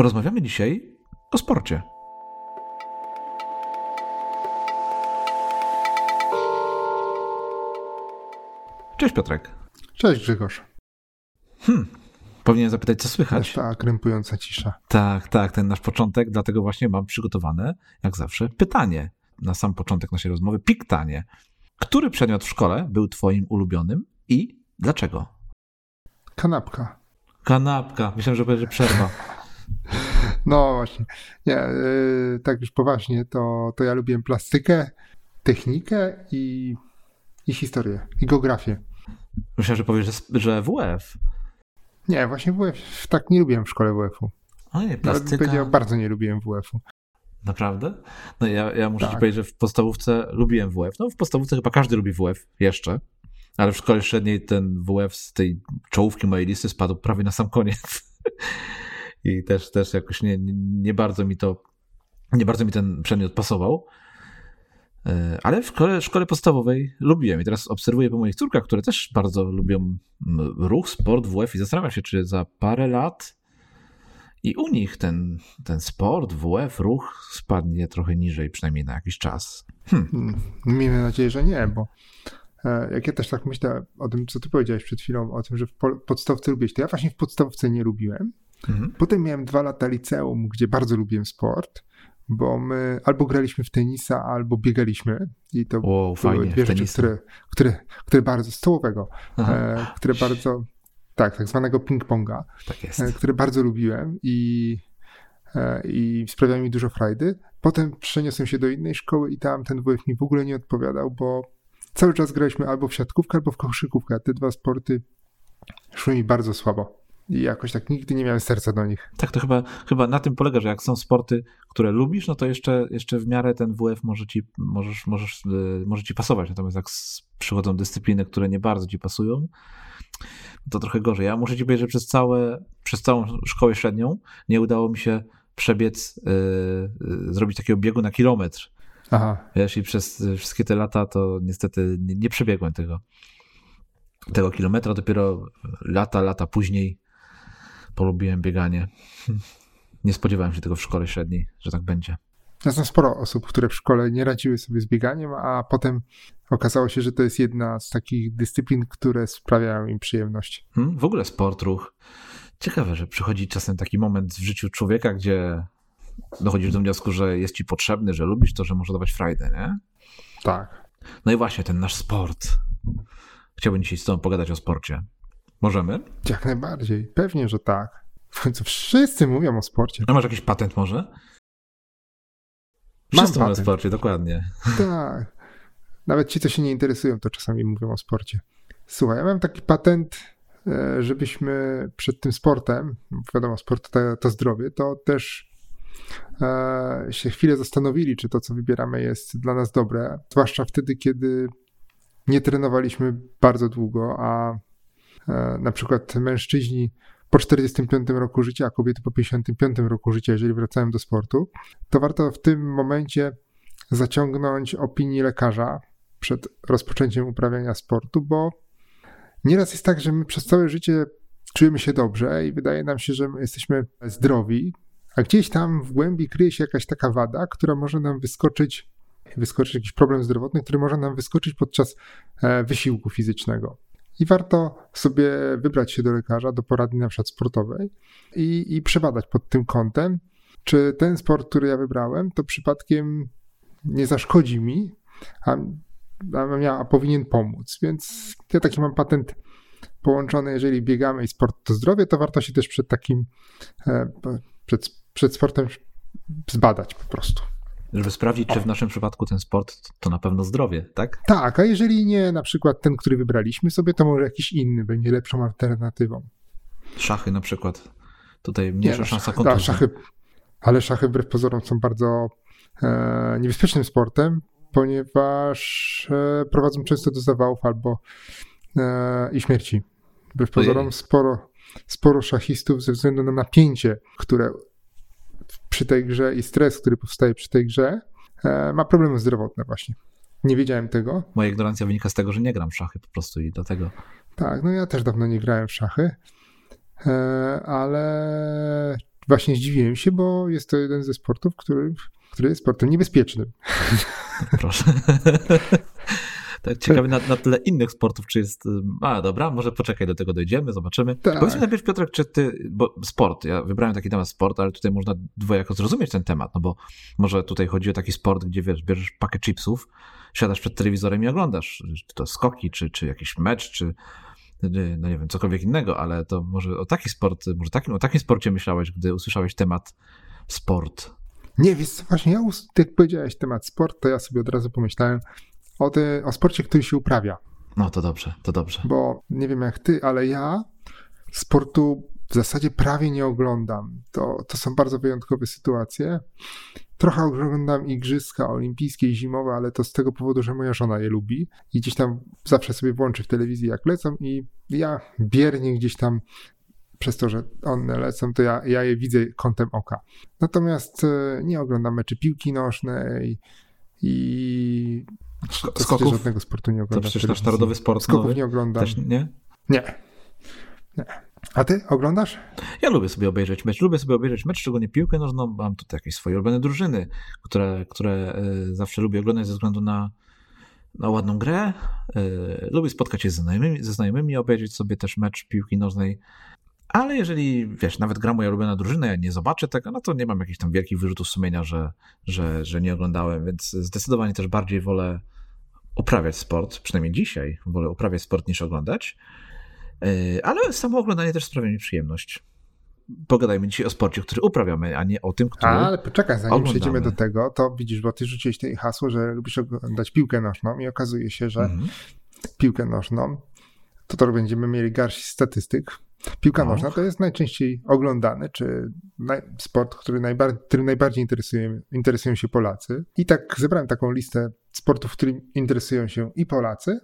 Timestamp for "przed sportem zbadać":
255.14-256.94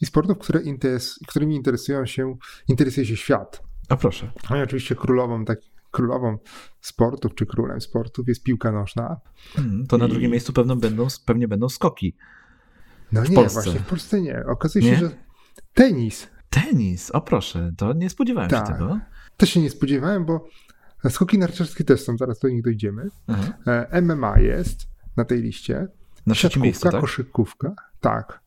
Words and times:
i 0.00 0.06
sportów, 0.06 0.38
które 0.38 0.60
interes, 0.62 1.20
którymi 1.28 1.56
interesują 1.56 2.06
się, 2.06 2.36
interesuje 2.68 3.06
się 3.06 3.16
świat. 3.16 3.62
A 3.88 3.96
proszę. 3.96 4.32
No 4.50 4.56
i 4.56 4.62
oczywiście 4.62 4.94
królową, 4.94 5.44
tak, 5.44 5.58
królową 5.90 6.38
sportów, 6.80 7.34
czy 7.34 7.46
królem 7.46 7.80
sportów 7.80 8.28
jest 8.28 8.42
piłka 8.42 8.72
nożna. 8.72 9.20
Hmm, 9.56 9.86
to 9.86 9.98
na 9.98 10.06
I... 10.06 10.10
drugim 10.10 10.30
miejscu 10.30 10.52
pewno 10.52 10.76
będą, 10.76 11.06
pewnie 11.26 11.48
będą 11.48 11.68
skoki. 11.68 12.16
No 13.12 13.24
nie, 13.24 13.34
Polsce. 13.34 13.62
właśnie 13.62 13.80
w 13.80 13.86
Polsce 13.86 14.20
nie. 14.20 14.44
Okazuje 14.46 14.84
się, 14.84 14.90
nie? 14.90 14.96
że 14.96 15.10
tenis. 15.74 16.28
Tenis, 16.50 17.10
o 17.10 17.20
proszę, 17.20 17.72
to 17.76 17.92
nie 17.92 18.10
spodziewałem 18.10 18.50
tak. 18.50 18.66
się 18.66 18.72
tego. 18.72 19.00
To 19.36 19.46
się 19.46 19.60
nie 19.60 19.70
spodziewałem, 19.70 20.24
bo 20.24 20.48
skoki 21.08 21.38
narciarskie 21.38 21.84
też 21.84 22.00
są, 22.00 22.16
zaraz 22.16 22.38
do 22.38 22.48
nich 22.48 22.62
dojdziemy. 22.62 23.08
Aha. 23.26 23.52
E, 23.66 24.02
MMA 24.02 24.38
jest 24.38 24.86
na 25.16 25.24
tej 25.24 25.42
liście. 25.42 25.88
Na 26.26 26.34
trzecim 26.34 26.62
miejscu, 26.62 26.90
tak? 26.90 27.00
koszykówka, 27.00 27.74
tak. 28.00 28.40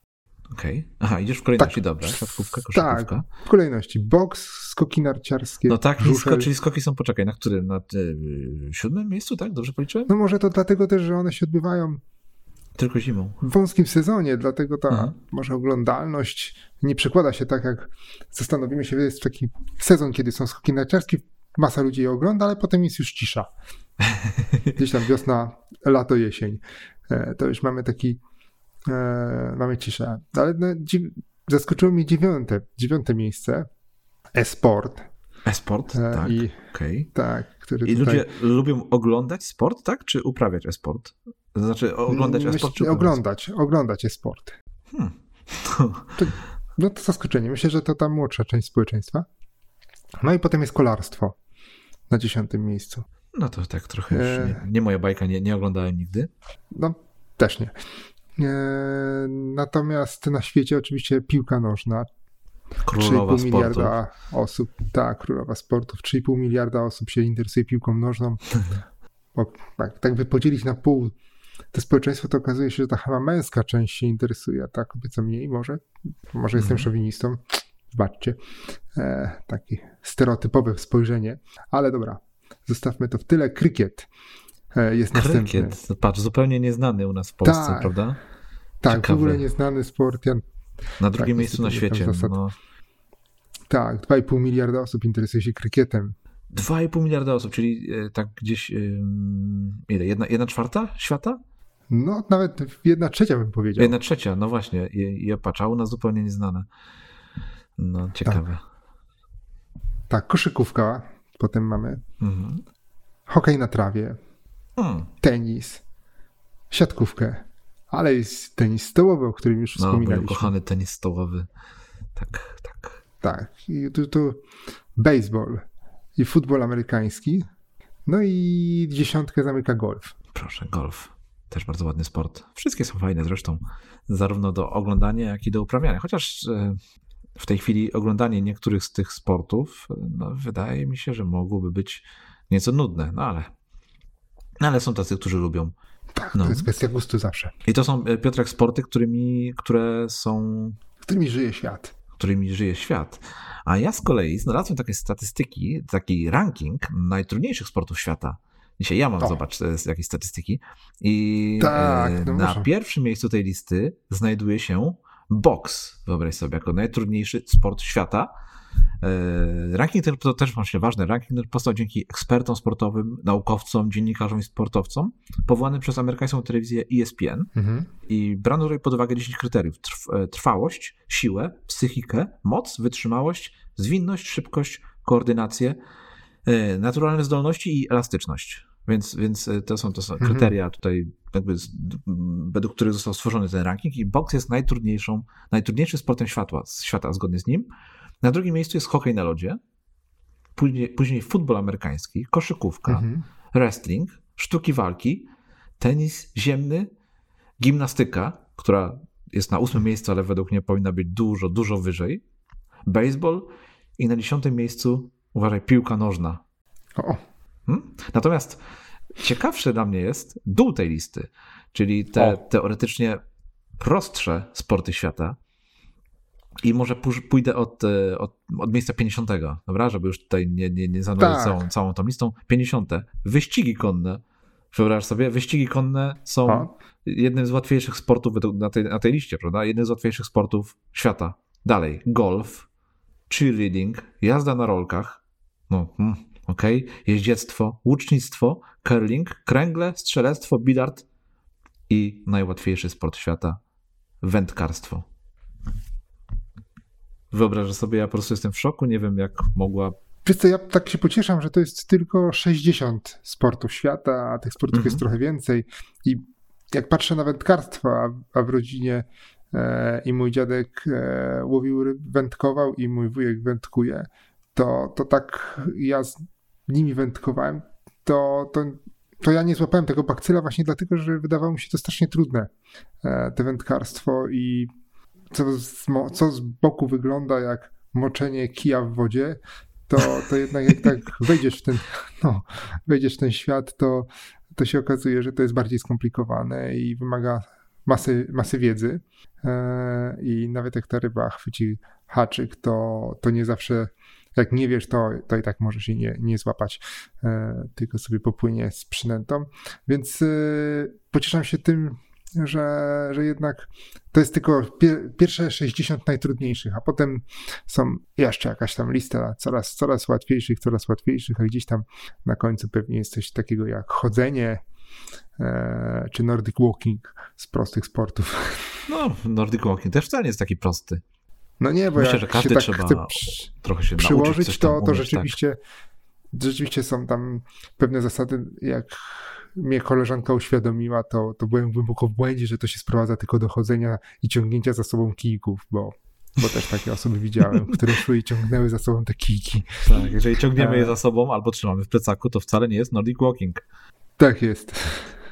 Okej. 0.51 0.79
Okay. 0.79 0.91
Aha, 0.99 1.19
idziesz 1.19 1.37
w 1.37 1.43
kolejności, 1.43 1.75
tak. 1.75 1.83
dobra. 1.83 2.07
Siatkówka, 2.07 2.61
koszykówka. 2.61 3.05
Tak, 3.05 3.23
w 3.45 3.49
kolejności. 3.49 3.99
Boks, 3.99 4.47
skoki 4.47 5.01
narciarskie. 5.01 5.67
No 5.67 5.77
tak, 5.77 5.99
sko 6.19 6.37
czyli 6.37 6.55
skoki 6.55 6.81
są, 6.81 6.95
poczekaj, 6.95 7.25
na 7.25 7.33
którym? 7.33 7.67
Na 7.67 7.81
y, 7.93 8.69
siódmym 8.71 9.09
miejscu, 9.09 9.37
tak? 9.37 9.53
Dobrze 9.53 9.73
policzyłem? 9.73 10.07
No 10.09 10.15
może 10.15 10.39
to 10.39 10.49
dlatego 10.49 10.87
też, 10.87 11.01
że 11.01 11.15
one 11.15 11.33
się 11.33 11.45
odbywają 11.45 11.97
tylko 12.77 12.99
zimą. 12.99 13.31
W 13.41 13.53
wąskim 13.53 13.87
sezonie, 13.87 14.37
dlatego 14.37 14.77
ta 14.77 14.89
Aha. 14.91 15.13
może 15.31 15.53
oglądalność 15.55 16.55
nie 16.83 16.95
przekłada 16.95 17.33
się 17.33 17.45
tak, 17.45 17.63
jak 17.63 17.89
zastanowimy 18.31 18.85
się, 18.85 18.95
jest 18.95 19.23
taki 19.23 19.49
sezon, 19.79 20.11
kiedy 20.11 20.31
są 20.31 20.47
skoki 20.47 20.73
narciarskie, 20.73 21.17
masa 21.57 21.81
ludzi 21.81 22.01
je 22.01 22.11
ogląda, 22.11 22.45
ale 22.45 22.55
potem 22.55 22.83
jest 22.83 22.99
już 22.99 23.13
cisza. 23.13 23.45
Gdzieś 24.75 24.91
tam 24.91 25.03
wiosna, 25.03 25.55
lato, 25.85 26.15
jesień. 26.15 26.59
E, 27.11 27.35
to 27.35 27.47
już 27.47 27.63
mamy 27.63 27.83
taki 27.83 28.19
e, 28.89 29.55
mamy 29.57 29.77
ciszę. 29.77 30.19
Ale 30.37 30.53
no, 30.53 30.67
zaskoczyło 31.49 31.91
mnie 31.91 32.05
dziewiąte, 32.05 32.61
dziewiąte 32.77 33.15
miejsce. 33.15 33.65
E-sport. 34.33 35.01
E-sport, 35.45 35.95
e, 35.95 36.13
tak. 36.13 36.31
I, 36.31 36.49
okay. 36.75 37.05
tak 37.13 37.59
który 37.59 37.87
I 37.87 37.97
tutaj... 37.97 38.17
ludzie 38.17 38.25
lubią 38.41 38.89
oglądać 38.89 39.43
sport, 39.43 39.83
tak? 39.83 40.05
Czy 40.05 40.23
uprawiać 40.23 40.65
e-sport? 40.65 41.13
Znaczy 41.55 41.95
oglądać 41.95 42.45
e-sport? 42.45 42.75
Czy 42.75 42.89
oglądać, 42.89 43.49
oglądać 43.49 44.05
e-sport. 44.05 44.51
Hmm. 44.91 45.11
To, 46.17 46.25
no 46.77 46.89
to 46.89 47.01
zaskoczenie. 47.01 47.49
Myślę, 47.49 47.69
że 47.69 47.81
to 47.81 47.95
ta 47.95 48.09
młodsza 48.09 48.45
część 48.45 48.67
społeczeństwa. 48.67 49.25
No 50.23 50.33
i 50.33 50.39
potem 50.39 50.61
jest 50.61 50.73
kolarstwo 50.73 51.37
na 52.11 52.17
dziesiątym 52.17 52.65
miejscu. 52.65 53.03
No 53.39 53.49
to 53.49 53.65
tak 53.65 53.87
trochę 53.87 54.15
już 54.15 54.25
e, 54.25 54.47
nie, 54.47 54.71
nie 54.71 54.81
moja 54.81 54.99
bajka, 54.99 55.25
nie, 55.25 55.41
nie 55.41 55.55
oglądałem 55.55 55.97
nigdy. 55.97 56.27
No 56.71 56.93
też 57.37 57.59
nie. 57.59 57.69
E, 58.39 59.27
natomiast 59.29 60.27
na 60.27 60.41
świecie 60.41 60.77
oczywiście 60.77 61.21
piłka 61.21 61.59
nożna. 61.59 62.03
Królowa 62.85 63.33
3,5 63.33 63.45
miliarda 63.45 64.11
osób, 64.31 64.71
tak, 64.91 65.19
królowa 65.19 65.55
sportów. 65.55 65.99
3,5 66.01 66.37
miliarda 66.37 66.83
osób 66.83 67.09
się 67.09 67.21
interesuje 67.21 67.65
piłką 67.65 67.93
nożną. 67.93 68.35
Bo, 69.35 69.51
tak, 69.77 69.99
tak 69.99 70.15
by 70.15 70.25
podzielić 70.25 70.63
na 70.65 70.73
pół 70.73 71.09
to 71.71 71.81
społeczeństwo, 71.81 72.27
to 72.27 72.37
okazuje 72.37 72.71
się, 72.71 72.83
że 72.83 72.87
ta 72.87 72.97
chyba 72.97 73.19
męska 73.19 73.63
część 73.63 73.97
się 73.97 74.05
interesuje, 74.05 74.63
a 74.63 74.67
ta 74.67 74.85
kobieca 74.85 75.21
mniej 75.21 75.49
może. 75.49 75.79
Może 76.33 76.57
jestem 76.57 76.75
mhm. 76.75 76.77
szowinistą. 76.77 77.35
Zobaczcie. 77.91 78.35
E, 78.97 79.31
takie 79.47 79.77
stereotypowe 80.01 80.77
spojrzenie. 80.77 81.39
Ale 81.71 81.91
dobra, 81.91 82.17
zostawmy 82.65 83.07
to 83.07 83.17
w 83.17 83.23
tyle. 83.23 83.49
Krykiet. 83.49 84.07
E, 84.75 84.95
jest 84.95 85.13
Krykiet, 85.13 85.69
następny. 85.69 85.95
patrz, 85.95 86.19
zupełnie 86.19 86.59
nieznany 86.59 87.07
u 87.07 87.13
nas 87.13 87.29
w 87.29 87.35
Polsce, 87.35 87.67
tak, 87.67 87.81
prawda? 87.81 88.15
Tak, 88.81 88.95
Ciekawy. 88.95 89.19
w 89.19 89.21
ogóle 89.21 89.37
nieznany 89.37 89.83
sport. 89.83 90.25
Ja, 90.25 90.33
na 91.01 91.09
drugim 91.09 91.35
tak, 91.35 91.39
miejscu 91.39 91.61
na 91.61 91.71
świecie. 91.71 92.07
No. 92.29 92.49
Tak, 93.67 94.07
2,5 94.07 94.39
miliarda 94.39 94.81
osób 94.81 95.05
interesuje 95.05 95.41
się 95.41 95.53
krykietem. 95.53 96.13
2,5 96.55 97.03
miliarda 97.03 97.33
osób, 97.33 97.51
czyli 97.51 97.93
e, 97.93 98.09
tak 98.09 98.27
gdzieś 98.41 98.71
ile? 99.89 100.05
Jedna, 100.05 100.25
jedna 100.29 100.45
czwarta 100.45 100.87
świata? 100.97 101.39
No, 101.89 102.23
nawet 102.29 102.61
jedna 102.85 103.09
trzecia 103.09 103.37
bym 103.37 103.51
powiedział. 103.51 103.81
Jedna 103.81 103.99
trzecia, 103.99 104.35
no 104.35 104.49
właśnie. 104.49 104.87
I, 104.87 105.25
i 105.25 105.33
opacza, 105.33 105.67
u 105.67 105.75
nas 105.75 105.89
zupełnie 105.89 106.23
nieznane. 106.23 106.63
No, 107.77 108.09
ciekawe. 108.13 108.51
Tak, 108.51 108.59
tak 110.07 110.27
koszykówka 110.27 111.01
potem 111.39 111.67
mamy. 111.67 111.99
Mhm. 112.21 112.63
Hokej 113.25 113.57
na 113.57 113.67
trawie. 113.67 114.15
Hmm. 114.75 115.05
Tenis. 115.21 115.83
Siatkówkę. 116.69 117.35
Ale 117.87 118.13
jest 118.13 118.55
tenis 118.55 118.85
stołowy, 118.85 119.25
o 119.25 119.33
którym 119.33 119.61
już 119.61 119.79
no, 119.79 119.85
wspominaliśmy. 119.85 120.21
No, 120.21 120.27
kochany 120.27 120.61
tenis 120.61 120.89
stołowy. 120.89 121.45
Tak, 122.13 122.59
tak. 122.61 123.03
Tak. 123.23 123.69
I 123.69 123.91
tu, 123.91 124.07
tu 124.07 124.33
baseball 124.97 125.59
i 126.17 126.25
futbol 126.25 126.63
amerykański. 126.63 127.43
No 128.07 128.21
i 128.21 128.87
dziesiątkę 128.91 129.43
zamyka 129.43 129.73
golf. 129.73 130.15
Proszę, 130.33 130.67
golf. 130.71 131.13
Też 131.49 131.65
bardzo 131.65 131.85
ładny 131.85 132.03
sport. 132.03 132.43
Wszystkie 132.55 132.85
są 132.85 132.99
fajne 132.99 133.23
zresztą, 133.23 133.57
zarówno 134.09 134.51
do 134.51 134.69
oglądania, 134.69 135.29
jak 135.29 135.47
i 135.47 135.51
do 135.51 135.61
uprawiania. 135.61 135.99
Chociaż 135.99 136.47
e, 136.47 136.75
w 137.37 137.45
tej 137.45 137.57
chwili 137.57 137.93
oglądanie 137.93 138.41
niektórych 138.41 138.83
z 138.83 138.91
tych 138.91 139.11
sportów, 139.11 139.87
no, 140.17 140.31
wydaje 140.35 140.85
mi 140.85 140.97
się, 140.97 141.13
że 141.13 141.25
mogłoby 141.25 141.71
być 141.71 142.03
nieco 142.51 142.71
nudne, 142.71 143.11
no 143.13 143.21
ale, 143.21 143.43
no 144.61 144.67
ale 144.67 144.79
są 144.79 144.93
tacy, 144.93 145.17
którzy 145.17 145.37
lubią. 145.37 145.71
Tak, 146.13 146.35
no. 146.35 146.43
to 146.43 146.49
jest 146.49 146.63
kwestia 146.63 146.87
gustu 146.87 147.19
zawsze. 147.19 147.51
I 147.67 147.73
to 147.73 147.83
są, 147.83 148.03
e, 148.03 148.17
Piotrek, 148.17 148.49
sporty, 148.49 148.83
którymi, 148.83 149.53
które 149.57 150.09
są... 150.09 150.71
Którymi 150.99 151.29
żyje 151.29 151.53
świat. 151.53 152.02
Którymi 152.17 152.53
żyje 152.53 152.75
świat. 152.75 153.19
A 153.65 153.77
ja 153.77 153.91
z 153.91 154.01
kolei 154.01 154.39
znalazłem 154.39 154.77
takie 154.77 154.93
statystyki, 154.93 155.81
taki 155.91 156.29
ranking 156.29 156.87
najtrudniejszych 157.09 157.67
sportów 157.67 157.99
świata. 157.99 158.37
Dzisiaj 158.79 158.97
ja 158.97 159.09
mam, 159.09 159.23
o. 159.23 159.27
zobacz, 159.27 159.59
jakieś 159.85 160.05
statystyki. 160.05 160.59
I 161.01 161.59
tak, 161.61 162.25
no 162.25 162.33
na 162.33 162.47
muszę. 162.47 162.61
pierwszym 162.61 163.03
miejscu 163.03 163.29
tej 163.29 163.43
listy 163.43 163.95
znajduje 164.09 164.59
się 164.59 164.93
boks, 165.29 166.03
wyobraź 166.07 166.35
sobie, 166.35 166.55
jako 166.55 166.73
najtrudniejszy 166.73 167.43
sport 167.45 167.81
świata. 167.81 168.29
E, 169.03 169.77
ranking 169.77 170.05
ten 170.05 170.17
to 170.17 170.33
też 170.33 170.53
właśnie 170.53 170.79
ważny. 170.79 171.05
Ranking 171.05 171.41
ten 171.41 171.49
powstał 171.49 171.73
dzięki 171.73 172.01
ekspertom 172.01 172.55
sportowym, 172.55 173.17
naukowcom, 173.23 173.91
dziennikarzom 173.91 174.39
i 174.39 174.43
sportowcom, 174.43 175.11
powołany 175.47 175.79
przez 175.79 175.97
amerykańską 175.97 176.43
telewizję 176.43 176.83
ESPN. 176.93 177.45
Mhm. 177.55 177.85
I 178.09 178.35
brano 178.37 178.63
tutaj 178.63 178.79
pod 178.79 178.93
uwagę 178.93 179.15
10 179.15 179.37
kryteriów: 179.37 179.75
e, 180.13 180.27
trwałość, 180.27 180.95
siłę, 181.07 181.51
psychikę, 181.67 182.27
moc, 182.43 182.81
wytrzymałość, 182.81 183.53
zwinność, 183.75 184.29
szybkość, 184.29 184.81
koordynację, 185.05 185.75
e, 186.45 186.77
naturalne 186.77 187.23
zdolności 187.23 187.81
i 187.81 187.91
elastyczność. 187.91 188.65
Więc, 188.87 189.15
więc 189.15 189.49
to 189.65 189.77
są, 189.77 189.93
to 189.93 190.01
są 190.01 190.13
mhm. 190.13 190.31
kryteria 190.31 190.69
tutaj, 190.69 191.11
jakby 191.35 191.55
według 192.51 192.75
których 192.75 192.93
został 192.93 193.13
stworzony 193.13 193.49
ten 193.49 193.61
ranking 193.61 193.97
i 193.97 194.05
boks 194.05 194.33
jest 194.33 194.49
najtrudniejszą, 194.49 195.23
najtrudniejszym 195.51 195.99
sportem 195.99 196.27
świata, 196.27 196.61
świata 196.81 197.13
zgodnie 197.13 197.39
z 197.39 197.47
nim. 197.47 197.65
Na 198.23 198.31
drugim 198.31 198.55
miejscu 198.55 198.77
jest 198.77 198.87
hokej 198.87 199.15
na 199.15 199.23
lodzie, 199.23 199.57
później, 200.55 200.89
później 200.89 201.21
futbol 201.21 201.57
amerykański, 201.57 202.25
koszykówka, 202.31 202.91
mhm. 202.91 203.23
wrestling, 203.53 204.09
sztuki 204.35 204.73
walki, 204.73 205.27
tenis 205.79 206.31
ziemny, 206.37 206.87
gimnastyka, 207.61 208.37
która 208.55 208.99
jest 209.31 209.51
na 209.51 209.59
ósmym 209.59 209.83
miejscu, 209.83 210.11
ale 210.11 210.23
według 210.23 210.51
mnie 210.51 210.61
powinna 210.61 210.91
być 210.91 211.07
dużo, 211.07 211.49
dużo 211.49 211.77
wyżej, 211.77 212.23
baseball 212.87 213.41
i 213.99 214.07
na 214.07 214.15
dziesiątym 214.15 214.55
miejscu, 214.55 215.11
uważaj, 215.33 215.61
piłka 215.61 215.97
nożna. 215.97 216.43
O. 216.95 217.15
Hmm? 217.65 217.95
Natomiast 218.13 218.59
ciekawsze 219.15 219.73
dla 219.73 219.85
mnie 219.85 219.99
jest 219.99 220.39
dół 220.45 220.73
tej 220.73 220.89
listy, 220.89 221.27
czyli 221.71 222.05
te 222.05 222.33
o. 222.33 222.37
teoretycznie 222.37 223.19
prostsze 223.77 224.45
sporty 224.53 224.93
świata, 224.93 225.35
i 226.63 226.73
może 226.73 226.95
pójdę 227.29 227.55
od, 227.55 227.83
e, 227.83 228.17
od, 228.17 228.37
od 228.59 228.73
miejsca 228.73 228.93
50, 228.93 229.29
dobra? 229.67 229.89
Żeby 229.89 230.07
już 230.07 230.23
tutaj 230.23 230.47
nie, 230.49 230.69
nie, 230.69 230.87
nie 230.87 231.03
tak. 231.03 231.43
całą, 231.43 231.69
całą 231.69 231.93
tą 231.93 232.03
listą. 232.03 232.31
50. 232.47 232.91
Wyścigi 233.25 233.73
konne. 233.73 234.21
Wyobraź 234.75 235.05
sobie, 235.05 235.29
wyścigi 235.29 235.67
konne 235.67 236.15
są 236.23 236.51
A? 236.51 236.67
jednym 237.05 237.45
z 237.45 237.51
łatwiejszych 237.51 237.97
sportów 237.97 238.33
na 238.53 238.69
tej, 238.69 238.83
na 238.83 238.99
tej 238.99 239.11
liście, 239.11 239.37
prawda? 239.37 239.65
Jednym 239.65 239.85
z 239.85 239.89
łatwiejszych 239.89 240.25
sportów 240.25 240.77
świata. 240.91 241.33
Dalej, 241.65 242.01
golf, 242.05 242.69
cheerleading, 243.33 244.03
jazda 244.21 244.55
na 244.55 244.65
rolkach, 244.65 245.23
no, 245.69 245.87
hmm, 245.97 246.15
okej, 246.47 246.83
okay. 246.83 246.95
jeździectwo, 247.07 247.81
łucznictwo, 247.85 248.61
curling, 248.83 249.43
kręgle, 249.45 249.93
strzelectwo, 249.95 250.59
bilard 250.59 251.05
i 251.89 252.23
najłatwiejszy 252.27 252.89
sport 252.89 253.17
świata, 253.17 253.57
wędkarstwo. 254.21 255.12
Wyobrażę 257.33 257.73
sobie, 257.73 257.99
ja 257.99 258.07
po 258.07 258.11
prostu 258.11 258.33
jestem 258.33 258.51
w 258.51 258.59
szoku, 258.59 258.85
nie 258.85 258.99
wiem 258.99 259.17
jak 259.17 259.31
mogła 259.55 259.91
Wiesz 260.27 260.37
co, 260.37 260.47
ja 260.47 260.57
tak 260.57 260.89
się 260.89 260.97
pocieszam, 260.97 261.41
że 261.41 261.49
to 261.49 261.59
jest 261.59 261.87
tylko 261.87 262.31
60 262.31 263.19
sportów 263.23 263.73
świata, 263.73 264.31
a 264.33 264.39
tych 264.39 264.53
sportów 264.53 264.81
-hmm. 264.81 264.85
jest 264.85 264.99
trochę 264.99 265.17
więcej. 265.17 265.65
I 266.05 266.17
jak 266.73 266.89
patrzę 266.89 267.15
na 267.15 267.23
wędkarstwo, 267.23 267.89
a, 267.89 268.09
a 268.33 268.43
w 268.43 268.49
rodzinie 268.49 269.03
e, 269.53 270.01
i 270.05 270.13
mój 270.13 270.31
dziadek 270.31 270.85
e, 270.87 271.45
łowił 271.45 271.83
ryb, 271.83 271.97
wędkował 272.11 272.73
i 272.73 272.89
mój 272.89 273.09
wujek 273.09 273.43
wędkuje, 273.43 274.05
to, 274.53 274.93
to 274.95 275.05
tak 275.05 275.59
ja 275.75 276.03
z 276.03 276.23
nimi 276.67 276.93
wędkowałem, 276.93 277.61
to, 278.03 278.49
to, 278.53 278.65
to 279.21 279.31
ja 279.31 279.43
nie 279.43 279.55
złapałem 279.55 279.85
tego 279.85 280.03
bakcyla 280.03 280.41
właśnie 280.41 280.63
dlatego, 280.63 280.97
że 280.97 281.19
wydawało 281.19 281.51
mi 281.51 281.59
się 281.59 281.69
to 281.69 281.77
strasznie 281.77 282.07
trudne, 282.07 282.47
e, 283.03 283.31
te 283.31 283.43
wędkarstwo 283.43 284.27
i 284.27 284.67
co 285.33 285.51
z, 285.51 285.85
co 286.13 286.31
z 286.31 286.39
boku 286.39 286.87
wygląda 286.87 287.39
jak 287.39 287.73
moczenie 287.93 288.47
kija 288.47 288.81
w 288.81 288.93
wodzie, 288.93 289.35
to, 289.87 289.97
to 290.29 290.35
jednak 290.35 290.65
jak 290.65 290.81
tak 290.81 290.99
wejdziesz 291.27 291.59
w 291.59 291.61
ten, 291.61 291.77
no, 292.23 292.41
wejdziesz 292.87 293.15
w 293.15 293.19
ten 293.19 293.31
świat, 293.31 293.77
to, 293.77 294.05
to 294.55 294.65
się 294.65 294.79
okazuje, 294.79 295.23
że 295.23 295.33
to 295.33 295.41
jest 295.41 295.53
bardziej 295.53 295.79
skomplikowane 295.79 296.75
i 296.75 296.95
wymaga 296.95 297.41
masy, 297.85 298.27
masy 298.33 298.59
wiedzy. 298.59 298.99
E, 299.43 300.17
I 300.21 300.49
nawet 300.49 300.75
jak 300.75 300.87
ta 300.87 300.99
ryba 300.99 301.29
chwyci 301.29 301.77
haczyk, 302.07 302.55
to, 302.55 303.17
to 303.21 303.29
nie 303.29 303.45
zawsze, 303.45 303.87
jak 304.35 304.51
nie 304.51 304.67
wiesz, 304.67 304.87
to, 304.87 305.09
to 305.27 305.37
i 305.37 305.41
tak 305.41 305.59
możesz 305.59 305.87
jej 305.87 305.97
nie, 305.97 306.17
nie 306.19 306.37
złapać, 306.37 306.79
e, 307.23 307.67
tylko 307.75 307.97
sobie 307.97 308.19
popłynie 308.19 308.71
z 308.71 308.85
przynętą. 308.85 309.45
Więc 309.87 310.21
e, 310.21 310.25
pocieszam 311.11 311.43
się 311.43 311.57
tym, 311.57 311.95
że, 312.43 313.07
że 313.11 313.25
jednak 313.25 313.67
to 314.11 314.19
jest 314.19 314.33
tylko 314.33 314.63
pier, 314.63 315.15
pierwsze 315.17 315.51
60 315.51 316.07
najtrudniejszych, 316.07 316.75
a 316.77 316.81
potem 316.81 317.21
są 317.67 317.95
jeszcze 318.17 318.49
jakaś 318.49 318.75
tam 318.75 318.93
lista 318.93 319.35
coraz, 319.37 319.75
coraz 319.75 320.07
łatwiejszych, 320.07 320.59
coraz 320.59 320.87
łatwiejszych, 320.87 321.39
a 321.39 321.43
gdzieś 321.43 321.65
tam 321.65 321.83
na 322.25 322.35
końcu 322.35 322.69
pewnie 322.69 322.97
jest 322.97 323.11
coś 323.11 323.31
takiego 323.31 323.67
jak 323.67 323.91
chodzenie, 323.91 324.59
e, 325.39 326.09
czy 326.11 326.23
Nordic 326.23 326.55
Walking 326.59 327.15
z 327.35 327.47
prostych 327.47 327.85
sportów. 327.85 328.35
No, 328.89 329.15
Nordic 329.25 329.61
Walking 329.61 329.93
też 329.93 330.05
wcale 330.05 330.23
nie 330.23 330.29
jest 330.29 330.39
taki 330.39 330.57
prosty. 330.57 331.01
No 331.59 331.71
nie, 331.71 331.91
bo 331.91 331.99
Myślę, 331.99 332.19
że 332.19 332.27
każdy 332.27 332.53
tak 332.53 332.63
trzeba 332.63 333.07
trochę 333.61 333.83
się 333.83 333.95
przyłożyć, 333.95 334.57
to, 334.57 334.79
to 334.79 334.85
tak. 334.85 334.95
rzeczywiście, 334.95 335.49
tak. 335.49 336.43
rzeczywiście 336.43 336.83
są 336.83 337.07
tam 337.07 337.41
pewne 337.77 338.01
zasady, 338.01 338.45
jak 338.61 338.85
mnie 339.55 339.81
koleżanka 339.81 340.33
uświadomiła, 340.33 341.03
to, 341.03 341.33
to 341.37 341.47
byłem 341.47 341.71
głęboko 341.71 342.07
w 342.07 342.11
błędzie, 342.11 342.47
że 342.47 342.57
to 342.57 342.67
się 342.67 342.79
sprowadza 342.79 343.17
tylko 343.17 343.39
do 343.39 343.47
chodzenia 343.47 343.97
i 344.21 344.29
ciągnięcia 344.29 344.73
za 344.73 344.83
sobą 344.83 345.13
kijków, 345.13 345.61
bo, 345.71 345.93
bo 346.41 346.49
też 346.49 346.67
takie 346.67 346.93
osoby 346.93 347.19
widziałem, 347.19 347.65
które 347.65 347.93
szły 347.93 348.17
i 348.17 348.23
ciągnęły 348.23 348.69
za 348.69 348.79
sobą 348.79 349.05
te 349.05 349.13
kijki. 349.13 349.63
Tak, 349.87 350.11
jeżeli 350.11 350.37
ciągniemy 350.37 350.77
je 350.77 350.85
za 350.85 350.95
sobą 350.95 351.33
albo 351.33 351.51
trzymamy 351.51 351.83
w 351.83 351.87
plecaku, 351.87 352.29
to 352.29 352.39
wcale 352.39 352.67
nie 352.67 352.77
jest 352.77 352.91
Nordic 352.91 353.17
Walking. 353.21 353.67
Tak 354.17 354.41
jest. 354.41 354.73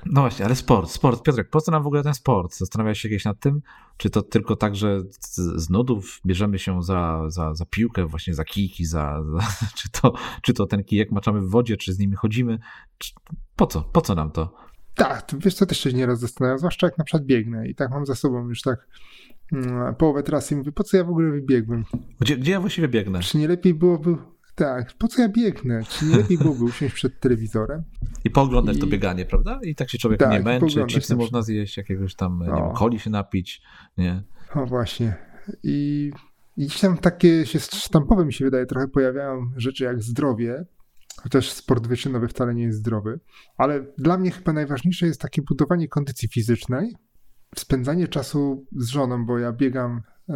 No 0.06 0.22
właśnie, 0.22 0.46
ale 0.46 0.56
sport, 0.56 0.90
sport. 0.90 1.24
Piotrek, 1.24 1.50
po 1.50 1.62
co 1.62 1.72
nam 1.72 1.84
w 1.84 1.88
ogóle 1.88 2.04
ten 2.04 2.14
sport? 2.14 2.58
Zastanawiałeś 2.58 3.00
się 3.00 3.10
kiedyś 3.10 3.26
nad 3.26 3.40
tym? 3.40 3.62
Czy 3.98 4.10
to 4.10 4.22
tylko 4.22 4.56
tak, 4.56 4.76
że 4.76 5.02
z, 5.20 5.36
z 5.36 5.70
nudów 5.70 6.22
bierzemy 6.26 6.60
się 6.60 6.84
za, 6.84 7.24
za, 7.28 7.54
za 7.54 7.66
piłkę, 7.66 8.06
właśnie 8.06 8.34
za 8.34 8.44
kijki, 8.44 8.86
za, 8.86 9.24
za, 9.24 9.48
czy, 9.78 9.90
to, 9.90 10.14
czy 10.42 10.54
to 10.54 10.66
ten 10.66 10.84
kijek 10.84 11.12
maczamy 11.12 11.42
w 11.42 11.50
wodzie, 11.50 11.78
czy 11.78 11.94
z 11.94 12.00
nimi 12.00 12.16
chodzimy? 12.16 12.60
Czy, 12.98 13.14
po 13.56 13.68
co? 13.68 13.82
Po 13.82 14.02
co 14.02 14.16
nam 14.16 14.32
to? 14.32 14.54
Tak, 14.96 15.22
to 15.22 15.38
wiesz 15.40 15.54
co, 15.54 15.66
też 15.66 15.80
się 15.80 15.94
nieraz 15.94 16.20
zastanawiam, 16.20 16.58
zwłaszcza 16.58 16.88
jak 16.88 16.98
na 16.98 17.04
przykład 17.04 17.26
biegnę 17.26 17.68
i 17.68 17.76
tak 17.76 17.92
mam 17.92 18.06
za 18.06 18.16
sobą 18.16 18.50
już 18.50 18.62
tak 18.62 18.88
mm, 19.54 19.96
połowę 19.96 20.24
trasy 20.24 20.54
i 20.54 20.58
mówię, 20.58 20.72
po 20.72 20.84
co 20.84 20.98
ja 20.98 21.04
w 21.04 21.10
ogóle 21.10 21.32
wybiegłem? 21.32 21.86
Gdzie, 22.20 22.38
gdzie 22.38 22.52
ja 22.52 22.60
właściwie 22.60 22.88
biegnę? 22.88 23.20
Czy 23.20 23.38
nie 23.38 23.48
lepiej 23.48 23.74
byłoby 23.74 24.18
tak, 24.56 24.94
po 24.94 25.08
co 25.08 25.22
ja 25.22 25.30
biegnę? 25.30 25.84
Czy 25.90 26.06
nie 26.06 26.18
lepiej 26.18 26.38
byłoby 26.38 26.64
usiąść 26.64 26.94
przed 26.94 27.20
telewizorem? 27.20 27.84
I 28.24 28.30
pooglądać 28.30 28.78
I... 28.78 28.80
to 28.80 28.88
bieganie, 28.88 29.26
prawda? 29.26 29.60
I 29.64 29.76
tak 29.76 29.90
się 29.90 29.98
człowiek 29.98 30.20
tak, 30.20 30.32
nie 30.32 30.40
męczy, 30.40 30.86
chipsy 30.88 31.16
można 31.16 31.42
zjeść, 31.42 31.78
jakiegoś 31.78 32.16
tam, 32.16 32.40
nie 32.40 32.46
wiem, 32.46 32.76
coli 32.78 33.00
się 33.00 33.10
napić, 33.10 33.62
nie? 33.98 34.24
O 34.56 34.66
właśnie. 34.66 35.16
I, 35.64 36.12
I 36.58 36.66
gdzieś 36.66 36.80
tam 36.80 36.98
takie 36.98 37.46
się 37.46 37.60
sztampowe 37.60 38.26
mi 38.26 38.34
się 38.34 38.46
wydaje, 38.46 38.66
trochę 38.66 38.88
pojawiają 38.88 39.52
rzeczy 39.58 39.84
jak 39.84 40.02
zdrowie, 40.02 40.66
chociaż 41.18 41.52
sport 41.52 41.88
wyczynowy 41.88 42.28
wcale 42.28 42.54
nie 42.54 42.64
jest 42.64 42.78
zdrowy, 42.78 43.20
ale 43.58 43.86
dla 43.98 44.18
mnie 44.18 44.32
chyba 44.32 44.54
najważniejsze 44.54 45.06
jest 45.06 45.22
takie 45.22 45.42
budowanie 45.42 45.88
kondycji 45.88 46.28
fizycznej, 46.28 46.96
spędzanie 47.56 48.08
czasu 48.08 48.66
z 48.72 48.88
żoną, 48.88 49.26
bo 49.26 49.40
ja 49.40 49.52
biegam 49.52 50.02
e, 50.30 50.34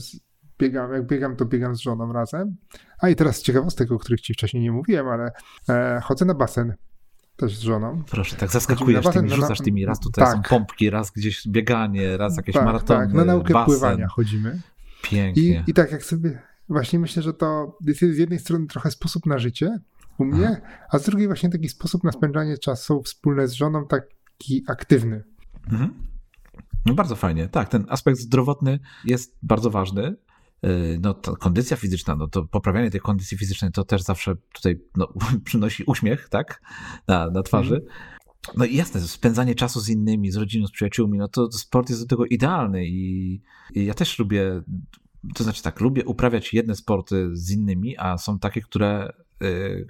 z, 0.00 0.20
biegam, 0.58 0.92
jak 0.92 1.06
biegam, 1.06 1.36
to 1.36 1.44
biegam 1.44 1.76
z 1.76 1.80
żoną 1.80 2.12
razem. 2.12 2.56
A 3.00 3.08
i 3.08 3.16
teraz 3.16 3.42
ciekawostek, 3.42 3.92
o 3.92 3.98
których 3.98 4.20
ci 4.20 4.34
wcześniej 4.34 4.62
nie 4.62 4.72
mówiłem, 4.72 5.08
ale 5.08 5.32
e, 5.68 6.00
chodzę 6.04 6.24
na 6.24 6.34
basen 6.34 6.74
też 7.36 7.56
z 7.56 7.60
żoną. 7.60 8.02
Proszę, 8.10 8.36
tak 8.36 8.50
zaskakujesz 8.50 9.04
basen, 9.04 9.28
tymi, 9.28 9.36
rzucasz 9.40 9.60
tymi, 9.60 9.86
raz 9.86 10.00
tutaj 10.00 10.24
tak. 10.24 10.34
są 10.34 10.42
pompki, 10.42 10.90
raz 10.90 11.10
gdzieś 11.10 11.48
bieganie, 11.48 12.16
raz 12.16 12.36
jakieś 12.36 12.54
tak, 12.54 12.64
maratony, 12.64 13.06
Tak, 13.06 13.14
na 13.14 13.24
naukę 13.24 13.54
basen. 13.54 13.66
pływania 13.66 14.08
chodzimy. 14.08 14.60
Pięknie. 15.02 15.42
I, 15.42 15.70
I 15.70 15.74
tak 15.74 15.92
jak 15.92 16.04
sobie, 16.04 16.42
właśnie 16.68 16.98
myślę, 16.98 17.22
że 17.22 17.34
to 17.34 17.78
jest 17.86 18.00
z 18.00 18.18
jednej 18.18 18.38
strony 18.38 18.66
trochę 18.66 18.90
sposób 18.90 19.26
na 19.26 19.38
życie 19.38 19.78
u 20.18 20.24
mnie, 20.24 20.60
a 20.90 20.98
z 20.98 21.04
drugiej 21.04 21.26
właśnie 21.26 21.50
taki 21.50 21.68
sposób 21.68 22.04
na 22.04 22.12
spędzanie 22.12 22.58
czasu 22.58 23.02
wspólne 23.02 23.48
z 23.48 23.52
żoną, 23.52 23.86
taki 23.86 24.64
aktywny. 24.68 25.24
Mhm. 25.70 26.08
No 26.86 26.94
bardzo 26.94 27.16
fajnie. 27.16 27.48
Tak, 27.48 27.68
ten 27.68 27.86
aspekt 27.88 28.18
zdrowotny 28.18 28.78
jest 29.04 29.38
bardzo 29.42 29.70
ważny. 29.70 30.16
no, 31.00 31.14
kondycja 31.14 31.76
fizyczna, 31.76 32.16
no 32.16 32.28
to 32.28 32.44
poprawianie 32.46 32.90
tej 32.90 33.00
kondycji 33.00 33.38
fizycznej 33.38 33.72
to 33.72 33.84
też 33.84 34.02
zawsze 34.02 34.36
tutaj 34.52 34.80
no, 34.96 35.12
przynosi 35.44 35.84
uśmiech, 35.86 36.28
tak, 36.28 36.62
na, 37.08 37.30
na 37.30 37.42
twarzy. 37.42 37.74
Mm. 37.74 37.88
No 38.56 38.64
i 38.64 38.76
jasne, 38.76 39.00
spędzanie 39.00 39.54
czasu 39.54 39.80
z 39.80 39.88
innymi, 39.88 40.30
z 40.30 40.36
rodziną, 40.36 40.66
z 40.66 40.70
przyjaciółmi, 40.70 41.18
no 41.18 41.28
to 41.28 41.52
sport 41.52 41.90
jest 41.90 42.02
do 42.02 42.08
tego 42.08 42.26
idealny 42.26 42.86
i, 42.86 43.34
i 43.74 43.84
ja 43.84 43.94
też 43.94 44.18
lubię, 44.18 44.62
to 45.34 45.44
znaczy 45.44 45.62
tak, 45.62 45.80
lubię 45.80 46.04
uprawiać 46.04 46.54
jedne 46.54 46.76
sporty 46.76 47.28
z 47.32 47.50
innymi, 47.50 47.96
a 47.98 48.18
są 48.18 48.38
takie, 48.38 48.60
które 48.60 49.08
y, 49.08 49.27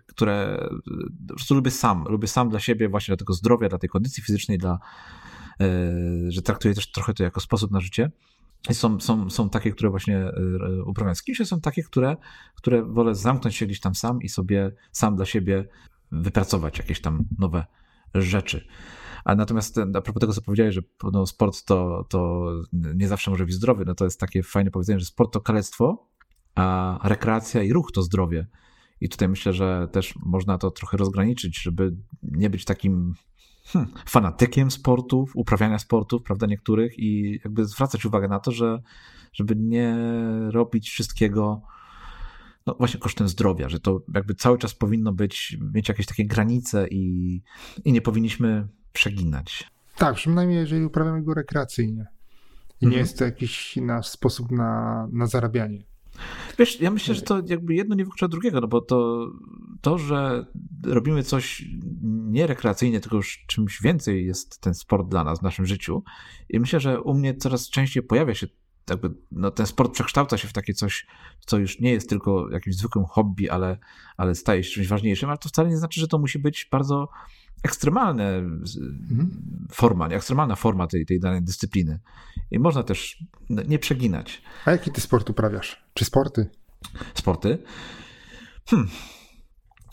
które 0.07 0.69
po 1.29 1.35
prostu 1.35 1.55
lubię 1.55 1.71
sam, 1.71 2.05
lubię 2.09 2.29
sam 2.29 2.49
dla 2.49 2.61
siebie, 2.61 2.89
właśnie 2.89 3.13
dla 3.13 3.17
tego 3.17 3.33
zdrowia, 3.33 3.69
dla 3.69 3.79
tej 3.79 3.89
kondycji 3.89 4.23
fizycznej, 4.23 4.59
dla, 4.59 4.79
y, 5.63 6.33
że 6.33 6.43
traktuję 6.43 6.75
też 6.75 6.93
trochę 6.93 7.15
to 7.15 7.23
jako 7.23 7.41
sposób 7.41 7.71
na 7.71 7.81
życie. 7.81 8.11
Są, 8.73 9.01
są, 9.01 9.31
są 9.31 9.51
takie, 9.51 9.71
które 9.71 9.91
właśnie 9.91 10.29
y, 10.29 10.85
uprawiam 10.85 11.15
z 11.15 11.23
kimś, 11.23 11.41
a 11.41 11.45
są 11.45 11.61
takie, 11.61 11.83
które, 11.83 12.17
które 12.55 12.83
wolę 12.83 13.15
zamknąć 13.15 13.57
się 13.57 13.67
gdzieś 13.67 13.81
tam 13.81 13.95
sam 13.95 14.23
i 14.23 14.29
sobie 14.29 14.73
sam 14.93 15.17
dla 15.17 15.25
siebie 15.25 15.69
wypracować 16.13 16.79
jakieś 16.79 17.01
tam 17.01 17.25
nowe 17.39 17.67
rzeczy. 18.15 18.67
A 19.25 19.35
natomiast 19.35 19.79
a 19.79 20.01
propos 20.01 20.21
tego, 20.21 20.33
co 20.33 20.43
powiedziałeś, 20.43 20.75
że 20.75 20.81
no, 21.13 21.27
sport 21.27 21.65
to, 21.65 22.07
to 22.09 22.51
nie 22.73 23.09
zawsze 23.09 23.31
może 23.31 23.45
być 23.45 23.55
zdrowy, 23.55 23.85
no 23.85 23.95
to 23.95 24.05
jest 24.05 24.21
takie 24.21 24.43
fajne 24.43 24.71
powiedzenie, 24.71 25.01
że 25.01 25.07
sport 25.07 25.33
to 25.33 25.41
kalectwo, 25.41 26.07
a 26.55 26.99
rekreacja 27.05 27.63
i 27.63 27.73
ruch 27.73 27.93
to 27.93 28.03
zdrowie. 28.03 28.47
I 29.01 29.09
tutaj 29.09 29.29
myślę, 29.29 29.53
że 29.53 29.89
też 29.93 30.15
można 30.17 30.59
to 30.59 30.71
trochę 30.71 30.97
rozgraniczyć, 30.97 31.63
żeby 31.63 31.97
nie 32.23 32.51
być 32.51 32.65
takim 32.65 33.15
hmm, 33.65 33.93
fanatykiem 34.07 34.71
sportów, 34.71 35.33
uprawiania 35.35 35.79
sportów, 35.79 36.23
prawda, 36.23 36.47
niektórych 36.47 36.99
i 36.99 37.41
jakby 37.45 37.65
zwracać 37.65 38.05
uwagę 38.05 38.29
na 38.29 38.41
to, 38.41 38.53
że 38.53 38.83
żeby 39.33 39.57
nie 39.57 39.97
robić 40.51 40.91
wszystkiego 40.91 41.63
no 42.67 42.75
właśnie 42.79 43.01
kosztem 43.01 43.29
zdrowia, 43.29 43.69
że 43.69 43.81
to 43.81 44.01
jakby 44.15 44.35
cały 44.35 44.59
czas 44.59 44.75
powinno 44.75 45.13
być, 45.13 45.57
mieć 45.75 45.89
jakieś 45.89 46.07
takie 46.07 46.27
granice 46.27 46.89
i, 46.89 47.43
i 47.85 47.93
nie 47.93 48.01
powinniśmy 48.01 48.69
przeginać. 48.93 49.71
Tak, 49.97 50.15
przynajmniej 50.15 50.59
jeżeli 50.59 50.85
uprawiamy 50.85 51.23
go 51.23 51.35
rekreacyjnie. 51.35 52.07
I 52.81 52.85
nie 52.85 52.89
mhm. 52.89 53.01
jest 53.01 53.19
to 53.19 53.25
jakiś 53.25 53.77
nasz 53.77 54.09
sposób 54.09 54.51
na, 54.51 55.09
na 55.13 55.27
zarabianie. 55.27 55.85
Wiesz, 56.59 56.81
ja 56.81 56.91
myślę, 56.91 57.15
że 57.15 57.23
to 57.23 57.43
jakby 57.47 57.75
jedno 57.75 57.95
nie 57.95 58.05
wyklucza 58.05 58.29
drugiego, 58.29 58.61
no 58.61 58.69
bo 58.69 58.81
to, 58.81 59.27
to, 59.81 59.99
że 59.99 60.47
robimy 60.87 61.23
coś 61.23 61.65
nie 62.05 62.47
rekreacyjnie, 62.47 63.01
tylko 63.01 63.17
już 63.17 63.45
czymś 63.47 63.83
więcej 63.83 64.27
jest 64.27 64.61
ten 64.61 64.75
sport 64.75 65.09
dla 65.09 65.25
nas 65.25 65.39
w 65.39 65.43
naszym 65.43 65.67
życiu. 65.67 66.03
I 66.49 66.61
myślę, 66.61 66.81
że 66.81 67.01
u 67.01 67.15
mnie 67.15 67.37
coraz 67.37 67.71
częściej 67.71 68.03
pojawia 68.03 68.35
się 68.35 68.47
jakby, 68.91 69.15
no, 69.33 69.51
ten 69.51 69.67
sport 69.67 69.93
przekształca 69.93 70.39
się 70.39 70.49
w 70.49 70.53
takie 70.53 70.75
coś, 70.75 71.07
co 71.47 71.59
już 71.59 71.81
nie 71.81 71.93
jest 71.93 72.09
tylko 72.09 72.51
jakimś 72.51 72.77
zwykłym 72.77 73.05
hobby, 73.05 73.51
ale, 73.51 73.79
ale 74.17 74.35
staje 74.35 74.65
się 74.65 74.71
czymś 74.71 74.89
ważniejszym, 74.89 75.29
ale 75.29 75.39
to 75.39 75.49
wcale 75.49 75.69
nie 75.69 75.77
znaczy, 75.77 76.01
że 76.01 76.09
to 76.09 76.19
musi 76.19 76.39
być 76.39 76.69
bardzo 76.71 77.09
ekstremalna 77.63 78.25
mhm. 78.25 79.31
forma, 79.71 80.09
ekstremalna 80.09 80.57
forma 80.57 80.87
tej, 80.87 81.07
tej 81.07 81.21
danej 81.21 81.43
dyscypliny. 81.43 82.01
I 82.51 82.59
można 82.59 82.83
też 82.83 83.25
nie 83.51 83.79
przeginać. 83.79 84.43
A 84.65 84.71
jaki 84.71 84.91
ty 84.91 85.01
sport 85.01 85.31
uprawiasz? 85.31 85.85
Czy 85.95 86.05
sporty? 86.05 86.51
Sporty? 87.15 87.59
Hmm. 88.67 88.89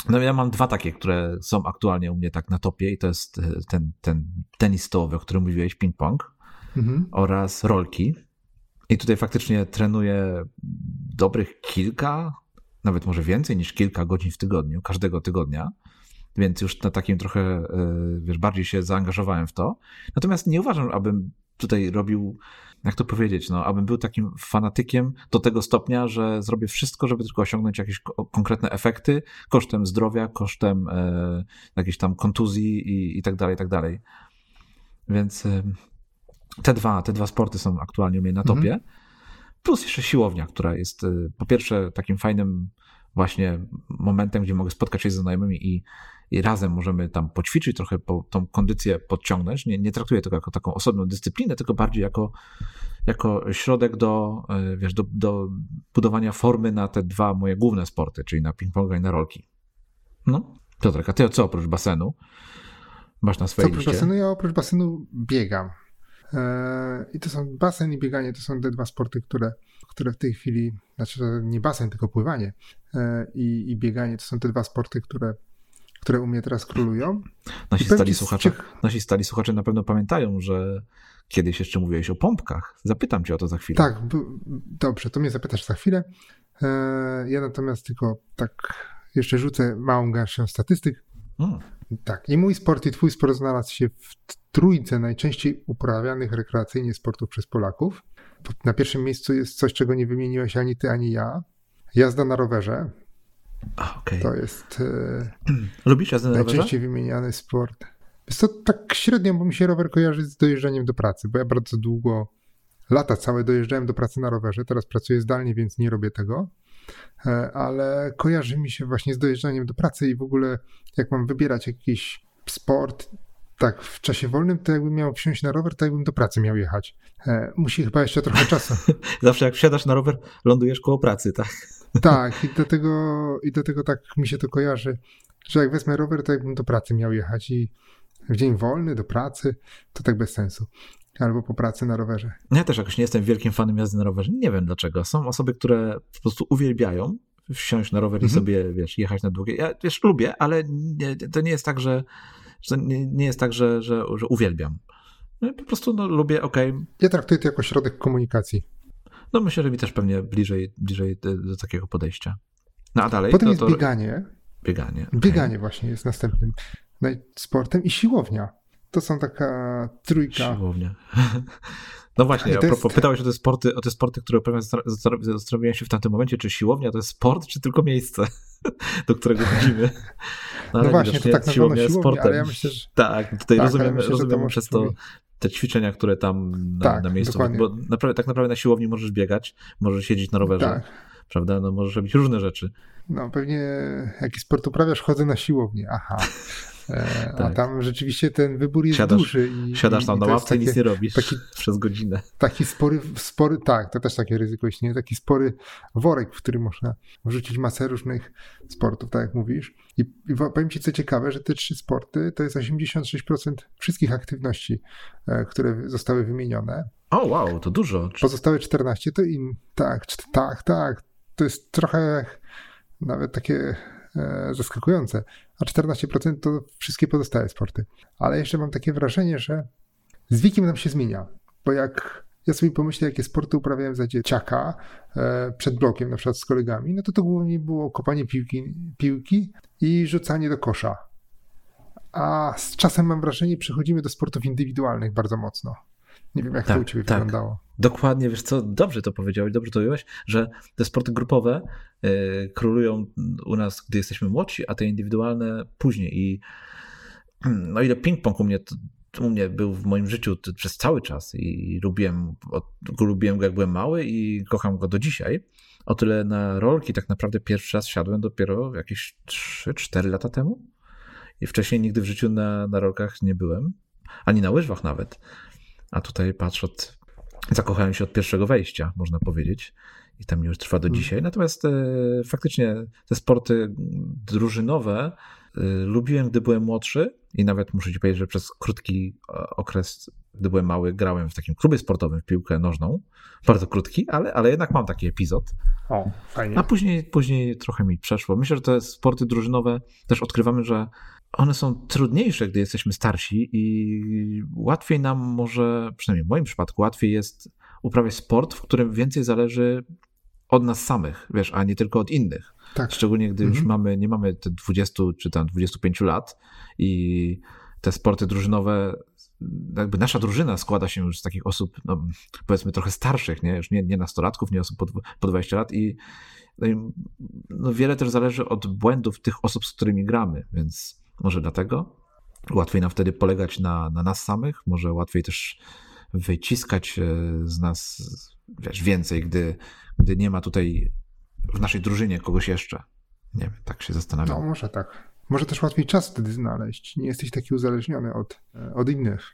No 0.10 0.20
ja 0.20 0.34
mam 0.34 0.52
dwa 0.52 0.68
takie, 0.68 0.92
które 0.92 1.38
są 1.42 1.64
aktualnie 1.64 2.12
u 2.12 2.16
mnie 2.16 2.32
tak 2.32 2.50
na 2.50 2.60
topie 2.60 2.92
i 2.92 2.98
to 2.98 3.08
jest 3.08 3.40
e, 3.40 3.42
ten, 3.70 3.92
ten 4.02 4.28
tenis 4.58 4.84
stołowy, 4.84 5.16
o 5.16 5.20
którym 5.20 5.44
mówiłeś, 5.44 5.76
ping-pong 5.76 6.18
mhm. 6.78 7.06
oraz 7.12 7.64
rolki. 7.64 8.16
I 8.90 8.98
tutaj 8.98 9.18
faktycznie 9.18 9.66
trenuję 9.66 10.46
dobrych 11.16 11.62
kilka, 11.62 12.34
nawet 12.84 13.06
może 13.06 13.24
więcej 13.24 13.58
niż 13.58 13.74
kilka 13.74 14.06
godzin 14.06 14.32
w 14.32 14.38
tygodniu, 14.38 14.82
każdego 14.82 15.22
tygodnia 15.22 15.72
więc 16.38 16.62
już 16.62 16.82
na 16.82 16.92
takim 16.92 17.18
trochę, 17.18 17.42
e, 17.42 17.66
wiesz, 18.20 18.38
bardziej 18.38 18.66
się 18.66 18.84
zaangażowałem 18.84 19.48
w 19.48 19.54
to. 19.54 19.78
Natomiast 20.16 20.48
nie 20.48 20.62
uważam, 20.62 20.92
abym 20.92 21.32
tutaj 21.58 21.92
robił, 21.92 22.38
jak 22.84 22.96
to 22.96 23.06
powiedzieć, 23.06 23.50
no, 23.50 23.66
abym 23.66 23.86
był 23.86 23.98
takim 23.98 24.32
fanatykiem 24.40 25.14
do 25.32 25.40
tego 25.40 25.62
stopnia, 25.62 26.08
że 26.08 26.44
zrobię 26.44 26.68
wszystko, 26.68 27.08
żeby 27.08 27.24
tylko 27.24 27.42
osiągnąć 27.42 27.78
jakieś 27.78 28.02
konkretne 28.32 28.70
efekty 28.70 29.24
kosztem 29.50 29.86
zdrowia, 29.86 30.28
kosztem 30.28 30.90
e, 30.90 31.44
jakiejś 31.76 31.98
tam 31.98 32.16
kontuzji 32.16 32.90
i, 32.90 33.18
i 33.18 33.22
tak 33.22 33.36
dalej, 33.36 33.56
i 33.56 33.58
tak 33.58 33.68
dalej. 33.68 34.00
Więc 35.10 35.46
e, 35.46 35.64
te 36.64 36.74
dwa, 36.74 37.02
te 37.02 37.14
dwa 37.14 37.28
sporty 37.28 37.60
są 37.60 37.80
aktualnie 37.80 38.20
u 38.20 38.22
mnie 38.22 38.34
na 38.34 38.44
topie. 38.44 38.74
Mhm. 38.74 38.80
Plus 39.64 39.84
jeszcze 39.84 40.02
siłownia, 40.02 40.46
która 40.46 40.76
jest 40.76 41.04
e, 41.04 41.10
po 41.38 41.46
pierwsze 41.46 41.92
takim 41.92 42.18
fajnym 42.18 42.70
właśnie 43.16 43.60
momentem, 43.90 44.44
gdzie 44.44 44.54
mogę 44.54 44.72
spotkać 44.72 45.02
się 45.02 45.10
ze 45.10 45.22
znajomymi 45.22 45.68
i 45.68 45.84
i 46.32 46.42
razem 46.42 46.72
możemy 46.72 47.10
tam 47.10 47.30
poćwiczyć, 47.30 47.78
trochę 47.78 48.00
po, 48.00 48.26
tą 48.30 48.48
kondycję 48.48 49.00
podciągnąć. 49.00 49.66
Nie, 49.66 49.78
nie 49.78 49.92
traktuję 49.92 50.22
tego 50.22 50.36
jako 50.36 50.52
taką 50.52 50.74
osobną 50.74 51.06
dyscyplinę, 51.06 51.56
tylko 51.56 51.74
bardziej 51.74 52.04
jako, 52.04 52.32
jako 53.08 53.54
środek 53.54 53.98
do, 53.98 54.44
e, 54.50 54.78
wiesz, 54.78 54.94
do, 54.94 55.04
do 55.14 55.48
budowania 55.94 56.32
formy 56.32 56.72
na 56.72 56.88
te 56.88 57.04
dwa 57.04 57.34
moje 57.34 57.56
główne 57.56 57.86
sporty, 57.86 58.24
czyli 58.24 58.42
na 58.42 58.52
ping-ponga 58.52 58.98
i 58.98 59.02
na 59.02 59.12
rolki. 59.12 59.48
No, 60.28 60.54
Piotrek, 60.82 61.10
a 61.10 61.14
ty 61.14 61.30
co 61.30 61.46
oprócz 61.46 61.68
basenu 61.68 62.14
masz 63.22 63.40
na 63.40 63.48
swojej 63.48 63.72
co 63.72 63.74
oprócz 63.74 63.86
basenu? 63.86 64.14
Ja 64.14 64.30
oprócz 64.30 64.54
basenu 64.54 65.08
biegam. 65.14 65.70
E, 66.34 67.06
I 67.14 67.20
to 67.20 67.30
są 67.30 67.58
basen 67.58 67.94
i 67.94 68.00
bieganie, 68.00 68.34
to 68.34 68.42
są 68.42 68.62
te 68.62 68.72
dwa 68.72 68.86
sporty, 68.86 69.22
które, 69.22 69.54
które 69.90 70.12
w 70.12 70.18
tej 70.18 70.34
chwili, 70.34 70.74
znaczy 70.96 71.20
nie 71.44 71.60
basen, 71.60 71.90
tylko 71.90 72.08
pływanie 72.08 72.54
e, 72.94 73.28
i, 73.34 73.72
i 73.72 73.78
bieganie 73.78 74.18
to 74.18 74.26
są 74.26 74.40
te 74.40 74.50
dwa 74.50 74.64
sporty, 74.64 75.02
które 75.02 75.34
które 76.06 76.22
u 76.22 76.28
mnie 76.28 76.42
teraz 76.42 76.66
królują. 76.66 77.22
Nasi 77.72 77.86
stali, 77.86 78.14
słuchacze, 78.14 78.52
nasi 78.84 79.02
stali 79.02 79.24
słuchacze 79.24 79.54
na 79.54 79.64
pewno 79.64 79.84
pamiętają, 79.84 80.42
że 80.42 80.82
kiedyś 81.28 81.60
jeszcze 81.60 81.80
mówiłeś 81.80 82.10
o 82.10 82.16
pompkach. 82.16 82.76
Zapytam 82.84 83.24
cię 83.24 83.36
o 83.36 83.38
to 83.38 83.48
za 83.48 83.58
chwilę. 83.58 83.78
Tak, 83.78 84.02
dobrze, 84.80 85.10
to 85.10 85.20
mnie 85.20 85.32
zapytasz 85.32 85.66
za 85.66 85.74
chwilę. 85.74 86.04
E, 86.62 86.68
ja 87.30 87.42
natomiast 87.42 87.86
tylko 87.86 88.18
tak 88.36 88.52
jeszcze 89.16 89.38
rzucę 89.38 89.76
małą 89.76 90.12
garścią 90.12 90.48
statystyk. 90.48 91.04
Hmm. 91.38 91.60
Tak, 92.04 92.30
i 92.30 92.38
mój 92.38 92.56
sport 92.56 92.86
i 92.86 92.92
twój 92.92 93.12
sport 93.12 93.34
znalazł 93.34 93.72
się 93.72 93.90
w 93.90 94.16
trójce 94.52 95.00
najczęściej 95.00 95.64
uprawianych 95.68 96.32
rekreacyjnie 96.32 96.94
sportów 96.94 97.30
przez 97.30 97.48
Polaków. 97.48 98.04
Na 98.66 98.74
pierwszym 98.74 99.04
miejscu 99.04 99.34
jest 99.34 99.58
coś, 99.58 99.74
czego 99.74 99.96
nie 99.96 100.08
wymieniłeś 100.08 100.58
ani 100.58 100.76
ty, 100.76 100.90
ani 100.90 101.12
ja. 101.12 101.44
Jazda 101.96 102.26
na 102.26 102.36
rowerze, 102.36 102.90
okay. 103.78 104.20
To 104.20 104.36
jest 104.36 104.82
e, 104.82 105.32
Lubisz 105.90 106.12
jazdę 106.12 106.30
na 106.30 106.36
najczęściej 106.36 106.80
wymieniany 106.80 107.34
sport. 107.34 107.86
Jest 108.28 108.42
to 108.42 108.48
tak 108.48 108.94
średnio, 108.94 109.34
bo 109.34 109.46
mi 109.46 109.54
się 109.54 109.68
rower 109.68 109.90
kojarzy 109.90 110.26
z 110.26 110.38
dojeżdżaniem 110.38 110.86
do 110.86 110.94
pracy, 110.94 111.28
bo 111.28 111.40
ja 111.40 111.46
bardzo 111.46 111.78
długo, 111.78 112.28
lata 112.90 113.18
całe 113.18 113.44
dojeżdżałem 113.44 113.86
do 113.86 113.94
pracy 113.94 114.20
na 114.20 114.30
rowerze. 114.30 114.66
Teraz 114.66 114.86
pracuję 114.86 115.22
zdalnie, 115.22 115.56
więc 115.56 115.78
nie 115.78 115.90
robię 115.90 116.12
tego. 116.12 116.50
E, 117.26 117.52
ale 117.54 118.14
kojarzy 118.18 118.58
mi 118.58 118.72
się 118.72 118.86
właśnie 118.86 119.14
z 119.14 119.18
dojeżdżaniem 119.18 119.66
do 119.66 119.74
pracy 119.74 120.10
i 120.10 120.16
w 120.16 120.22
ogóle 120.22 120.60
jak 120.98 121.12
mam 121.12 121.28
wybierać 121.28 121.68
jakiś 121.68 122.26
sport, 122.50 123.10
tak, 123.58 123.82
w 123.82 124.02
czasie 124.02 124.28
wolnym, 124.28 124.60
to 124.60 124.72
jakbym 124.72 124.94
miał 124.94 125.14
wsiąść 125.14 125.44
na 125.44 125.52
rower, 125.52 125.76
to 125.76 125.86
jakbym 125.86 126.04
do 126.04 126.14
pracy 126.14 126.42
miał 126.42 126.58
jechać. 126.58 126.96
E, 127.28 127.52
musi 127.58 127.84
chyba 127.84 128.02
jeszcze 128.02 128.22
trochę 128.22 128.46
czasu. 128.46 128.94
Zawsze 129.22 129.46
jak 129.46 129.54
wsiadasz 129.54 129.86
na 129.86 129.94
rower, 129.94 130.18
lądujesz 130.46 130.80
koło 130.80 131.00
pracy, 131.00 131.34
tak? 131.34 131.48
Tak, 132.02 132.44
i 132.44 132.50
do, 132.50 132.66
tego, 132.66 133.40
i 133.44 133.52
do 133.52 133.64
tego 133.64 133.84
tak 133.84 134.00
mi 134.18 134.28
się 134.28 134.38
to 134.38 134.50
kojarzy, 134.50 134.98
że 135.48 135.60
jak 135.60 135.72
wezmę 135.72 135.98
rower, 135.98 136.24
to 136.24 136.32
jakbym 136.32 136.56
do 136.56 136.64
pracy 136.64 136.94
miał 136.94 137.14
jechać 137.14 137.52
i 137.52 137.72
w 138.30 138.36
dzień 138.36 138.58
wolny 138.58 138.96
do 138.96 139.04
pracy, 139.04 139.56
to 139.94 140.04
tak 140.04 140.18
bez 140.18 140.34
sensu. 140.34 140.66
Albo 141.20 141.44
po 141.44 141.54
pracy 141.54 141.86
na 141.86 141.98
rowerze. 141.98 142.32
Ja 142.52 142.64
też 142.64 142.78
jakoś 142.78 142.98
nie 142.98 143.02
jestem 143.02 143.24
wielkim 143.24 143.52
fanem 143.52 143.78
jazdy 143.78 143.98
na 143.98 144.04
rowerze. 144.04 144.32
Nie 144.32 144.52
wiem 144.52 144.66
dlaczego. 144.66 145.06
Są 145.06 145.28
osoby, 145.28 145.54
które 145.54 145.94
po 146.14 146.22
prostu 146.22 146.46
uwielbiają 146.50 147.18
wsiąść 147.54 147.92
na 147.92 148.00
rower 148.00 148.24
mhm. 148.24 148.32
i 148.32 148.34
sobie, 148.34 148.74
wiesz, 148.74 148.98
jechać 148.98 149.24
na 149.24 149.32
długie. 149.32 149.56
Ja 149.56 149.74
wiesz, 149.84 150.04
lubię, 150.04 150.42
ale 150.42 150.64
nie, 150.70 151.16
to 151.16 151.42
nie 151.42 151.52
jest 151.52 151.66
tak, 151.66 151.80
że, 151.80 152.04
że 152.62 152.78
nie, 152.78 153.08
nie, 153.08 153.26
jest 153.26 153.40
tak, 153.40 153.54
że, 153.54 153.82
że, 153.82 154.04
że 154.16 154.28
uwielbiam. 154.28 154.78
No 155.42 155.54
po 155.54 155.64
prostu 155.64 155.94
no, 155.94 156.08
lubię, 156.08 156.42
okej. 156.42 156.70
Okay. 156.70 156.86
Ja 157.02 157.10
traktuję 157.10 157.40
to 157.40 157.48
jako 157.48 157.64
środek 157.64 157.98
komunikacji. 157.98 158.64
No 159.34 159.42
myślę, 159.42 159.64
że 159.64 159.72
mi 159.72 159.78
też 159.78 159.92
pewnie 159.92 160.24
bliżej, 160.24 160.74
bliżej 160.78 161.18
do, 161.18 161.38
do 161.38 161.56
takiego 161.58 161.88
podejścia. 161.88 162.36
No 162.96 163.04
a 163.04 163.10
dalej? 163.10 163.32
Potem 163.32 163.48
to, 163.48 163.66
jest 163.66 163.76
bieganie. 163.76 164.26
Bieganie. 164.64 165.08
Okay. 165.08 165.20
Bieganie 165.20 165.60
właśnie 165.60 165.90
jest 165.90 166.06
następnym 166.06 166.52
sportem 167.36 167.84
i 167.84 167.90
siłownia. 167.90 168.50
To 168.96 169.02
są 169.02 169.20
taka 169.20 169.90
trójka. 170.04 170.56
Siłownia. 170.56 170.96
No 172.18 172.26
właśnie, 172.26 172.58
a 172.58 172.60
propos, 172.60 172.84
jest... 172.84 172.96
pytałeś 172.96 173.22
o 173.22 173.24
te 173.24 173.34
sporty, 173.34 173.76
o 173.76 173.82
te 173.82 173.92
sporty, 173.92 174.22
które 174.22 174.42
zastanawiałem 175.22 175.74
się 175.74 175.86
w 175.86 175.90
tamtym 175.90 176.12
momencie, 176.12 176.38
czy 176.38 176.50
siłownia 176.50 176.92
to 176.92 176.98
jest 176.98 177.08
sport, 177.08 177.48
czy 177.48 177.62
tylko 177.62 177.84
miejsce, 177.84 178.28
do 179.08 179.16
którego 179.16 179.46
chodzimy. 179.46 179.90
No, 180.74 180.84
no 180.84 180.90
właśnie, 180.90 181.20
to 181.20 181.30
tak 181.30 181.52
siłownia, 181.52 181.88
siłownia 181.88 182.02
sportem. 182.02 182.26
ale 182.26 182.36
ja 182.36 182.46
myślę, 182.46 182.70
że... 182.70 182.86
Tak, 182.94 183.40
tutaj 183.40 183.58
tak, 183.58 183.66
rozumiem, 183.66 183.96
myślę, 183.96 184.12
rozumiem 184.12 184.48
przez 184.48 184.68
to 184.68 184.90
te 185.40 185.50
ćwiczenia, 185.50 185.92
które 185.92 186.18
tam 186.18 186.52
na, 186.78 186.84
Tak, 186.84 187.04
na 187.04 187.10
miejscu, 187.10 187.34
dokładnie. 187.34 187.58
bo 187.58 187.70
naprawdę, 187.70 188.14
tak 188.14 188.28
naprawdę 188.28 188.50
na 188.50 188.56
siłowni 188.56 188.88
możesz 188.88 189.12
biegać, 189.12 189.56
możesz 189.82 190.06
siedzieć 190.06 190.32
na 190.32 190.40
rowerze, 190.40 190.66
Tak. 190.66 190.84
Prawda? 191.30 191.60
No 191.60 191.72
możesz 191.72 191.96
robić 191.96 192.14
różne 192.14 192.40
rzeczy. 192.40 192.72
No 193.10 193.30
pewnie 193.30 193.60
jaki 194.22 194.40
sport 194.40 194.68
uprawiasz, 194.68 195.02
chodzę 195.02 195.26
na 195.26 195.36
siłownię. 195.36 195.88
Aha. 195.92 196.18
E, 196.90 197.32
A 197.34 197.38
Tak. 197.38 197.54
tam 197.56 197.82
rzeczywiście 197.82 198.32
ten 198.32 198.58
wybór 198.58 198.86
jest 198.86 199.00
Siadasz- 199.00 199.18
duży. 199.18 199.50
I, 199.68 199.76
Siadasz 199.76 200.06
tam 200.06 200.18
i 200.18 200.20
na 200.20 200.26
ławce 200.26 200.56
i 200.56 200.60
nic 200.60 200.68
takie- 200.70 200.80
nie 200.80 200.84
robisz 200.84 201.14
taki- 201.14 201.36
przez 201.56 201.78
godzinę. 201.78 202.22
Taki 202.38 202.66
spory, 202.66 203.00
spory, 203.16 203.58
tak, 203.66 203.92
to 203.94 204.00
też 204.00 204.16
takie 204.16 204.38
ryzyko 204.38 204.68
istnieje, 204.68 204.96
taki 204.96 205.16
spory 205.16 205.54
worek, 205.96 206.36
w 206.36 206.38
który 206.38 206.60
można 206.60 206.96
wrzucić 207.26 207.58
masę 207.58 207.88
różnych 207.88 208.32
sportów, 208.70 209.10
tak 209.10 209.22
jak 209.22 209.34
mówisz. 209.36 209.74
I, 209.98 210.02
i 210.30 210.36
powiem 210.54 210.70
Ci, 210.70 210.80
co 210.80 210.92
ciekawe, 210.92 211.32
że 211.32 211.40
te 211.40 211.54
trzy 211.54 211.76
sporty 211.76 212.32
to 212.32 212.44
jest 212.44 212.56
86% 212.56 213.54
wszystkich 213.80 214.12
aktywności, 214.14 214.82
e, 215.28 215.46
które 215.46 215.90
zostały 215.90 216.24
wymienione. 216.24 216.90
O, 217.10 217.28
wow, 217.28 217.60
to 217.60 217.72
dużo. 217.72 218.10
Pozostałe 218.22 218.60
14 218.60 219.12
to 219.12 219.22
in, 219.22 219.54
tak, 219.76 220.06
tak, 220.34 220.64
tak. 220.64 221.04
To 221.36 221.44
jest 221.44 221.72
trochę 221.72 222.26
nawet 223.02 223.32
takie 223.32 223.76
e, 224.16 224.50
zaskakujące. 224.54 225.24
A 225.60 225.66
14% 225.66 226.40
to 226.40 226.64
wszystkie 226.78 227.08
pozostałe 227.08 227.50
sporty. 227.50 227.86
Ale 228.20 228.38
jeszcze 228.38 228.58
mam 228.58 228.72
takie 228.72 228.94
wrażenie, 228.94 229.40
że 229.40 229.68
z 230.30 230.42
wiekiem 230.42 230.66
nam 230.66 230.76
się 230.76 230.90
zmienia. 230.90 231.26
Bo 231.66 231.72
jak 231.72 232.26
ja 232.48 232.54
sobie 232.54 232.72
pomyślę, 232.72 233.10
jakie 233.10 233.24
sporty 233.24 233.58
uprawiałem 233.58 233.96
za 233.96 234.08
dzieciaka 234.08 234.74
e, 235.16 235.52
przed 235.58 235.76
blokiem, 235.76 236.10
na 236.10 236.16
przykład 236.16 236.38
z 236.38 236.46
kolegami, 236.46 236.94
no 236.94 237.02
to 237.04 237.12
to 237.12 237.24
głównie 237.24 237.60
było 237.60 237.92
kopanie 237.92 238.26
piłki, 238.26 238.76
piłki 238.98 239.54
i 239.82 240.08
rzucanie 240.08 240.50
do 240.50 240.58
kosza. 240.58 240.98
A 242.12 242.54
z 242.58 242.76
czasem 242.76 243.06
mam 243.06 243.22
wrażenie, 243.22 243.58
przechodzimy 243.58 244.02
do 244.02 244.10
sportów 244.10 244.46
indywidualnych 244.46 245.14
bardzo 245.14 245.38
mocno. 245.38 245.76
Nie 246.36 246.44
wiem, 246.44 246.54
jak 246.54 246.68
to 246.68 246.74
Tak, 246.74 246.82
u 246.82 246.86
Ciebie 246.86 247.04
tak. 247.04 247.24
wyglądało. 247.24 247.60
Dokładnie, 247.80 248.30
wiesz 248.30 248.42
co, 248.42 248.62
dobrze 248.62 249.02
to 249.02 249.12
powiedziałeś, 249.12 249.54
dobrze 249.54 249.72
to 249.72 249.80
ująłeś, 249.80 250.06
że 250.26 250.50
te 250.76 250.86
sporty 250.86 251.12
grupowe 251.12 251.62
e, 252.02 252.10
królują 252.48 253.06
u 253.46 253.56
nas, 253.56 253.86
gdy 253.90 253.98
jesteśmy 253.98 254.30
młodsi, 254.30 254.68
a 254.68 254.76
te 254.76 254.86
indywidualne 254.86 255.64
później. 255.78 256.20
I 256.20 256.40
no 257.46 257.82
ile 257.82 257.96
ping-pong 257.96 258.36
u 258.40 258.44
mnie, 258.44 258.60
u 259.20 259.30
mnie 259.30 259.50
był 259.50 259.74
w 259.74 259.86
moim 259.86 260.08
życiu 260.08 260.38
przez 260.56 260.78
cały 260.78 261.02
czas 261.02 261.36
i 261.36 261.80
lubiłem, 261.84 262.36
od, 262.52 262.66
go 262.82 263.06
lubiłem 263.06 263.38
go 263.38 263.46
jak 263.46 263.54
byłem 263.54 263.72
mały 263.72 264.04
i 264.04 264.46
kocham 264.46 264.78
go 264.78 264.88
do 264.88 265.00
dzisiaj. 265.00 265.44
O 265.86 265.96
tyle 265.96 266.24
na 266.24 266.60
rolki 266.60 266.94
tak 266.94 267.10
naprawdę 267.10 267.40
pierwszy 267.40 267.78
raz 267.78 267.88
siadłem 267.88 268.22
dopiero 268.22 268.76
jakieś 268.76 269.16
3-4 269.28 270.10
lata 270.10 270.30
temu. 270.30 270.62
I 271.42 271.48
wcześniej 271.48 271.82
nigdy 271.82 272.02
w 272.02 272.06
życiu 272.06 272.30
na, 272.30 272.68
na 272.68 272.80
rolkach 272.80 273.22
nie 273.22 273.36
byłem, 273.36 273.74
ani 274.26 274.42
na 274.42 274.52
łyżwach 274.52 274.84
nawet. 274.84 275.20
A 275.96 276.02
tutaj 276.02 276.34
patrz 276.34 276.64
od, 276.64 276.98
zakochałem 277.52 277.94
się 277.94 278.04
od 278.04 278.14
pierwszego 278.14 278.48
wejścia, 278.48 278.94
można 278.96 279.20
powiedzieć. 279.20 279.74
I 280.20 280.26
tam 280.26 280.44
już 280.44 280.58
trwa 280.58 280.80
do 280.80 280.88
Mhm. 280.88 281.04
dzisiaj. 281.04 281.22
Natomiast 281.22 281.66
e, 281.66 281.72
faktycznie 282.26 282.76
te 283.10 283.16
sporty 283.16 283.74
drużynowe 284.28 285.12
e, 285.58 285.62
lubiłem, 285.86 286.30
gdy 286.30 286.42
byłem 286.42 286.64
młodszy 286.64 287.16
i 287.34 287.46
nawet 287.46 287.74
muszę 287.74 287.92
ci 287.94 288.00
powiedzieć, 288.00 288.20
że 288.20 288.28
przez 288.28 288.52
krótki 288.60 289.16
e, 289.30 289.50
okres, 289.50 290.10
gdy 290.34 290.50
byłem 290.50 290.66
mały, 290.66 290.94
grałem 290.94 291.30
w 291.30 291.34
takim 291.34 291.56
klubie 291.56 291.78
sportowym 291.78 292.22
w 292.22 292.26
piłkę 292.26 292.60
nożną. 292.60 293.00
Bardzo 293.48 293.68
krótki, 293.68 294.10
ale, 294.10 294.34
ale 294.34 294.50
jednak 294.50 294.72
mam 294.72 294.86
taki 294.86 295.08
epizod. 295.08 295.52
O, 295.90 296.12
fajnie. 296.30 296.58
A 296.58 296.64
później, 296.64 297.04
później 297.04 297.58
trochę 297.58 297.84
mi 297.84 297.98
przeszło. 297.98 298.36
Myślę, 298.36 298.56
że 298.56 298.62
te 298.62 298.82
sporty 298.82 299.26
drużynowe 299.26 299.82
też 300.08 300.24
odkrywamy, 300.24 300.64
że 300.64 300.88
one 301.34 301.54
są 301.54 301.76
trudniejsze, 301.88 302.48
gdy 302.48 302.60
jesteśmy 302.60 302.94
starsi 302.94 303.50
i 303.54 304.44
łatwiej 304.56 305.00
nam 305.00 305.18
może, 305.18 305.92
przynajmniej 305.98 306.26
w 306.26 306.30
moim 306.30 306.44
przypadku, 306.44 306.82
łatwiej 306.82 307.12
jest 307.12 307.50
uprawiać 307.82 308.14
sport, 308.14 308.54
w 308.54 308.62
którym 308.62 308.92
więcej 308.92 309.24
zależy 309.24 309.84
od 310.50 310.64
nas 310.64 310.86
samych, 310.86 311.28
wiesz, 311.34 311.52
a 311.54 311.64
nie 311.64 311.76
tylko 311.76 312.00
od 312.00 312.12
innych. 312.12 312.56
Tak. 312.74 312.92
Szczególnie 312.92 313.30
gdy 313.30 313.44
już 313.44 313.58
Mhm. 313.58 313.68
mamy, 313.68 313.98
nie 313.98 314.08
mamy 314.08 314.34
te 314.34 314.50
20 314.50 315.04
czy 315.20 315.30
tam 315.30 315.48
25 315.48 316.02
lat 316.02 316.38
i 316.78 317.42
te 317.82 317.92
sporty 317.92 318.28
drużynowe, 318.28 318.96
jakby 319.78 319.98
nasza 319.98 320.20
drużyna 320.20 320.58
składa 320.58 320.88
się 320.88 321.02
już 321.02 321.20
z 321.20 321.22
takich 321.22 321.48
osób, 321.48 321.82
no, 321.86 322.08
powiedzmy 322.46 322.72
trochę 322.72 322.92
starszych, 322.92 323.44
nie? 323.44 323.56
już 323.56 323.72
nie, 323.72 323.84
nie 323.84 323.98
nastolatków, 323.98 324.52
nie 324.52 324.62
osób 324.62 324.78
po, 324.78 324.86
po 325.20 325.28
20 325.28 325.56
lat 325.56 325.74
i 325.74 325.96
no, 326.58 326.68
i, 326.68 326.76
no, 327.50 327.74
wiele 327.74 327.96
też 327.96 328.10
zależy 328.10 328.50
od 328.50 328.68
błędów 328.68 329.22
tych 329.22 329.46
osób, 329.46 329.66
z 329.66 329.74
którymi 329.74 330.06
gramy, 330.06 330.46
więc 330.54 331.05
może 331.24 331.42
dlatego 331.42 331.96
łatwiej 332.52 332.82
nam 332.82 332.92
wtedy 332.92 333.14
polegać 333.14 333.60
na, 333.60 333.90
na 333.90 334.04
nas 334.04 334.24
samych, 334.24 334.68
może 334.68 334.94
łatwiej 334.94 335.24
też 335.24 335.60
wyciskać 336.14 337.00
e, 337.00 337.04
z 337.44 337.60
nas 337.60 338.02
wiesz, 338.60 338.84
więcej, 338.84 339.22
gdy, 339.22 339.56
gdy 340.00 340.16
nie 340.16 340.30
ma 340.30 340.42
tutaj 340.42 340.92
w 341.54 341.60
naszej 341.60 341.82
drużynie 341.82 342.20
kogoś 342.20 342.48
jeszcze. 342.48 342.84
Nie 343.34 343.42
wiem, 343.42 343.54
tak 343.66 343.84
się 343.84 343.94
No, 343.94 344.00
zastanawiam. 344.00 344.46
może 344.46 344.70
tak. 344.70 345.16
Może 345.30 345.46
też 345.46 345.62
łatwiej 345.62 345.86
czas 345.86 346.10
wtedy 346.10 346.32
znaleźć. 346.32 346.98
Nie 346.98 347.08
jesteś 347.08 347.32
taki 347.32 347.54
uzależniony 347.56 348.14
od, 348.14 348.42
e, 348.56 348.74
od 348.74 348.90
innych. 348.90 349.32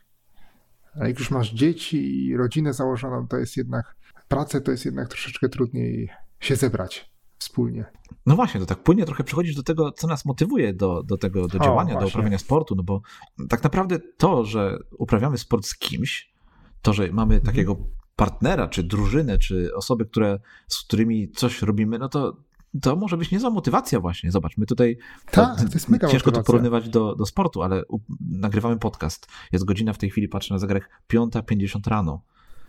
Ale 0.96 1.10
jak 1.10 1.20
już 1.20 1.32
masz 1.32 1.54
dzieci 1.54 2.26
i 2.26 2.38
rodzinę 2.38 2.74
założoną, 2.74 3.28
to 3.28 3.38
jest 3.38 3.58
jednak, 3.58 3.96
pracę 4.28 4.62
to 4.62 4.72
jest 4.72 4.86
jednak 4.86 5.08
troszeczkę 5.08 5.50
trudniej 5.50 6.10
się 6.40 6.56
zebrać 6.56 7.11
wspólnie. 7.42 7.86
No 8.26 8.36
właśnie, 8.36 8.60
to 8.60 8.66
tak 8.66 8.84
płynnie 8.84 9.06
trochę 9.06 9.24
przechodzisz 9.24 9.56
do 9.56 9.64
tego, 9.64 9.92
co 9.92 10.08
nas 10.08 10.26
motywuje 10.26 10.74
do, 10.74 11.04
do 11.04 11.18
tego, 11.18 11.48
do 11.48 11.58
O, 11.60 11.64
działania, 11.64 11.94
do 11.94 12.00
właśnie. 12.00 12.10
uprawiania 12.10 12.38
sportu, 12.38 12.76
no 12.76 12.84
bo 12.84 13.02
tak 13.50 13.64
naprawdę 13.64 14.00
to, 14.18 14.46
że 14.46 14.78
uprawiamy 14.98 15.38
sport 15.38 15.66
z 15.66 15.78
kimś, 15.78 16.34
to, 16.82 16.94
że 16.94 17.04
mamy 17.12 17.36
Mhm. 17.36 17.42
takiego 17.54 17.76
partnera, 18.16 18.68
czy 18.68 18.84
drużynę, 18.84 19.38
czy 19.38 19.76
osoby, 19.76 20.06
które, 20.06 20.40
z 20.68 20.84
którymi 20.84 21.32
coś 21.32 21.62
robimy, 21.62 22.00
no 22.00 22.10
to 22.10 22.38
to 22.82 22.96
może 22.96 23.18
być 23.18 23.32
niezła 23.32 23.50
motywacja 23.50 24.00
właśnie. 24.00 24.32
Zobacz, 24.32 24.58
my 24.58 24.66
tutaj 24.66 24.98
Tak, 25.32 25.58
to 25.58 25.64
jest 25.74 25.90
mega 25.90 26.08
ciężko 26.08 26.32
to 26.32 26.38
motywacja. 26.38 26.48
porównywać 26.48 26.90
do, 26.90 27.16
do 27.16 27.26
sportu, 27.26 27.62
ale 27.64 27.86
u, 27.86 28.00
nagrywamy 28.30 28.78
podcast. 28.80 29.28
Jest 29.52 29.66
godzina 29.66 29.94
w 29.94 29.98
tej 29.98 30.10
chwili, 30.10 30.28
patrzę 30.28 30.54
na 30.54 30.58
zegarek, 30.58 30.90
5.50 31.14 31.88
rano. 31.88 32.22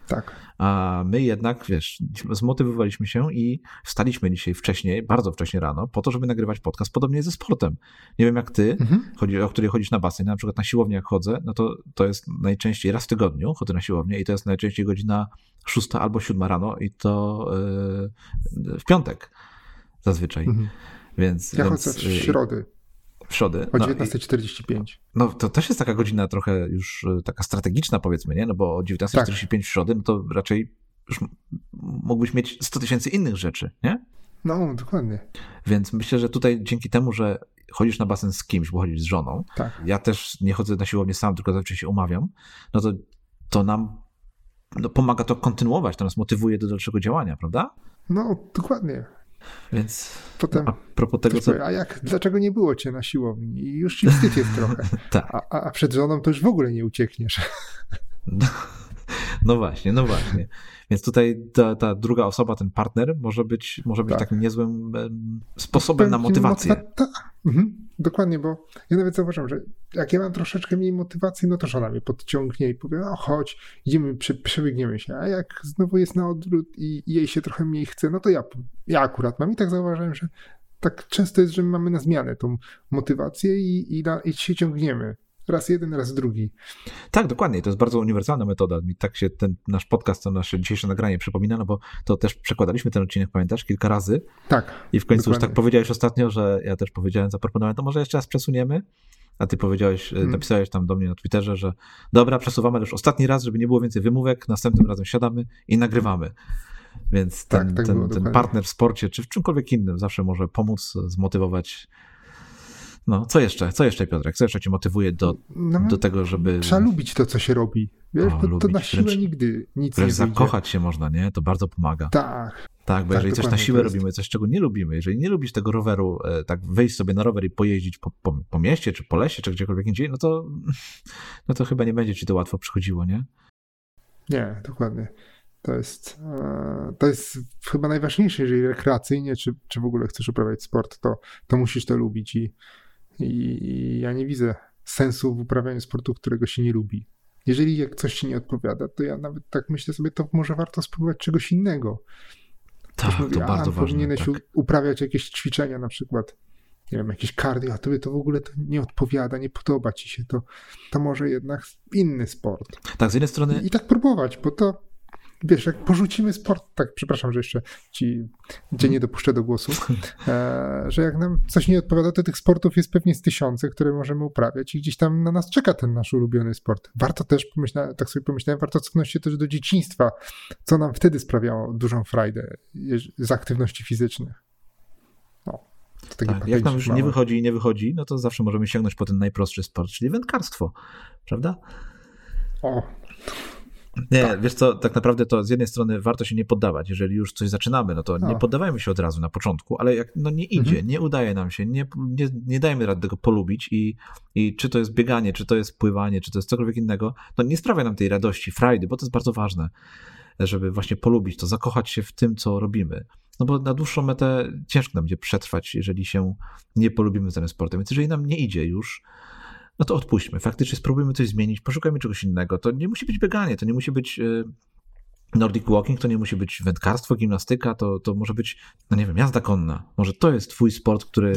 Tak. 0.07 0.37
A 0.59 1.03
my 1.07 1.23
jednak, 1.23 1.65
wiesz, 1.67 2.03
zmotywowaliśmy 2.31 3.07
się 3.07 3.33
i 3.33 3.61
wstaliśmy 3.85 4.31
dzisiaj 4.31 4.55
wcześniej, 4.55 5.03
bardzo 5.03 5.33
wcześnie 5.33 5.61
rano, 5.61 5.89
po 5.89 6.03
to, 6.03 6.11
żeby 6.11 6.27
nagrywać 6.27 6.61
podcast. 6.61 6.93
Podobnie 6.93 7.17
jest 7.17 7.27
ze 7.29 7.33
sportem. 7.33 7.77
Nie 8.19 8.25
wiem 8.27 8.37
jak 8.37 8.51
ty, 8.51 8.77
Mhm. 8.81 9.05
chodzi, 9.17 9.41
o 9.41 9.49
której 9.49 9.71
chodzisz 9.71 9.91
na 9.91 9.99
basen, 9.99 10.27
na 10.27 10.37
przykład 10.37 10.57
na 10.57 10.65
siłownię 10.65 10.97
jak 10.97 11.05
chodzę, 11.05 11.39
no 11.45 11.55
to 11.55 11.77
to 11.95 12.07
jest 12.07 12.25
najczęściej 12.43 12.93
raz 12.93 13.05
w 13.05 13.07
tygodniu 13.07 13.55
chodzę 13.55 13.75
na 13.75 13.81
siłownię 13.81 14.19
i 14.21 14.25
to 14.25 14.33
jest 14.33 14.47
najczęściej 14.47 14.87
godzina 14.87 15.27
6 15.67 15.95
albo 15.95 16.21
7 16.21 16.43
rano 16.43 16.77
i 16.77 16.91
to 16.91 17.47
yy, 18.57 18.79
w 18.79 18.85
piątek 18.85 19.31
zazwyczaj. 20.01 20.45
Mhm. 20.45 20.69
Więc, 21.19 21.53
Ja 21.53 21.65
więc 21.65 21.85
chodzę 21.85 22.01
w 22.01 22.03
yy, 22.03 22.65
środę. 23.35 23.67
o 23.73 23.79
No, 23.79 23.89
i- 23.89 23.95
19.45. 23.95 24.83
no 25.15 25.29
to 25.29 25.49
też 25.49 25.69
jest 25.69 25.79
taka 25.79 25.95
godzina 25.95 26.29
trochę 26.29 26.69
już 26.69 27.05
e, 27.19 27.23
taka 27.23 27.43
strategiczna 27.43 27.99
powiedzmy, 28.01 28.35
nie? 28.35 28.47
No 28.47 28.55
bo 28.55 28.77
o 28.77 28.81
19.45 28.83 29.63
w 29.63 29.67
środę, 29.67 29.95
no 29.95 30.03
to 30.03 30.25
raczej 30.35 30.75
już 31.09 31.21
mógłbyś 31.83 32.35
mieć 32.35 32.59
100 32.67 32.81
tysięcy 32.81 33.11
innych 33.11 33.37
rzeczy, 33.37 33.71
nie? 33.83 34.05
No, 34.45 34.75
dokładnie. 34.75 35.19
Więc 35.67 35.93
myślę, 35.93 36.19
że 36.19 36.29
tutaj 36.29 36.61
dzięki 36.63 36.91
temu, 36.91 37.13
że 37.13 37.39
chodzisz 37.73 37.99
na 37.99 38.07
basen 38.07 38.33
z 38.33 38.45
kimś, 38.45 38.71
bo 38.71 38.81
chodzisz 38.81 39.01
z 39.01 39.05
żoną, 39.05 39.45
Tak. 39.57 39.83
ja 39.87 39.99
też 39.99 40.41
nie 40.41 40.53
chodzę 40.53 40.77
na 40.77 40.87
siłownię 40.87 41.15
sam, 41.15 41.35
tylko 41.35 41.53
zawsze 41.53 41.77
się 41.77 41.89
umawiam, 41.89 42.29
no 42.75 42.81
to 42.81 42.93
to 43.51 43.65
nam 43.65 44.03
no, 44.77 44.89
pomaga 44.89 45.25
to 45.25 45.37
kontynuować, 45.37 45.97
to 45.97 46.05
nas 46.05 46.17
motywuje 46.17 46.59
do 46.59 46.69
dalszego 46.69 47.01
działania, 47.01 47.37
prawda? 47.37 47.75
No, 48.09 48.37
dokładnie. 48.55 49.05
Więc 49.73 50.19
Potem 50.39 50.69
a 50.69 50.73
propos 50.95 51.21
tego, 51.21 51.41
co... 51.41 51.51
powie, 51.53 51.65
a 51.65 51.71
jak, 51.71 52.01
dlaczego 52.03 52.39
nie 52.39 52.53
było 52.53 52.75
cię 52.75 52.93
na 52.93 53.03
siłowni? 53.03 53.61
I 53.61 53.73
już 53.79 53.97
ci 54.01 54.11
wstyd 54.11 54.37
jest 54.37 54.55
trochę. 54.55 54.77
Tak. 55.11 55.29
A, 55.35 55.61
a, 55.61 55.71
przed 55.71 55.93
żoną 55.93 56.21
to 56.21 56.31
już 56.31 56.41
w 56.41 56.47
ogóle 56.47 56.73
nie 56.73 56.85
uciekniesz. 56.87 57.41
No, 58.27 58.47
no 59.45 59.57
właśnie, 59.57 59.93
no 59.93 60.07
właśnie. 60.07 60.49
Więc 60.91 61.03
tutaj 61.03 61.43
ta, 61.55 61.77
ta 61.77 61.95
druga 61.95 62.25
osoba, 62.25 62.57
ten 62.57 62.71
partner, 62.71 63.17
może 63.21 63.45
być, 63.45 63.83
może 63.85 64.05
być 64.05 64.11
Tak. 64.11 64.19
takim 64.19 64.41
niezłym 64.41 64.97
em, 64.97 65.41
sposobem 65.57 66.11
na 66.11 66.19
motywację. 66.19 66.73
motywa- 66.73 66.95
tak. 66.97 67.09
Mhm, 67.47 67.82
dokładnie, 68.03 68.39
bo 68.39 68.67
ja 68.91 68.97
nawet 68.97 69.15
zauważam, 69.15 69.49
że 69.49 69.61
jak 69.95 70.13
ja 70.13 70.19
mam 70.19 70.33
troszeczkę 70.33 70.77
mniej 70.77 70.93
motywacji, 70.93 71.49
no 71.49 71.57
to 71.57 71.67
żona 71.67 71.89
mnie 71.89 72.01
podciągnie 72.01 72.69
i 72.69 72.75
powie, 72.75 72.99
no 72.99 73.17
chodź, 73.17 73.59
idziemy, 73.85 74.15
prze, 74.15 74.35
przebiegniemy 74.35 74.99
się. 74.99 75.15
A 75.17 75.29
jak 75.29 75.61
znowu 75.63 75.99
jest 75.99 76.17
na 76.17 76.29
odwrót 76.29 76.67
i, 76.77 77.03
jej 77.07 77.27
się 77.27 77.43
trochę 77.43 77.65
mniej 77.65 77.87
chce, 77.87 78.11
no 78.11 78.21
to 78.21 78.31
ja, 78.31 78.45
ja 78.87 79.01
akurat 79.01 79.39
mam 79.39 79.53
i 79.53 79.57
tak 79.57 79.71
zauważyłem, 79.71 80.15
że 80.15 80.29
tak 80.81 81.09
często 81.09 81.41
jest, 81.41 81.53
że 81.53 81.63
my 81.63 81.69
mamy 81.69 81.91
na 81.91 81.99
zmianę 81.99 82.37
tą 82.37 82.59
motywację 82.91 83.61
i, 83.61 83.99
i, 83.99 84.05
i 84.25 84.33
się 84.33 84.55
ciągniemy. 84.55 85.17
Raz 85.53 85.69
jeden, 85.69 85.95
raz 85.95 86.15
drugi. 86.15 86.51
Tak, 87.11 87.27
dokładnie. 87.27 87.63
To 87.63 87.71
jest 87.71 87.79
bardzo 87.79 87.99
uniwersalna 87.99 88.45
metoda. 88.45 88.81
Mi 88.81 88.97
tak 88.97 89.17
się 89.17 89.31
ten 89.31 89.55
nasz 89.69 89.87
podcast, 89.87 90.23
to 90.23 90.31
nasze 90.31 90.61
dzisiejsze 90.61 90.89
nagranie 90.89 91.19
przypomina, 91.19 91.57
no 91.57 91.65
bo 91.65 91.79
to 92.05 92.17
też 92.17 92.35
przekładaliśmy 92.35 92.91
ten 92.91 93.03
odcinek, 93.03 93.31
pamiętasz, 93.31 93.65
kilka 93.65 93.89
razy 93.89 94.23
Tak. 94.49 94.73
i 94.93 95.01
w 95.01 95.07
końcu 95.07 95.31
już 95.31 95.37
Dokładnie. 95.37 95.49
tak 95.49 95.55
powiedziałeś 95.57 95.91
ostatnio, 95.91 96.31
że 96.31 96.61
ja 96.65 96.77
też 96.77 96.91
powiedziałem, 96.91 97.31
zaproponowałem, 97.31 97.77
to 97.77 97.83
może 97.83 98.01
jeszcze 98.01 98.19
raz 98.19 98.27
przesuniemy 98.27 98.83
a 99.39 99.47
ty 99.47 99.57
powiedziałeś, 99.57 100.11
Hmm. 100.11 100.31
napisałeś 100.31 100.71
tam 100.71 100.87
do 100.87 100.97
mnie 100.97 101.09
na 101.09 101.15
Twitterze, 101.15 101.57
że 101.57 101.73
dobra, 102.13 102.39
przesuwamy 102.39 102.79
już 102.79 102.95
ostatni 102.95 103.27
raz, 103.27 103.43
żeby 103.43 103.59
nie 103.59 103.67
było 103.67 103.81
więcej 103.81 104.03
wymówek, 104.03 104.49
następnym 104.49 104.87
razem 104.87 105.05
siadamy 105.05 105.45
i 105.69 105.79
nagrywamy. 105.79 106.31
Więc 107.13 107.47
Tak, 107.47 107.67
ten, 107.67 107.75
tak 107.77 107.87
ten, 107.87 107.95
było, 107.95 108.09
ten 108.09 108.15
dokładnie. 108.15 108.33
partner 108.35 108.65
w 108.65 108.69
sporcie, 108.69 109.11
czy 109.11 109.23
w 109.23 109.29
czymkolwiek 109.29 109.73
innym 109.73 109.99
zawsze 109.99 110.23
może 110.23 110.49
pomóc, 110.49 110.95
zmotywować. 111.07 111.89
No, 113.07 113.27
co 113.27 113.41
jeszcze? 113.41 113.73
Co 113.73 113.85
jeszcze, 113.85 114.07
Piotrek? 114.07 114.37
Co 114.37 114.45
jeszcze 114.45 114.61
cię 114.61 114.71
motywuje 114.71 115.13
do, 115.13 115.37
No, 115.57 115.81
do 115.81 115.99
tego, 115.99 116.25
żeby 116.25 116.61
Trzeba 116.61 116.81
lubić 116.81 117.15
to, 117.15 117.27
co 117.27 117.39
się 117.39 117.55
robi. 117.55 117.91
Wiesz, 118.15 118.33
O, 118.33 118.41
to 118.41 118.47
lubić, 118.47 118.73
na 118.73 118.83
siłę 118.83 119.03
wręcz- 119.03 119.19
nigdy 119.19 119.67
nic 119.77 119.99
nie 119.99 120.11
zakochać 120.11 120.69
się 120.69 120.81
można, 120.81 121.09
nie? 121.09 121.33
To 121.33 121.43
bardzo 121.43 121.69
pomaga. 121.69 122.09
Tak, 122.09 122.69
Tak, 122.85 123.07
bo 123.07 123.15
Tak, 123.15 123.25
jeżeli 123.25 123.43
coś 123.43 123.51
na 123.51 123.59
siłę 123.59 123.79
to 123.79 123.85
robimy, 123.85 124.13
coś 124.13 124.29
czego 124.29 124.47
nie 124.47 124.61
lubimy, 124.61 124.95
jeżeli 124.95 125.19
nie 125.19 125.29
lubisz 125.29 125.53
tego 125.53 125.73
roweru, 125.73 126.19
e, 126.25 126.45
tak 126.45 126.67
wejść 126.67 126.97
sobie 126.97 127.15
na 127.15 127.23
rower 127.23 127.45
i 127.45 127.51
pojeździć 127.51 127.99
po, 127.99 128.11
po, 128.23 128.39
po 128.51 128.59
mieście, 128.59 128.93
czy 128.93 129.05
po 129.05 129.17
lesie, 129.17 129.43
czy 129.43 129.51
gdziekolwiek 129.51 129.87
indziej, 129.87 130.11
no 130.11 130.17
to, 130.19 130.45
no 131.49 131.55
to 131.55 131.65
chyba 131.65 131.85
nie 131.85 131.95
będzie 131.95 132.15
ci 132.15 132.27
to 132.27 132.35
łatwo 132.35 132.59
przychodziło, 132.59 133.05
nie? 133.05 133.25
nie, 134.31 134.61
dokładnie. 134.65 135.09
To 135.63 135.75
jest, 135.75 136.21
e, 136.41 136.93
to 136.99 137.07
jest 137.07 137.39
chyba 137.71 137.89
najważniejsze, 137.89 138.43
jeżeli 138.43 138.67
rekreacyjnie, 138.67 139.37
czy, 139.37 139.55
czy 139.69 139.81
w 139.81 139.85
ogóle 139.85 140.07
chcesz 140.07 140.29
uprawiać 140.29 140.63
sport, 140.63 140.99
to, 141.01 141.21
to 141.47 141.57
musisz 141.57 141.85
to 141.87 141.97
lubić 141.97 142.37
i, 142.37 142.55
i, 143.25 143.65
i 143.65 144.01
ja 144.01 144.13
nie 144.13 144.27
widzę 144.27 144.55
sensu 144.85 145.35
w 145.35 145.41
uprawianiu 145.41 145.81
sportu, 145.81 146.15
którego 146.15 146.47
się 146.47 146.63
nie 146.63 146.73
lubi. 146.73 147.07
Jeżeli 147.47 147.77
jak 147.77 147.95
coś 147.95 148.15
ci 148.15 148.27
nie 148.27 148.37
odpowiada, 148.37 148.89
to 148.89 149.03
ja 149.03 149.19
nawet 149.19 149.43
tak 149.51 149.71
myślę 149.71 149.95
sobie, 149.95 150.11
to 150.11 150.29
może 150.33 150.55
warto 150.55 150.83
spróbować 150.83 151.17
czegoś 151.19 151.53
innego. 151.53 152.03
Tak, 152.97 153.19
mówi, 153.19 153.35
to 153.35 153.41
bardzo 153.41 153.73
ważne. 153.73 153.81
powinieneś 153.83 154.21
Tak. 154.21 154.29
uprawiać 154.55 155.01
jakieś 155.01 155.31
ćwiczenia, 155.31 155.79
na 155.79 155.89
przykład, 155.89 156.37
nie 156.93 156.99
wiem, 156.99 157.09
jakieś 157.09 157.35
cardio, 157.35 157.73
a 157.75 157.79
tobie 157.79 157.99
to 157.99 158.11
w 158.11 158.17
ogóle 158.17 158.41
to 158.41 158.53
nie 158.69 158.81
odpowiada, 158.81 159.39
nie 159.39 159.51
podoba 159.51 159.93
ci 159.93 160.09
się 160.09 160.25
to, 160.25 160.43
to 160.91 161.01
może 161.01 161.31
jednak 161.31 161.63
inny 161.93 162.27
sport. 162.27 162.97
tak, 162.99 163.11
z 163.11 163.15
jednej 163.15 163.29
strony, 163.29 163.61
I, 163.63 163.67
I 163.67 163.71
tak 163.71 163.87
próbować, 163.87 164.39
bo 164.39 164.51
to, 164.51 164.83
wiesz, 165.45 165.67
jak 165.67 165.77
porzucimy 165.77 166.33
sport, 166.33 166.65
tak, 166.75 166.95
przepraszam, 166.95 167.33
że 167.33 167.39
jeszcze 167.39 167.63
ci, 167.91 168.29
cię 168.79 168.89
nie 168.89 169.01
dopuszczę 169.01 169.33
do 169.33 169.45
głosu, 169.45 169.73
e, 170.29 170.85
że 170.89 171.03
jak 171.03 171.19
nam 171.19 171.39
coś 171.49 171.69
nie 171.69 171.79
odpowiada, 171.79 172.13
to 172.13 172.23
tych 172.23 172.37
sportów 172.37 172.77
jest 172.77 172.93
pewnie 172.93 173.15
z 173.15 173.23
tysiące, 173.23 173.69
które 173.69 173.93
możemy 173.93 174.25
uprawiać 174.25 174.75
i 174.75 174.79
gdzieś 174.79 174.97
tam 174.97 175.23
na 175.23 175.33
nas 175.33 175.51
czeka 175.51 175.75
ten 175.75 175.95
nasz 175.95 176.13
ulubiony 176.13 176.55
sport. 176.55 176.91
Warto 176.97 177.25
też, 177.25 177.47
pomyślałem, 177.55 177.95
tak 177.95 178.11
sobie 178.11 178.25
pomyślałem, 178.25 178.61
warto 178.61 178.81
cofnąć 178.81 179.11
się 179.11 179.21
też 179.21 179.37
do 179.37 179.49
dzieciństwa, 179.49 180.11
co 180.65 180.79
nam 180.79 180.95
wtedy 180.95 181.19
sprawiało 181.19 181.73
dużą 181.73 182.05
frajdę 182.05 182.57
z 183.19 183.33
aktywności 183.33 183.85
fizycznych. 183.85 184.45
No, 185.47 185.59
tak, 186.17 186.49
jak 186.49 186.65
nam 186.65 186.75
już 186.75 186.89
nie 186.89 187.05
wychodzi 187.05 187.39
i 187.39 187.43
nie 187.43 187.53
wychodzi, 187.53 187.95
no 187.95 188.05
to 188.05 188.19
zawsze 188.19 188.43
możemy 188.43 188.67
sięgnąć 188.67 188.95
po 188.95 189.05
ten 189.05 189.19
najprostszy 189.19 189.63
sport, 189.63 189.91
czyli 189.91 190.11
wędkarstwo, 190.11 190.73
prawda? 191.27 191.57
O, 192.63 192.83
Nie, 194.11 194.23
Tak. 194.23 194.41
wiesz 194.41 194.55
co, 194.55 194.75
tak 194.75 194.95
naprawdę 194.95 195.27
to 195.27 195.45
z 195.45 195.51
jednej 195.51 195.67
strony 195.69 196.01
warto 196.01 196.25
się 196.25 196.35
nie 196.35 196.45
poddawać. 196.45 196.91
Jeżeli 196.91 197.15
już 197.15 197.33
coś 197.33 197.49
zaczynamy, 197.49 197.95
no 197.95 198.03
to 198.03 198.19
nie 198.19 198.27
No. 198.27 198.39
poddawajmy 198.39 198.81
się 198.81 198.91
od 198.91 198.99
razu 198.99 199.21
na 199.21 199.29
początku, 199.29 199.77
ale 199.81 199.95
jak 199.95 200.09
no 200.17 200.31
nie 200.31 200.45
idzie, 200.45 200.71
Mhm. 200.71 200.87
nie 200.87 201.01
udaje 201.01 201.35
nam 201.35 201.51
się, 201.51 201.67
nie, 201.67 201.87
nie, 201.97 202.29
nie 202.47 202.61
dajemy 202.61 202.87
rady 202.87 203.01
tego 203.01 203.17
polubić 203.17 203.69
i, 203.73 203.97
i 204.35 204.57
czy 204.57 204.69
to 204.69 204.79
jest 204.79 204.95
bieganie, 204.95 205.33
czy 205.33 205.47
to 205.47 205.57
jest 205.57 205.79
pływanie, 205.79 206.21
czy 206.21 206.31
to 206.31 206.39
jest 206.39 206.49
cokolwiek 206.49 206.77
innego, 206.77 207.15
no 207.39 207.45
nie 207.45 207.57
sprawia 207.57 207.85
nam 207.85 207.97
tej 207.97 208.09
radości, 208.09 208.51
frajdy, 208.51 208.87
bo 208.87 208.97
to 208.97 209.05
jest 209.07 209.13
bardzo 209.13 209.33
ważne, 209.33 209.69
żeby 210.39 210.71
właśnie 210.71 210.97
polubić 210.97 211.37
to, 211.37 211.47
zakochać 211.47 211.91
się 211.91 212.03
w 212.03 212.13
tym, 212.13 212.37
co 212.37 212.61
robimy. 212.61 213.05
No 213.41 213.47
bo 213.47 213.59
na 213.59 213.75
dłuższą 213.75 214.03
metę 214.03 214.53
ciężko 214.69 214.91
nam 214.95 215.05
będzie 215.05 215.17
przetrwać, 215.17 215.75
jeżeli 215.75 216.05
się 216.05 216.35
nie 216.77 216.91
polubimy 216.91 217.31
danym 217.31 217.49
sportem. 217.49 217.81
Więc 217.81 217.91
jeżeli 217.91 218.09
nam 218.09 218.27
nie 218.27 218.37
idzie 218.37 218.65
już, 218.65 219.03
no 219.83 219.87
to 219.87 219.95
odpuśćmy. 219.95 220.41
Faktycznie 220.41 220.79
spróbujmy 220.79 221.13
coś 221.13 221.29
zmienić, 221.29 221.61
poszukajmy 221.61 221.99
czegoś 221.99 222.25
innego. 222.25 222.59
To 222.59 222.71
nie 222.71 222.89
musi 222.89 223.07
być 223.07 223.19
bieganie, 223.19 223.57
to 223.57 223.67
nie 223.67 223.73
musi 223.73 223.93
być 223.93 224.19
y, 224.19 224.45
Nordic 225.35 225.65
walking, 225.69 226.01
to 226.01 226.09
nie 226.09 226.19
musi 226.19 226.37
być 226.37 226.63
wędkarstwo, 226.65 227.15
gimnastyka, 227.17 227.75
to, 227.75 227.99
to 227.99 228.15
może 228.15 228.35
być, 228.35 228.59
no 228.91 228.97
nie 228.97 229.07
wiem, 229.07 229.17
jazda 229.17 229.41
konna. 229.41 229.85
Może 229.97 230.13
to 230.13 230.33
jest 230.33 230.51
twój 230.51 230.71
sport, 230.71 231.05
który, 231.05 231.33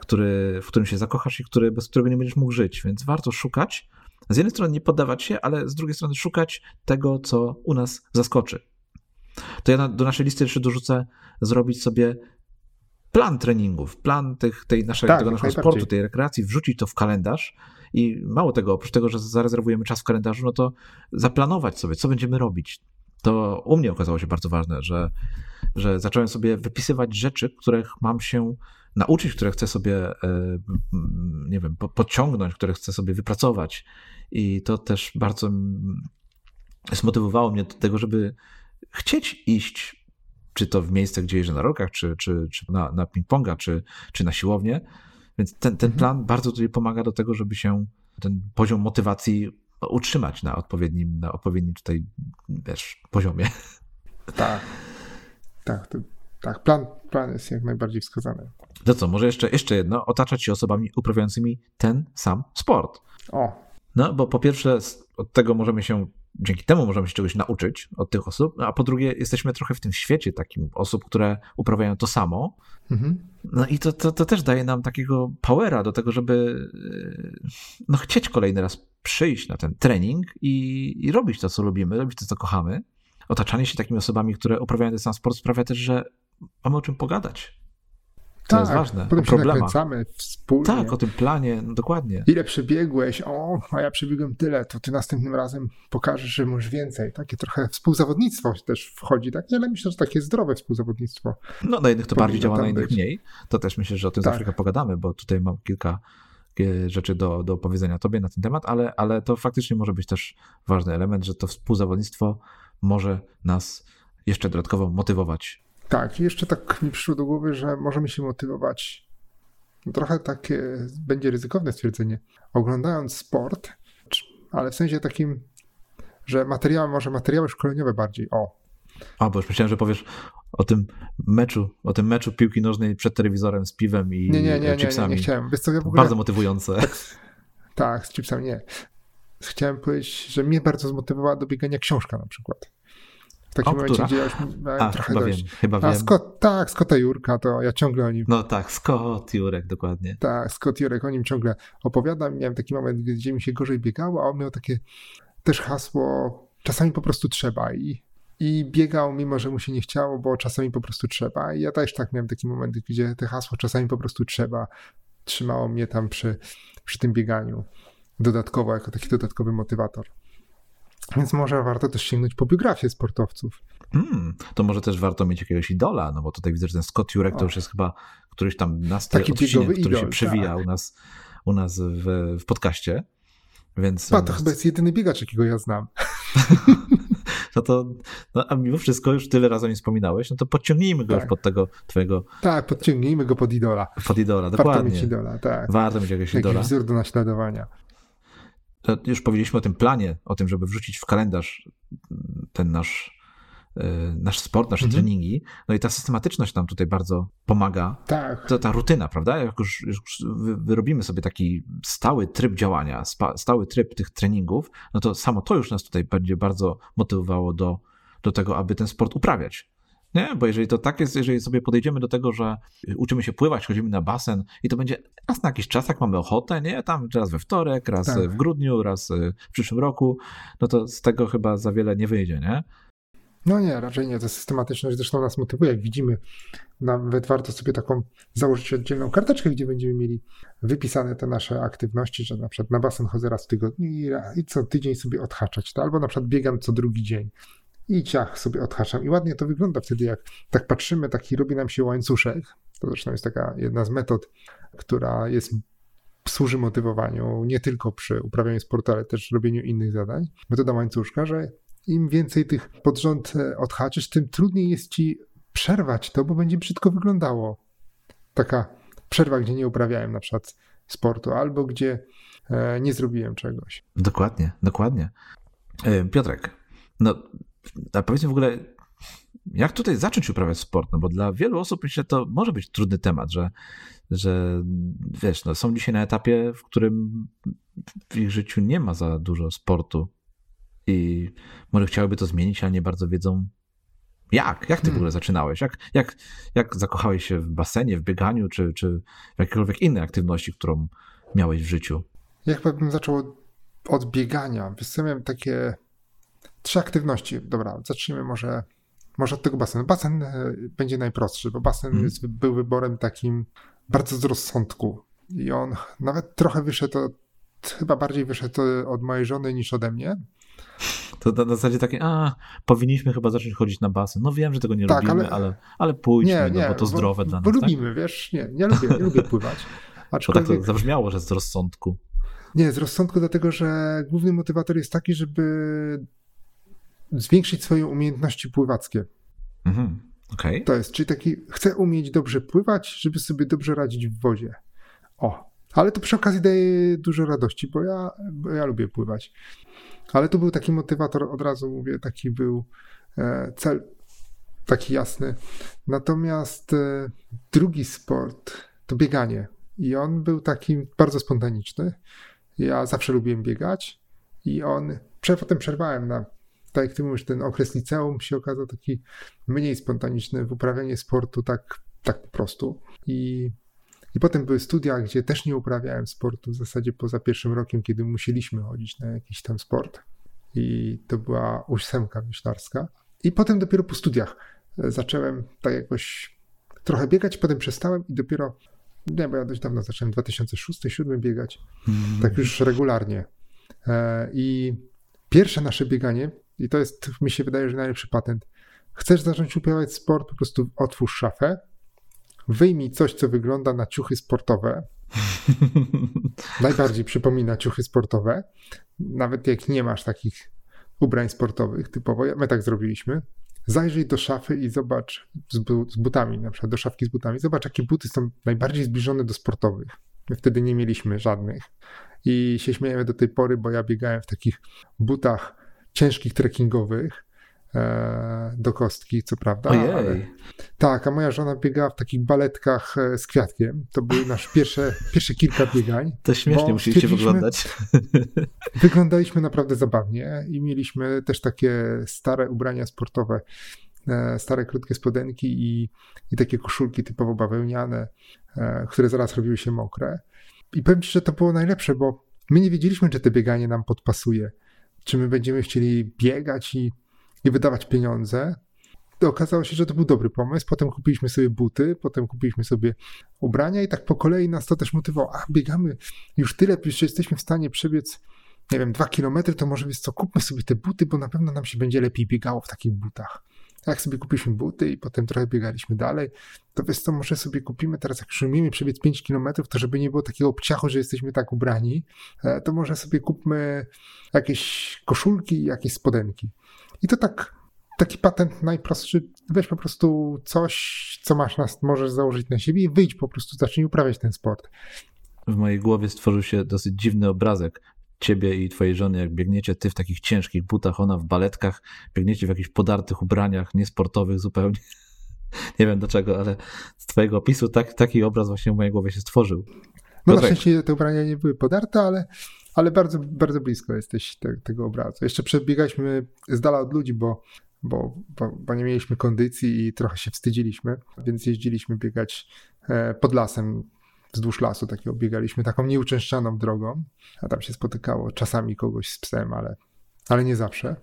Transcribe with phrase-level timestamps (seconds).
[0.00, 2.82] który, w którym się zakochasz i który, bez którego nie będziesz mógł żyć.
[2.84, 3.88] Więc warto szukać.
[4.30, 8.02] Z jednej strony nie poddawać się, ale z drugiej strony szukać tego, co u nas
[8.12, 8.58] zaskoczy.
[9.62, 11.06] To ja na, do naszej listy jeszcze dorzucę
[11.40, 12.16] zrobić sobie
[13.12, 16.94] plan treningów, plan tych, tej naszej, Tak, tego naszego sportu, tej rekreacji, wrzucić to w
[16.94, 17.56] kalendarz
[17.92, 20.72] i mało tego, oprócz tego, że zarezerwujemy czas w kalendarzu, no to
[21.12, 22.80] zaplanować sobie, co będziemy robić.
[23.22, 25.10] To u mnie okazało się bardzo ważne, że,
[25.76, 28.54] że zacząłem sobie wypisywać rzeczy, których mam się
[28.96, 30.58] nauczyć, które chcę sobie, e,
[31.48, 33.84] nie wiem, po- podciągnąć, które chcę sobie wypracować.
[34.30, 35.50] I to też bardzo
[36.92, 38.34] zmotywowało mnie do tego, żeby
[38.90, 40.06] chcieć iść,
[40.54, 43.82] czy to w miejsce, gdzie jeżdżę na rolkach, czy, czy, czy na, na ping-ponga, czy,
[44.12, 44.80] czy na siłownię.
[45.38, 45.98] Więc ten, ten Mhm.
[45.98, 47.86] plan bardzo tutaj pomaga do tego, żeby się
[48.20, 49.48] ten poziom motywacji
[49.90, 52.04] utrzymać na odpowiednim, na odpowiednim tutaj,
[52.48, 53.46] wiesz, poziomie.
[54.36, 54.60] Tak,
[55.64, 55.98] tak, to,
[56.40, 58.50] tak, plan, plan jest jak najbardziej wskazany.
[58.84, 63.00] To co, może jeszcze, jeszcze jedno, otaczać się osobami uprawiającymi ten sam sport.
[63.32, 63.62] O,
[63.96, 64.78] No, bo po pierwsze,
[65.16, 68.72] od tego możemy się, dzięki temu możemy się czegoś nauczyć od tych osób, no, a
[68.72, 72.56] po drugie, jesteśmy trochę w tym świecie takim osób, które uprawiają to samo.
[72.90, 73.18] mhm.
[73.44, 77.50] No i to, to, to też daje nam takiego powera do tego, żeby yy,
[77.88, 82.18] no, chcieć kolejny raz przyjść na ten trening i, i robić to, co lubimy, robić
[82.18, 82.82] to, co kochamy.
[83.28, 86.04] Otaczanie się takimi osobami, które uprawiają ten sam sport sprawia też, że
[86.64, 87.61] mamy o czym pogadać.
[88.48, 89.06] To jest ważne.
[89.10, 90.64] Potem o się nakręcamy wspólnie.
[90.64, 92.24] Tak, o tym planie, no, dokładnie.
[92.26, 93.22] Ile przebiegłeś?
[93.26, 97.12] O, a ja przebiegłem tyle, to ty następnym razem pokażesz, że możesz więcej.
[97.12, 99.44] Takie trochę współzawodnictwo też wchodzi, tak?
[99.52, 101.34] Ale myślę, że takie zdrowe współzawodnictwo.
[101.62, 102.92] No, na jednych to bardziej działa, na innych być.
[102.92, 103.20] mniej.
[103.48, 104.32] To też myślę, że o tym Tak.
[104.32, 105.98] za chwilkę pogadamy, bo tutaj mam kilka
[106.60, 110.06] e, rzeczy do, do powiedzenia tobie na ten temat, ale, ale to faktycznie może być
[110.06, 110.34] też
[110.68, 112.38] ważny element, że to współzawodnictwo
[112.82, 113.86] może nas
[114.26, 115.62] jeszcze dodatkowo motywować.
[115.92, 119.08] Tak, jeszcze tak mi przyszło do głowy, że możemy się motywować.
[119.86, 120.62] No Trochę takie
[121.06, 122.18] będzie ryzykowne stwierdzenie.
[122.52, 123.72] Oglądając sport,
[124.52, 125.40] ale w sensie takim,
[126.26, 128.28] że materiały, może materiały szkoleniowe bardziej.
[128.30, 128.56] O,
[129.18, 130.04] A, bo już myślałem, że powiesz
[130.52, 130.86] o tym
[131.26, 134.68] meczu, o tym meczu piłki nożnej przed telewizorem z piwem i nie, nie, nie, nie,
[134.68, 135.14] nie, chipsami.
[135.14, 135.50] nie chciałem.
[135.50, 136.02] Wiesz co, ja w ogóle...
[136.02, 136.80] Bardzo motywujące.
[137.74, 138.60] Tak, z chipsami nie.
[139.42, 142.70] Chciałem powiedzieć, że mnie bardzo zmotywowała do biegania książka na przykład.
[143.52, 145.42] W takim O, momencie, gdzie ja już miałem A, trochę chyba dość.
[145.42, 145.94] wiem, chyba A wiem.
[145.94, 150.16] Scott, tak, Scotta Jurka, to ja ciągle o nim, No tak, Scott Jurek, dokładnie.
[150.20, 152.38] tak, Scott Jurek, o nim ciągle opowiadam.
[152.38, 154.78] Miałem taki moment, gdzie mi się gorzej biegało, a on miał takie
[155.42, 158.02] też hasło, czasami po prostu trzeba i,
[158.40, 161.54] i biegał, mimo że mu się nie chciało, bo czasami po prostu trzeba.
[161.54, 164.66] I ja też tak miałem taki moment, gdzie te hasło czasami po prostu trzeba
[165.24, 166.38] trzymało mnie tam przy,
[166.84, 167.64] przy tym bieganiu
[168.20, 170.06] dodatkowo, jako taki dodatkowy motywator.
[171.16, 173.62] Więc może warto też sięgnąć po biografię sportowców.
[173.92, 177.14] Hmm, to może też warto mieć jakiegoś idola, no bo tutaj widzę, że ten Scott
[177.14, 177.92] Jurek to już jest chyba
[178.30, 180.64] któryś tam następny odcinek, który idol, się przewija tak.
[180.64, 180.96] u nas,
[181.44, 183.04] u nas w, w podcaście.
[183.76, 185.86] Więc, Pa, to chyba jest jedyny biegacz, jakiego ja znam.
[187.56, 187.86] no to,
[188.34, 191.22] no, a mimo wszystko już tyle razy o nim wspominałeś, no to podciągnijmy go tak.
[191.22, 192.24] już pod tego twojego...
[192.40, 193.86] Tak, podciągnijmy go pod idola.
[194.06, 194.72] Pod idola, dokładnie.
[194.72, 195.72] Warto mieć idola, tak.
[195.72, 196.54] Warto mieć jakiegoś idola.
[196.54, 197.66] Jakiś wzór do naśladowania.
[198.82, 201.68] To już powiedzieliśmy o tym planie, o tym, żeby wrzucić w kalendarz
[202.52, 203.22] ten nasz
[203.76, 205.04] E, nasz sport, nasze mhm.
[205.04, 205.42] treningi.
[205.68, 207.96] No i ta systematyczność nam tutaj bardzo pomaga.
[208.06, 208.48] Tak.
[208.48, 209.38] To ta rutyna, prawda?
[209.38, 210.00] Jak już, już
[210.56, 213.02] wyrobimy sobie taki stały tryb działania,
[213.36, 217.78] stały tryb tych treningów, no to samo to już nas tutaj będzie bardzo motywowało do,
[218.22, 219.71] do tego, aby ten sport uprawiać.
[220.14, 222.56] Nie, bo jeżeli to tak jest, jeżeli sobie podejdziemy do tego, że
[222.96, 224.96] uczymy się pływać, chodzimy na basen i to będzie
[225.28, 226.82] raz na jakiś czas, jak mamy ochotę, nie?
[226.82, 228.30] Tam raz we wtorek, raz tak.
[228.30, 229.08] w grudniu, raz
[229.48, 230.18] w przyszłym roku,
[230.60, 232.62] no to z tego chyba za wiele nie wyjdzie, nie?
[233.46, 234.18] No nie, raczej nie.
[234.18, 235.70] Ta systematyczność zresztą nas motywuje.
[235.70, 236.18] Jak widzimy,
[236.80, 238.02] nawet warto sobie taką
[238.34, 240.22] założyć oddzielną karteczkę, gdzie będziemy mieli
[240.62, 244.44] wypisane te nasze aktywności, że na przykład na basen chodzę raz w tygodniu i, i
[244.44, 245.72] co tydzień sobie odhaczać.
[245.72, 247.30] To albo na przykład biegam co drugi dzień
[247.98, 249.04] i ciach sobie odhaczam.
[249.04, 252.44] I ładnie to wygląda wtedy, jak tak patrzymy, taki robi nam się łańcuszek.
[252.80, 254.30] To zresztą jest taka jedna z metod,
[254.76, 255.54] która jest
[256.28, 260.24] służy motywowaniu nie tylko przy uprawianiu sportu, ale też robieniu innych zadań.
[260.50, 261.48] Metoda łańcuszka, że
[261.86, 265.18] im więcej tych pod rząd e, odhaczysz, tym trudniej jest ci
[265.52, 267.64] przerwać to, bo będzie brzydko wyglądało.
[268.34, 268.66] Taka
[269.08, 272.06] przerwa, gdzie nie uprawiałem na przykład sportu, albo gdzie
[272.50, 273.84] e, nie zrobiłem czegoś.
[273.96, 275.10] Dokładnie, dokładnie.
[275.84, 276.50] E, Piotrek,
[277.00, 277.14] no
[277.92, 278.58] a powiedzmy w ogóle,
[279.46, 280.92] jak tutaj zacząć uprawiać sport?
[280.92, 283.50] No bo dla wielu osób myślę, to może być trudny temat, że,
[284.10, 284.62] że
[285.22, 287.26] wiesz, no, są dzisiaj na etapie, w którym
[288.10, 290.08] w ich życiu nie ma za dużo sportu
[290.86, 291.28] i
[291.72, 293.46] może chciałyby to zmienić, ale nie bardzo wiedzą
[294.32, 294.68] jak.
[294.68, 295.10] Jak ty w ogóle hmm.
[295.10, 295.60] zaczynałeś?
[295.60, 296.16] Jak, jak,
[296.54, 299.02] jak zakochałeś się w basenie, w bieganiu, czy, czy
[299.36, 300.88] w jakiejkolwiek innej aktywności, którą
[301.34, 302.02] miałeś w życiu?
[302.46, 303.36] Ja chyba bym zaczął
[303.88, 304.74] od biegania.
[304.78, 305.74] Wiesz miałem takie
[306.62, 307.40] trzy aktywności.
[307.42, 308.62] Dobra, zacznijmy może,
[309.18, 309.84] może od tego basenu.
[309.84, 312.04] Basen e, będzie najprostszy, bo basen hmm.
[312.04, 313.46] jest, był wyborem takim
[313.88, 315.02] bardzo z rozsądku.
[315.28, 317.12] I on nawet trochę wyszedł, od,
[317.78, 320.16] chyba bardziej wyszedł od mojej żony niż ode mnie.
[321.18, 322.34] To na zasadzie takie, a
[322.66, 324.22] powinniśmy chyba zacząć chodzić na basen.
[324.22, 326.74] No wiem, że tego nie tak, lubimy, ale, ale, ale pójdźmy, nie, no, nie, bo
[326.74, 327.44] to zdrowe bo, dla nas.
[327.44, 327.70] Bo tak?
[327.70, 329.56] lubimy, wiesz, nie, nie lubię, nie lubię pływać.
[330.10, 330.44] Aczkolwiek...
[330.44, 331.96] Bo tak to zabrzmiało, że z rozsądku.
[332.54, 336.06] Nie, z rozsądku dlatego, że główny motywator jest taki, żeby
[337.12, 339.04] zwiększyć swoje umiejętności pływackie.
[339.64, 340.00] Mhm,
[340.32, 340.60] okay.
[340.60, 344.54] To jest, czyli taki, chcę umieć dobrze pływać, żeby sobie dobrze radzić w wozie.
[345.18, 349.32] O, ale to przy okazji daje dużo radości, bo ja, bo ja lubię pływać.
[350.12, 352.64] Ale to był taki motywator, od razu mówię, taki był
[353.18, 353.82] e, cel,
[354.66, 355.34] taki jasny.
[355.86, 357.10] Natomiast e,
[357.52, 358.52] drugi sport
[358.86, 359.48] to bieganie.
[359.78, 361.92] I on był taki bardzo spontaniczny.
[362.58, 364.00] Ja zawsze lubiłem biegać
[364.44, 364.98] i on,
[365.40, 366.24] potem przerwałem na,
[366.72, 369.02] tak jak ty mówisz, ten okres liceum się okazał taki
[369.46, 372.80] mniej spontaniczny w uprawianiu sportu tak, tak po prostu.
[373.06, 373.50] I
[374.14, 378.04] i potem były studia, gdzie też nie uprawiałem sportu, w zasadzie poza pierwszym rokiem, kiedy
[378.04, 380.00] musieliśmy chodzić na jakiś tam sport.
[380.54, 382.88] I to była ósemka myślarska.
[383.24, 384.36] I potem dopiero po studiach
[384.78, 386.36] zacząłem tak jakoś
[386.84, 388.56] trochę biegać, potem przestałem i dopiero,
[389.06, 391.58] nie, bo ja dość dawno zacząłem, 2006-2007 biegać,
[391.88, 392.20] mm.
[392.22, 393.24] tak już regularnie.
[393.86, 394.74] E, I
[395.28, 396.30] pierwsze nasze bieganie,
[396.62, 398.46] i to jest, mi się wydaje, że najlepszy patent,
[398.92, 401.58] chcesz zacząć uprawiać sport, po prostu otwórz szafę,
[402.48, 404.82] wyjmij coś, co wygląda na ciuchy sportowe.
[406.60, 408.44] Najbardziej przypomina ciuchy sportowe.
[408.98, 410.50] Nawet jak nie masz takich
[411.00, 413.22] ubrań sportowych typowo, my tak zrobiliśmy.
[413.66, 417.38] Zajrzyj do szafy i zobacz z, bu z butami, na przykład do szafki z butami.
[417.38, 419.88] Zobacz, jakie buty są najbardziej zbliżone do sportowych.
[420.30, 421.62] My wtedy nie mieliśmy żadnych.
[422.24, 424.60] I się śmiejemy do tej pory, bo ja biegałem w takich
[424.98, 425.61] butach
[425.92, 427.24] ciężkich trekkingowych
[427.74, 429.70] E, do kostki, co prawda.
[429.70, 429.90] Ojej.
[429.90, 430.26] Ale,
[430.78, 433.86] tak, a moja żona biegała w takich baletkach e, z kwiatkiem.
[433.92, 436.12] To były nasze pierwsze, pierwsze kilka biegań.
[436.22, 437.68] To śmiesznie musieliście wyglądać.
[438.82, 443.40] Wyglądaliśmy naprawdę zabawnie i mieliśmy też takie stare ubrania sportowe,
[444.08, 445.90] e, stare krótkie spodenki i,
[446.32, 448.08] i takie koszulki typowo bawełniane,
[448.88, 450.18] które zaraz robiły się mokre.
[450.72, 453.84] I powiem Ci, że to było najlepsze, bo my nie wiedzieliśmy, czy to bieganie nam
[453.84, 454.50] podpasuje.
[455.04, 456.92] Czy my będziemy chcieli biegać i
[457.44, 458.54] i wydawać pieniądze,
[459.20, 460.66] okazało się, że to był dobry pomysł.
[460.68, 462.94] Potem kupiliśmy sobie buty, potem kupiliśmy sobie
[463.40, 465.36] ubrania i tak po kolei nas to też motywowało.
[465.36, 465.96] A biegamy
[466.36, 468.20] już tyle, już jesteśmy w stanie przebiec,
[468.72, 471.52] nie wiem, dwa kilometry, to może więc co, kupmy sobie te buty, bo na pewno
[471.52, 473.44] nam się będzie lepiej biegało w takich butach.
[473.86, 476.30] Jak sobie kupiliśmy buty i potem trochę biegaliśmy dalej,
[476.74, 479.98] to wiesz co, może sobie kupimy teraz, jak już umiemy przebiec 5 kilometrów, to żeby
[480.00, 482.04] nie było takiego obciachu, że jesteśmy tak ubrani,
[482.44, 483.86] e, to może sobie kupmy
[484.32, 486.50] jakieś koszulki, jakieś spodenki.
[487.02, 487.54] I to tak
[487.98, 493.14] taki patent najprostszy, weź po prostu coś, co masz możesz założyć na siebie i wyjdź
[493.14, 494.68] po prostu, zacznij uprawiać ten sport.
[495.46, 497.80] W mojej głowie stworzył się dosyć dziwny obrazek
[498.22, 501.82] ciebie i twojej żony, jak biegniecie, ty w takich ciężkich butach, ona w baletkach,
[502.14, 504.80] biegniecie w jakichś podartych ubraniach, niesportowych zupełnie.
[505.78, 506.56] Nie wiem dlaczego, ale
[506.96, 509.64] z twojego opisu tak, taki obraz właśnie w mojej głowie się stworzył.
[510.26, 512.26] No na szczęście te ubrania nie były podarte, ale,
[512.74, 515.18] ale bardzo, bardzo blisko jesteś te, tego obrazu.
[515.22, 517.42] Jeszcze przebiegaliśmy z dala od ludzi, bo
[517.82, 522.48] bo, bo, bo, nie mieliśmy kondycji i trochę się wstydziliśmy, więc jeździliśmy biegać
[522.88, 523.82] e, pod lasem,
[524.32, 527.02] wzdłuż lasu takiego biegaliśmy taką nieuczęszczaną drogą,
[527.42, 529.76] a tam się spotykało czasami kogoś z psem, ale,
[530.28, 530.96] ale nie zawsze.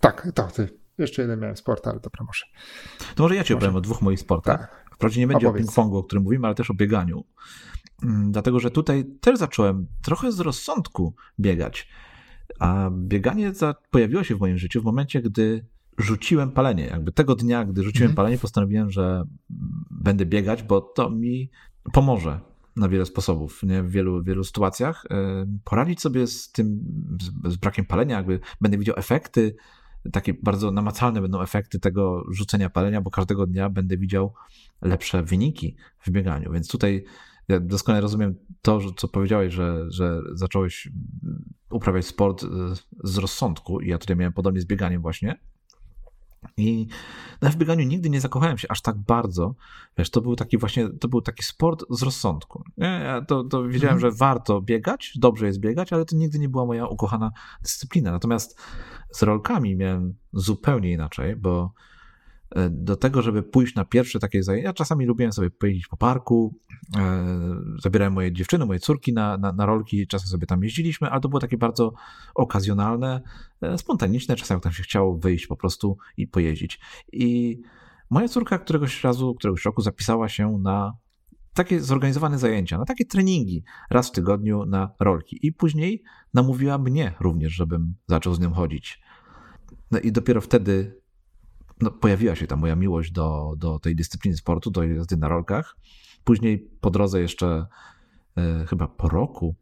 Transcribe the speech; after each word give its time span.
Tak, 0.00 0.28
to 0.34 0.42
ty. 0.42 0.80
Jeszcze 0.98 1.22
jeden 1.22 1.40
miałem 1.40 1.56
sport, 1.56 1.86
ale 1.86 2.00
dobra, 2.00 2.24
może. 2.26 2.46
To 3.14 3.22
może 3.22 3.34
ja 3.34 3.44
ci 3.44 3.54
opowiem 3.54 3.76
o 3.76 3.80
dwóch 3.80 4.02
moich 4.02 4.20
sportach. 4.20 4.60
Tak. 4.60 4.94
Wprawdzie 4.94 5.20
nie 5.20 5.26
będzie 5.26 5.48
Opowiedz. 5.48 5.68
o 5.68 5.72
ping-pongu, 5.72 5.98
o 5.98 6.02
którym 6.02 6.24
mówimy, 6.24 6.46
ale 6.46 6.54
też 6.54 6.70
o 6.70 6.74
bieganiu. 6.74 7.24
Mm, 8.02 8.32
dlatego, 8.32 8.60
że 8.60 8.70
tutaj 8.70 9.04
też 9.20 9.38
zacząłem 9.38 9.86
trochę 10.02 10.32
z 10.32 10.40
rozsądku 10.40 11.14
biegać. 11.40 11.88
A 12.58 12.90
bieganie 12.92 13.52
pojawiło 13.90 14.24
się 14.24 14.36
w 14.36 14.40
moim 14.40 14.58
życiu 14.58 14.80
w 14.80 14.84
momencie, 14.84 15.22
gdy 15.22 15.66
rzuciłem 15.98 16.50
palenie. 16.50 16.86
Jakby 16.86 17.12
tego 17.12 17.34
dnia, 17.34 17.64
gdy 17.64 17.82
rzuciłem 17.82 18.10
mhm. 18.10 18.16
palenie, 18.16 18.38
postanowiłem, 18.38 18.90
że 18.90 19.24
będę 19.90 20.26
biegać, 20.26 20.62
bo 20.62 20.80
to 20.80 21.10
mi 21.10 21.50
pomoże 21.92 22.40
na 22.76 22.88
wiele 22.88 23.06
sposobów, 23.06 23.62
nie? 23.62 23.82
w 23.82 23.90
wielu, 23.90 24.22
wielu 24.22 24.44
sytuacjach. 24.44 25.04
E, 25.10 25.46
poradzić 25.64 26.00
sobie 26.00 26.26
z 26.26 26.52
tym, 26.52 26.84
z, 27.20 27.52
z 27.52 27.56
brakiem 27.56 27.84
palenia, 27.84 28.16
jakby 28.16 28.40
będę 28.60 28.78
widział 28.78 28.94
efekty, 28.98 29.56
takie 30.12 30.34
bardzo 30.34 30.70
namacalne 30.70 31.20
będą 31.20 31.42
efekty 31.42 31.80
tego 31.80 32.24
rzucenia 32.30 32.70
palenia, 32.70 33.00
bo 33.00 33.10
każdego 33.10 33.46
dnia 33.46 33.70
będę 33.70 33.96
widział 33.96 34.34
lepsze 34.82 35.22
wyniki 35.22 35.76
w 36.00 36.10
bieganiu. 36.10 36.52
Więc 36.52 36.68
tutaj 36.68 37.04
ja 37.48 37.60
doskonale 37.60 38.00
rozumiem 38.00 38.34
to, 38.62 38.92
co 38.96 39.08
powiedziałeś, 39.08 39.54
że, 39.54 39.90
że 39.90 40.20
zacząłeś 40.32 40.88
uprawiać 41.70 42.06
sport 42.06 42.44
e, 42.44 42.46
z 43.04 43.18
rozsądku 43.18 43.80
i 43.80 43.88
ja 43.88 43.98
tutaj 43.98 44.16
miałem 44.16 44.32
podobnie 44.32 44.60
z 44.60 44.66
bieganiem 44.66 45.02
właśnie. 45.02 45.38
I 46.56 46.86
na 47.42 47.50
wbieganiu 47.50 47.86
nigdy 47.86 48.10
nie 48.10 48.20
zakochałem 48.20 48.58
się 48.58 48.68
aż 48.70 48.82
tak 48.82 48.98
bardzo. 48.98 49.54
Wiesz, 49.98 50.10
to 50.10 50.20
był 50.20 50.36
taki 50.36 50.58
właśnie, 50.58 50.88
to 50.88 51.08
był 51.08 51.22
taki 51.22 51.42
sport 51.42 51.84
z 51.90 52.02
rozsądku. 52.02 52.64
Ja 52.76 53.24
to, 53.28 53.44
to 53.44 53.68
wiedziałem, 53.68 53.96
mhm. 53.96 54.12
że 54.12 54.18
warto 54.18 54.60
biegać, 54.60 55.12
dobrze 55.18 55.46
jest 55.46 55.60
biegać, 55.60 55.92
ale 55.92 56.04
to 56.04 56.16
nigdy 56.16 56.38
nie 56.38 56.48
była 56.48 56.66
moja 56.66 56.86
ukochana 56.86 57.30
dyscyplina. 57.62 58.12
Natomiast 58.12 58.60
z 59.10 59.22
rolkami 59.22 59.76
miałem 59.76 60.14
zupełnie 60.32 60.92
inaczej, 60.92 61.36
bo 61.36 61.72
do 62.70 62.96
tego, 62.96 63.22
żeby 63.22 63.42
pójść 63.42 63.74
na 63.74 63.84
pierwsze 63.84 64.18
takie 64.18 64.42
zajęcia. 64.42 64.72
Czasami 64.72 65.06
lubiłem 65.06 65.32
sobie 65.32 65.50
pojeździć 65.50 65.86
po 65.86 65.96
parku, 65.96 66.54
e, 66.96 67.26
zabierałem 67.82 68.12
moje 68.12 68.32
dziewczyny, 68.32 68.66
moje 68.66 68.80
córki 68.80 69.12
na, 69.12 69.38
na, 69.38 69.52
na 69.52 69.66
rolki, 69.66 70.06
czasem 70.06 70.28
sobie 70.28 70.46
tam 70.46 70.64
jeździliśmy, 70.64 71.10
ale 71.10 71.20
to 71.20 71.28
było 71.28 71.40
takie 71.40 71.56
bardzo 71.56 71.92
okazjonalne, 72.34 73.20
e, 73.62 73.78
spontaniczne, 73.78 74.36
czasem 74.36 74.60
tam 74.60 74.72
się 74.72 74.82
chciało 74.82 75.18
wyjść 75.18 75.46
po 75.46 75.56
prostu 75.56 75.96
i 76.16 76.26
pojeździć. 76.26 76.80
I 77.12 77.60
moja 78.10 78.28
córka 78.28 78.58
któregoś 78.58 79.04
razu, 79.04 79.34
któregoś 79.34 79.64
roku 79.64 79.82
zapisała 79.82 80.28
się 80.28 80.58
na 80.62 80.92
takie 81.54 81.80
zorganizowane 81.80 82.38
zajęcia, 82.38 82.78
na 82.78 82.84
takie 82.84 83.04
treningi 83.04 83.64
raz 83.90 84.08
w 84.08 84.12
tygodniu 84.12 84.66
na 84.66 84.90
rolki. 85.00 85.38
I 85.42 85.52
później 85.52 86.02
namówiła 86.34 86.78
mnie 86.78 87.14
również, 87.20 87.52
żebym 87.52 87.94
zaczął 88.06 88.34
z 88.34 88.40
nią 88.40 88.52
chodzić. 88.52 89.00
No 89.90 89.98
i 89.98 90.12
dopiero 90.12 90.40
wtedy 90.40 90.99
no, 91.80 91.90
pojawiła 91.90 92.36
się 92.36 92.46
ta 92.46 92.56
moja 92.56 92.76
miłość 92.76 93.12
do, 93.12 93.54
do 93.56 93.78
tej 93.78 93.96
dyscypliny 93.96 94.36
sportu, 94.36 94.70
do 94.70 94.82
jazdy 94.82 95.16
na 95.16 95.28
rolkach. 95.28 95.76
Później 96.24 96.70
po 96.80 96.90
drodze 96.90 97.20
jeszcze 97.20 97.66
e, 98.36 98.66
chyba 98.68 98.88
po 98.88 99.08
roku 99.08 99.56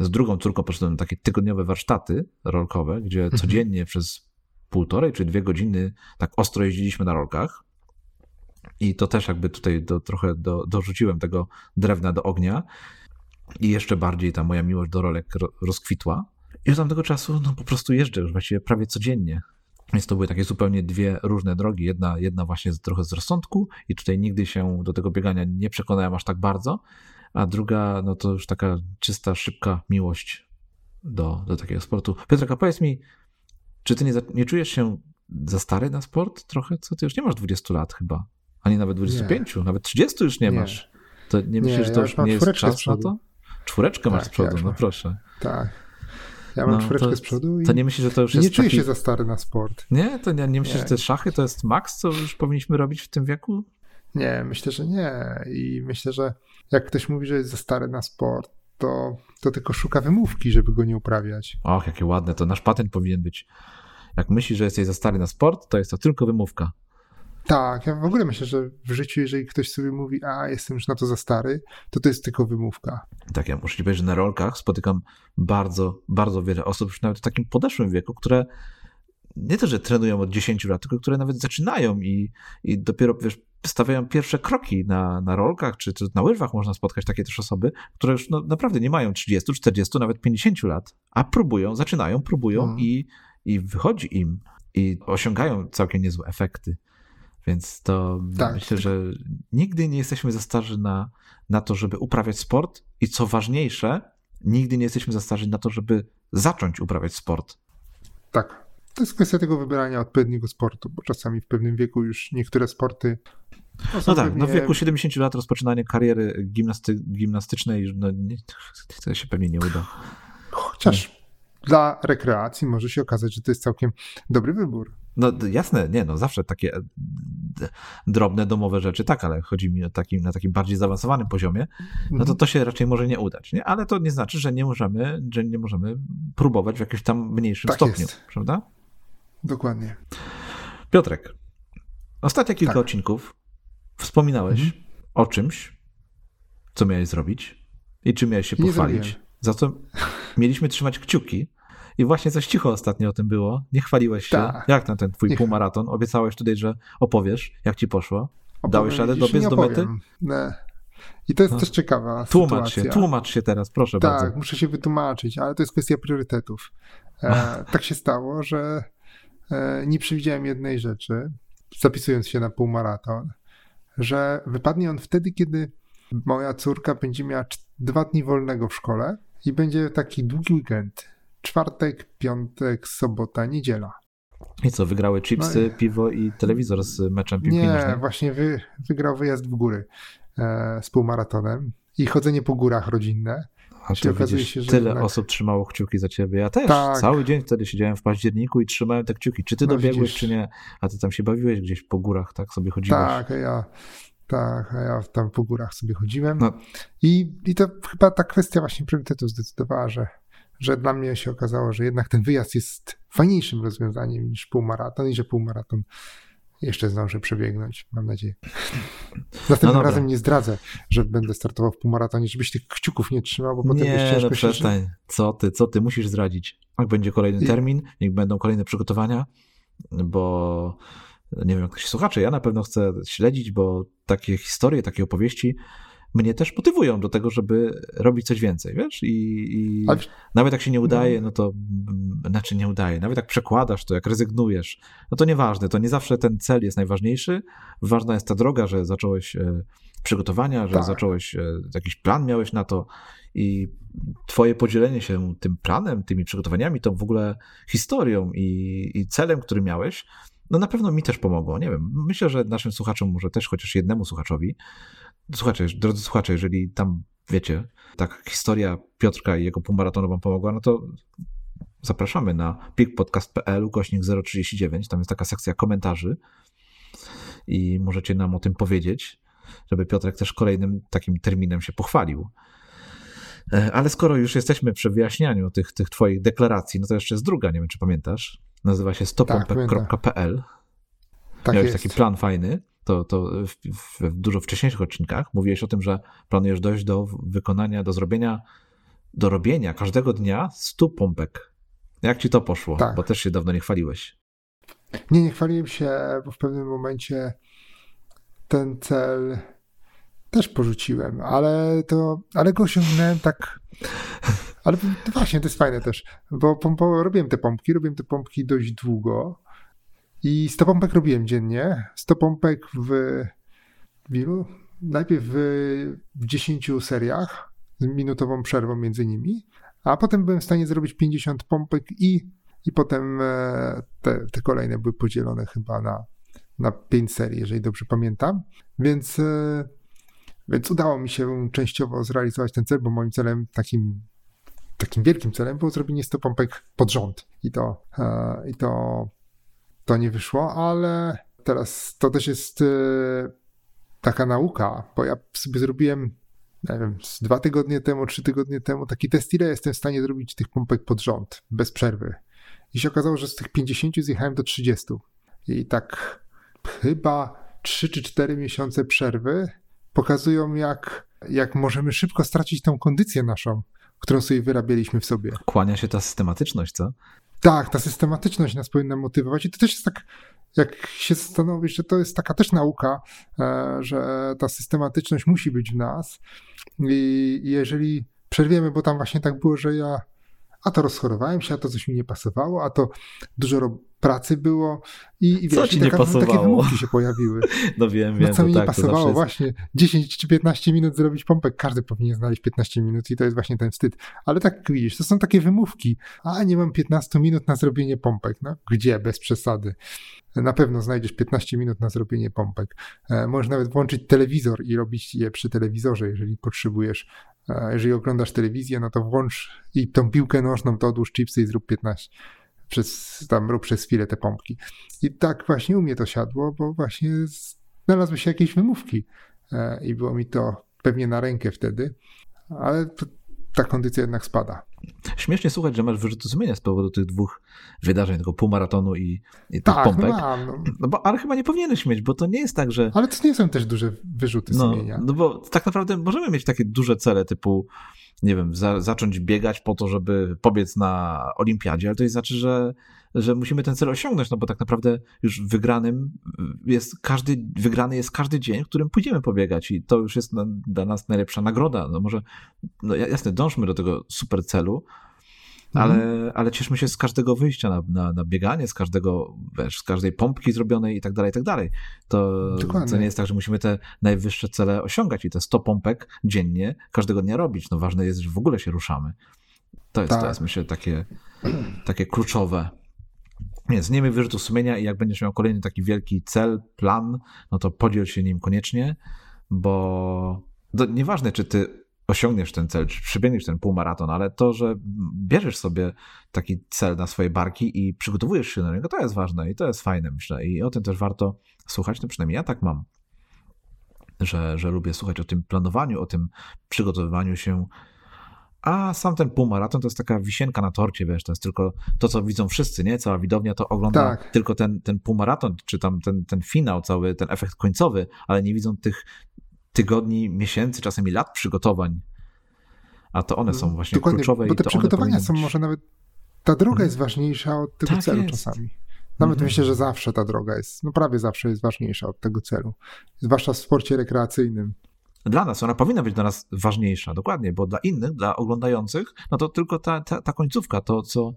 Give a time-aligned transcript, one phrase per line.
[0.00, 3.40] z drugą córką poszedłem na takie tygodniowe warsztaty rolkowe, gdzie mhm.
[3.40, 4.28] codziennie przez
[4.70, 7.64] półtorej czy dwie godziny tak ostro jeździliśmy na rolkach.
[8.80, 12.62] I to też jakby tutaj do, trochę do, dorzuciłem tego drewna do ognia.
[13.60, 15.26] I jeszcze bardziej ta moja miłość do rolek
[15.62, 16.24] rozkwitła.
[16.66, 19.42] I od tamtego czasu no, po prostu jeżdżę już właściwie prawie codziennie
[19.92, 21.84] więc to były takie zupełnie dwie różne drogi.
[21.84, 26.14] Jedna, jedna właśnie trochę z rozsądku i tutaj nigdy się do tego biegania nie przekonałem
[26.14, 26.80] aż tak bardzo,
[27.32, 30.48] a druga, no to już taka czysta, szybka miłość
[31.04, 32.16] do, do takiego sportu.
[32.28, 33.00] Piotrek, a powiedz mi,
[33.82, 34.98] czy ty nie, nie czujesz się
[35.46, 36.78] za stary na sport trochę?
[36.78, 38.26] Co ty już nie masz 20 lat chyba,
[38.62, 39.62] ani nawet 25, nie.
[39.62, 40.60] nawet 30 już nie, nie.
[40.60, 40.90] masz.
[41.28, 43.18] To nie myślisz, że to już nie jest czas na to?
[43.64, 45.16] Czwóreczkę tak, masz z przodu, ja no proszę.
[45.40, 45.87] Tak.
[46.56, 48.50] Ja mam no, czwóreczkę z przodu i to nie myślisz, że to już jest nie
[48.50, 48.76] czuję taki...
[48.76, 49.86] się za stary na sport.
[49.90, 50.18] Nie?
[50.18, 53.08] To nie, nie myślisz, że te szachy to jest maks, co już powinniśmy robić w
[53.08, 53.64] tym wieku?
[54.14, 55.44] Nie, myślę, że nie.
[55.46, 56.34] I myślę, że
[56.70, 60.72] jak ktoś mówi, że jest za stary na sport, to, to tylko szuka wymówki, żeby
[60.72, 61.56] go nie uprawiać.
[61.64, 62.34] Och, jakie ładne.
[62.34, 63.46] To nasz patent powinien być.
[64.16, 66.72] Jak myślisz, że jesteś za stary na sport, to jest to tylko wymówka.
[67.48, 70.88] Tak, ja w ogóle myślę, że w życiu, jeżeli ktoś sobie mówi, a jestem już
[70.88, 73.06] na to za stary, to to jest tylko wymówka.
[73.32, 75.00] Tak, ja muszę ci powiedzieć, że na rolkach spotykam
[75.38, 78.46] bardzo, bardzo wiele osób już nawet w takim podeszłym wieku, które
[79.36, 82.32] nie to, że trenują od 10 lat, tylko które nawet zaczynają i,
[82.64, 87.04] i dopiero wiesz, stawiają pierwsze kroki na, na rolkach, czy, czy na łyżwach można spotkać
[87.04, 91.24] takie też osoby, które już no, naprawdę nie mają 30, 40, nawet 50 lat, a
[91.24, 92.80] próbują, zaczynają, próbują hmm.
[92.80, 93.06] i,
[93.44, 94.40] i wychodzi im
[94.74, 96.76] i osiągają całkiem niezłe efekty.
[97.48, 98.54] Więc to tak.
[98.54, 99.00] myślę, że
[99.52, 101.10] nigdy nie jesteśmy za starzy na,
[101.50, 104.00] na to, żeby uprawiać sport i co ważniejsze,
[104.44, 107.58] nigdy nie jesteśmy za starzy na to, żeby zacząć uprawiać sport.
[108.32, 108.66] Tak.
[108.94, 113.18] To jest kwestia tego wybierania odpowiedniego sportu, bo czasami w pewnym wieku już niektóre sporty.
[113.94, 114.40] No, no tak, pewnie...
[114.40, 118.36] no w wieku 70 lat rozpoczynanie kariery gimnasty, gimnastycznej no, nie,
[119.04, 119.86] to się pewnie nie uda.
[120.50, 121.17] Chociaż
[121.68, 123.90] dla rekreacji może się okazać, że to jest całkiem
[124.30, 124.92] dobry wybór.
[125.16, 126.80] No jasne, nie, no zawsze takie e,
[128.06, 131.66] drobne domowe rzeczy, tak, ale chodzi mi o takim, na takim bardziej zaawansowanym poziomie,
[132.10, 132.36] no to Mhm.
[132.38, 133.64] to się raczej może nie udać, nie?
[133.64, 135.96] Ale to nie znaczy, że nie możemy, że nie możemy
[136.34, 138.20] próbować w jakimś tam mniejszym Tak stopniu, jest.
[138.32, 138.62] prawda?
[139.44, 139.96] Dokładnie.
[140.90, 141.34] Piotrek,
[142.22, 142.80] ostatnie kilka Tak.
[142.82, 143.34] odcinków
[143.96, 144.82] wspominałeś Mhm.
[145.14, 145.78] o czymś,
[146.74, 147.64] co miałeś zrobić
[148.04, 149.20] i czym miałeś się pochwalić.
[149.40, 149.72] Za co
[150.36, 151.48] mieliśmy trzymać kciuki.
[151.98, 153.62] I właśnie coś cicho ostatnio o tym było.
[153.72, 154.36] Nie chwaliłeś się.
[154.36, 154.64] Tak.
[154.68, 155.88] Jak na ten twój Nie- półmaraton?
[155.88, 158.18] Obiecałeś tutaj, że opowiesz, jak ci poszło.
[158.18, 159.86] Opowiem, Dałeś radę dobiec do mety?
[160.20, 160.54] Nie.
[161.28, 161.60] I to jest No.
[161.60, 162.82] też ciekawa Tłumacz sytuacja.
[162.82, 164.36] się, tłumacz się teraz, proszę Tak, bardzo.
[164.36, 166.72] muszę się wytłumaczyć, ale to jest kwestia priorytetów.
[167.22, 168.84] E, tak się stało, że
[169.50, 171.30] e, nie przewidziałem jednej rzeczy,
[171.80, 173.28] zapisując się na półmaraton,
[173.98, 175.70] że wypadnie on wtedy, kiedy
[176.26, 177.44] moja córka będzie miała
[177.78, 181.04] dwa dni wolnego w szkole i będzie taki długi weekend.
[181.52, 183.92] Czwartek, piątek, sobota, niedziela.
[184.64, 187.96] I co, wygrały chipsy, No i- piwo i telewizor z meczem piłki Nie, nożnej?
[187.96, 189.86] właśnie wy, wygrał wyjazd w góry
[190.38, 193.48] e, z półmaratonem i chodzenie po górach rodzinne.
[193.72, 196.38] A okazuje widzisz, się, że tyle jednak- osób trzymało kciuki za ciebie.
[196.40, 196.66] Ja też.
[196.68, 196.98] Tak.
[196.98, 199.44] Cały dzień wtedy siedziałem w październiku i trzymałem te kciuki.
[199.44, 200.14] Czy ty No dobiegłeś, widzisz.
[200.20, 200.48] czy nie?
[200.80, 203.00] A ty tam się bawiłeś gdzieś po górach, tak sobie chodziłeś.
[203.00, 203.64] Tak, a ja,
[204.26, 206.38] tak, a ja tam po górach sobie chodziłem.
[206.38, 206.52] No.
[207.02, 210.06] I, I to chyba ta kwestia właśnie priorytetu zdecydowała, że,
[210.60, 215.14] że dla mnie się okazało, że jednak ten wyjazd jest fajniejszym rozwiązaniem niż półmaraton i
[215.14, 215.82] że półmaraton
[216.62, 218.34] jeszcze zdążę przebiegnąć, mam nadzieję.
[219.50, 220.58] Następnym No razem nie zdradzę,
[220.90, 224.52] że będę startował w półmaratonie, żebyś tych kciuków nie trzymał, bo potem Nie, ciężko no
[224.52, 224.90] się...
[225.06, 226.60] Co ty, co ty musisz zdradzić?
[226.78, 229.24] Jak będzie kolejny I- termin, niech będą kolejne przygotowania,
[229.92, 230.78] bo
[231.32, 235.56] nie wiem, jak się słuchacze, ja na pewno chcę śledzić, bo takie historie, takie opowieści
[236.14, 239.02] mnie też motywują do tego, żeby robić coś więcej, wiesz?
[239.02, 239.86] I, i
[240.34, 241.52] nawet jak się nie udaje, no to
[241.88, 244.80] mm, znaczy nie udaje, nawet jak przekładasz to, jak rezygnujesz,
[245.10, 247.42] no to nieważne, to nie zawsze ten cel jest najważniejszy,
[247.82, 249.62] ważna jest ta droga, że zacząłeś e,
[250.02, 250.84] przygotowania, że Tak.
[250.84, 251.42] zacząłeś, e,
[251.74, 252.86] jakiś plan miałeś na to
[253.34, 253.68] i
[254.26, 257.36] twoje podzielenie się tym planem, tymi przygotowaniami, tą w ogóle
[257.68, 260.06] historią i, i celem, który miałeś,
[260.50, 261.58] no na pewno mi też pomogło.
[261.58, 264.56] Nie wiem, myślę, że naszym słuchaczom, może też chociaż jednemu słuchaczowi,
[265.34, 267.64] słuchacze, drodzy słuchacze, jeżeli tam wiecie,
[267.96, 270.82] tak historia Piotrka i jego półmaratonu wam pomogła, no to
[271.82, 276.16] zapraszamy na pikpodcast.pl ukośnik 039, tam jest taka sekcja komentarzy
[277.46, 279.20] i możecie nam o tym powiedzieć,
[279.70, 282.28] żeby Piotrek też kolejnym takim terminem się pochwalił.
[283.52, 287.24] E, Ale skoro już jesteśmy przy wyjaśnianiu tych, tych twoich deklaracji, no to jeszcze jest
[287.24, 290.42] druga, nie wiem czy pamiętasz, nazywa się stopompek.pl.
[291.42, 291.82] Tak Miałeś jest.
[291.82, 295.98] taki plan fajny, to, to w, w, w dużo wcześniejszych odcinkach mówiłeś o tym, że
[296.28, 298.40] planujesz dojść do wykonania, do zrobienia,
[299.14, 301.52] do robienia każdego dnia 100 pompek.
[302.02, 302.76] Jak ci to poszło?
[302.76, 302.96] Tak.
[302.96, 304.18] Bo też się dawno nie chwaliłeś.
[305.10, 305.90] Nie, nie chwaliłem się,
[306.24, 307.32] bo w pewnym momencie
[308.48, 309.38] ten cel
[310.30, 313.60] też porzuciłem, ale to, ale go osiągnąłem tak.
[314.64, 318.46] Ale to właśnie, to jest fajne też, bo pompo, robiłem te pompki, robiłem te pompki
[318.46, 319.40] dość długo
[320.22, 321.84] i 100 pompek robiłem dziennie.
[321.94, 323.22] 100 pompek w,
[324.10, 324.46] w ilu?
[324.82, 325.32] Najpierw w,
[326.14, 329.46] w 10 seriach z minutową przerwą między nimi,
[329.84, 332.30] a potem byłem w stanie zrobić 50 pompek i,
[332.66, 336.04] i potem e, te, te kolejne były podzielone chyba na,
[336.58, 338.42] na 5 serii, jeżeli dobrze pamiętam.
[338.78, 339.68] Więc, e,
[340.48, 344.00] więc udało mi się częściowo zrealizować ten cel, bo moim celem takim
[344.78, 347.26] takim wielkim celem było zrobienie 100 pompek pod rząd.
[347.42, 349.08] I to, e, i to,
[349.88, 352.64] to nie wyszło, ale teraz to też jest e,
[354.00, 356.14] taka nauka, bo ja sobie zrobiłem,
[356.68, 360.02] nie wiem, z dwa tygodnie temu, trzy tygodnie temu taki test, ile jestem w stanie
[360.02, 362.14] zrobić tych pompek pod rząd, bez przerwy.
[362.74, 364.86] I się okazało, że z tych 50 zjechałem do 30.
[365.48, 366.20] I tak
[366.80, 369.48] chyba 3 czy 4 miesiące przerwy
[369.92, 373.62] pokazują, jak, jak możemy szybko stracić tą kondycję naszą,
[373.98, 375.32] którą sobie wyrabialiśmy w sobie.
[375.44, 376.92] Kłania się ta systematyczność, co?
[377.40, 380.06] Tak, ta systematyczność nas powinna motywować i to też jest tak,
[380.56, 383.00] jak się zastanowisz, że to jest taka też nauka,
[383.38, 386.20] e, że ta systematyczność musi być w nas
[386.78, 390.00] i jeżeli przerwiemy, bo tam właśnie tak było, że ja
[390.64, 392.88] a to rozchorowałem się, a to coś mi nie pasowało, a to
[393.38, 394.82] dużo pracy było
[395.20, 396.42] i, i Co wiesz, ci i nie taka, takie pasowało?
[396.42, 397.40] wymówki się pojawiły.
[397.78, 399.14] No wiem, No wiem, co to mi tak, nie pasowało, jest...
[399.14, 403.36] właśnie 10 czy 15 minut zrobić pompek, każdy powinien znaleźć 15 minut i to jest
[403.36, 403.96] właśnie ten wstyd.
[404.24, 408.36] Ale tak widzisz, to są takie wymówki, a nie mam 15 minut na zrobienie pompek.
[408.42, 409.74] No gdzie, bez przesady.
[410.36, 412.76] Na pewno znajdziesz 15 minut na zrobienie pompek.
[413.10, 417.06] E, możesz nawet włączyć telewizor i robić je przy telewizorze, jeżeli potrzebujesz.
[417.70, 421.66] Jeżeli oglądasz telewizję, no to włącz i tą piłkę nożną, to odłóż chipsy i zrób
[421.66, 422.10] 15
[422.68, 424.56] przez, tam rób przez chwilę te pompki.
[425.02, 427.10] I tak właśnie u mnie to siadło, bo właśnie
[427.86, 429.06] znalazły się jakieś wymówki
[429.52, 431.94] e, i było mi to pewnie na rękę wtedy,
[432.48, 432.86] ale
[433.54, 434.62] ta kondycja jednak spada.
[435.16, 437.42] Śmiesznie słuchać, że masz wyrzuty sumienia z powodu tych dwóch
[437.82, 439.20] wydarzeń, tego półmaratonu i,
[439.50, 440.10] i tak, tych pompek.
[440.10, 440.64] No, no.
[440.80, 442.90] no bo, ale chyba nie powinieneś mieć, bo to nie jest tak, że...
[442.94, 445.00] Ale to nie są też duże wyrzuty no, sumienia.
[445.04, 447.66] No bo tak naprawdę możemy mieć takie duże cele typu
[448.22, 452.34] nie wiem, za, zacząć biegać po to, żeby pobiec na olimpiadzie, ale to nie znaczy,
[452.34, 452.74] że,
[453.14, 456.10] że musimy ten cel osiągnąć, no bo tak naprawdę już wygranym
[456.66, 460.44] jest każdy, wygrany jest każdy dzień, w którym pójdziemy pobiegać i to już jest na,
[460.46, 461.88] dla nas najlepsza nagroda.
[461.88, 462.22] No może,
[462.82, 464.84] no jasne, dążmy do tego super celu,
[465.74, 466.32] ale, mhm.
[466.34, 470.12] ale cieszmy się z każdego wyjścia na, na, na, bieganie, z każdego, wiesz, z każdej
[470.12, 471.70] pompki zrobionej i tak dalej, i tak dalej.
[472.08, 472.56] To,
[472.90, 476.74] to nie jest tak, że musimy te najwyższe cele osiągać i te 100 pompek dziennie
[476.92, 477.70] każdego dnia robić.
[477.70, 479.12] No ważne jest, że w ogóle się ruszamy.
[479.92, 480.20] To jest, tak.
[480.20, 481.04] to jest myślę, takie,
[481.84, 482.77] takie kluczowe.
[483.68, 487.18] Więc nie miej wyrzutu sumienia i jak będziesz miał kolejny taki wielki cel, plan,
[487.50, 488.96] no to podziel się nim koniecznie,
[489.50, 490.42] bo
[490.78, 494.74] to nieważne, czy ty osiągniesz ten cel, czy przebiegniesz ten półmaraton, ale to, że
[495.14, 495.92] bierzesz sobie
[496.32, 499.66] taki cel na swoje barki i przygotowujesz się do niego, to jest ważne i to
[499.66, 500.46] jest fajne, myślę.
[500.46, 502.84] I o tym też warto słuchać, no przynajmniej ja tak mam,
[504.20, 506.28] że, że lubię słuchać o tym planowaniu, o tym
[506.68, 507.66] przygotowywaniu się.
[508.62, 512.08] A sam ten półmaraton to jest taka wisienka na torcie, wiesz, to jest tylko to,
[512.08, 512.98] co widzą wszyscy, nie?
[512.98, 514.30] Cała widownia to ogląda tak.
[514.30, 518.54] tylko ten, ten półmaraton, czy tam ten, ten finał, cały ten efekt końcowy, ale nie
[518.54, 519.04] widzą tych
[519.72, 522.00] tygodni, miesięcy, czasami lat przygotowań.
[523.12, 524.46] A to one są mm, właśnie Dokładnie, kluczowe.
[524.46, 525.42] Bo te przygotowania są być...
[525.42, 525.80] może nawet.
[526.44, 526.86] Ta droga hmm.
[526.86, 528.30] jest ważniejsza od tego tak celu jest.
[528.30, 528.68] czasami.
[529.18, 529.44] Nawet hmm.
[529.44, 532.74] myślę, że zawsze ta droga jest, no prawie zawsze jest ważniejsza od tego celu.
[533.18, 534.74] Zwłaszcza w sporcie rekreacyjnym.
[535.28, 539.38] Dla nas, ona powinna być dla nas ważniejsza, dokładnie, bo dla innych, dla oglądających, no
[539.38, 541.32] to tylko ta, ta, ta końcówka, to co,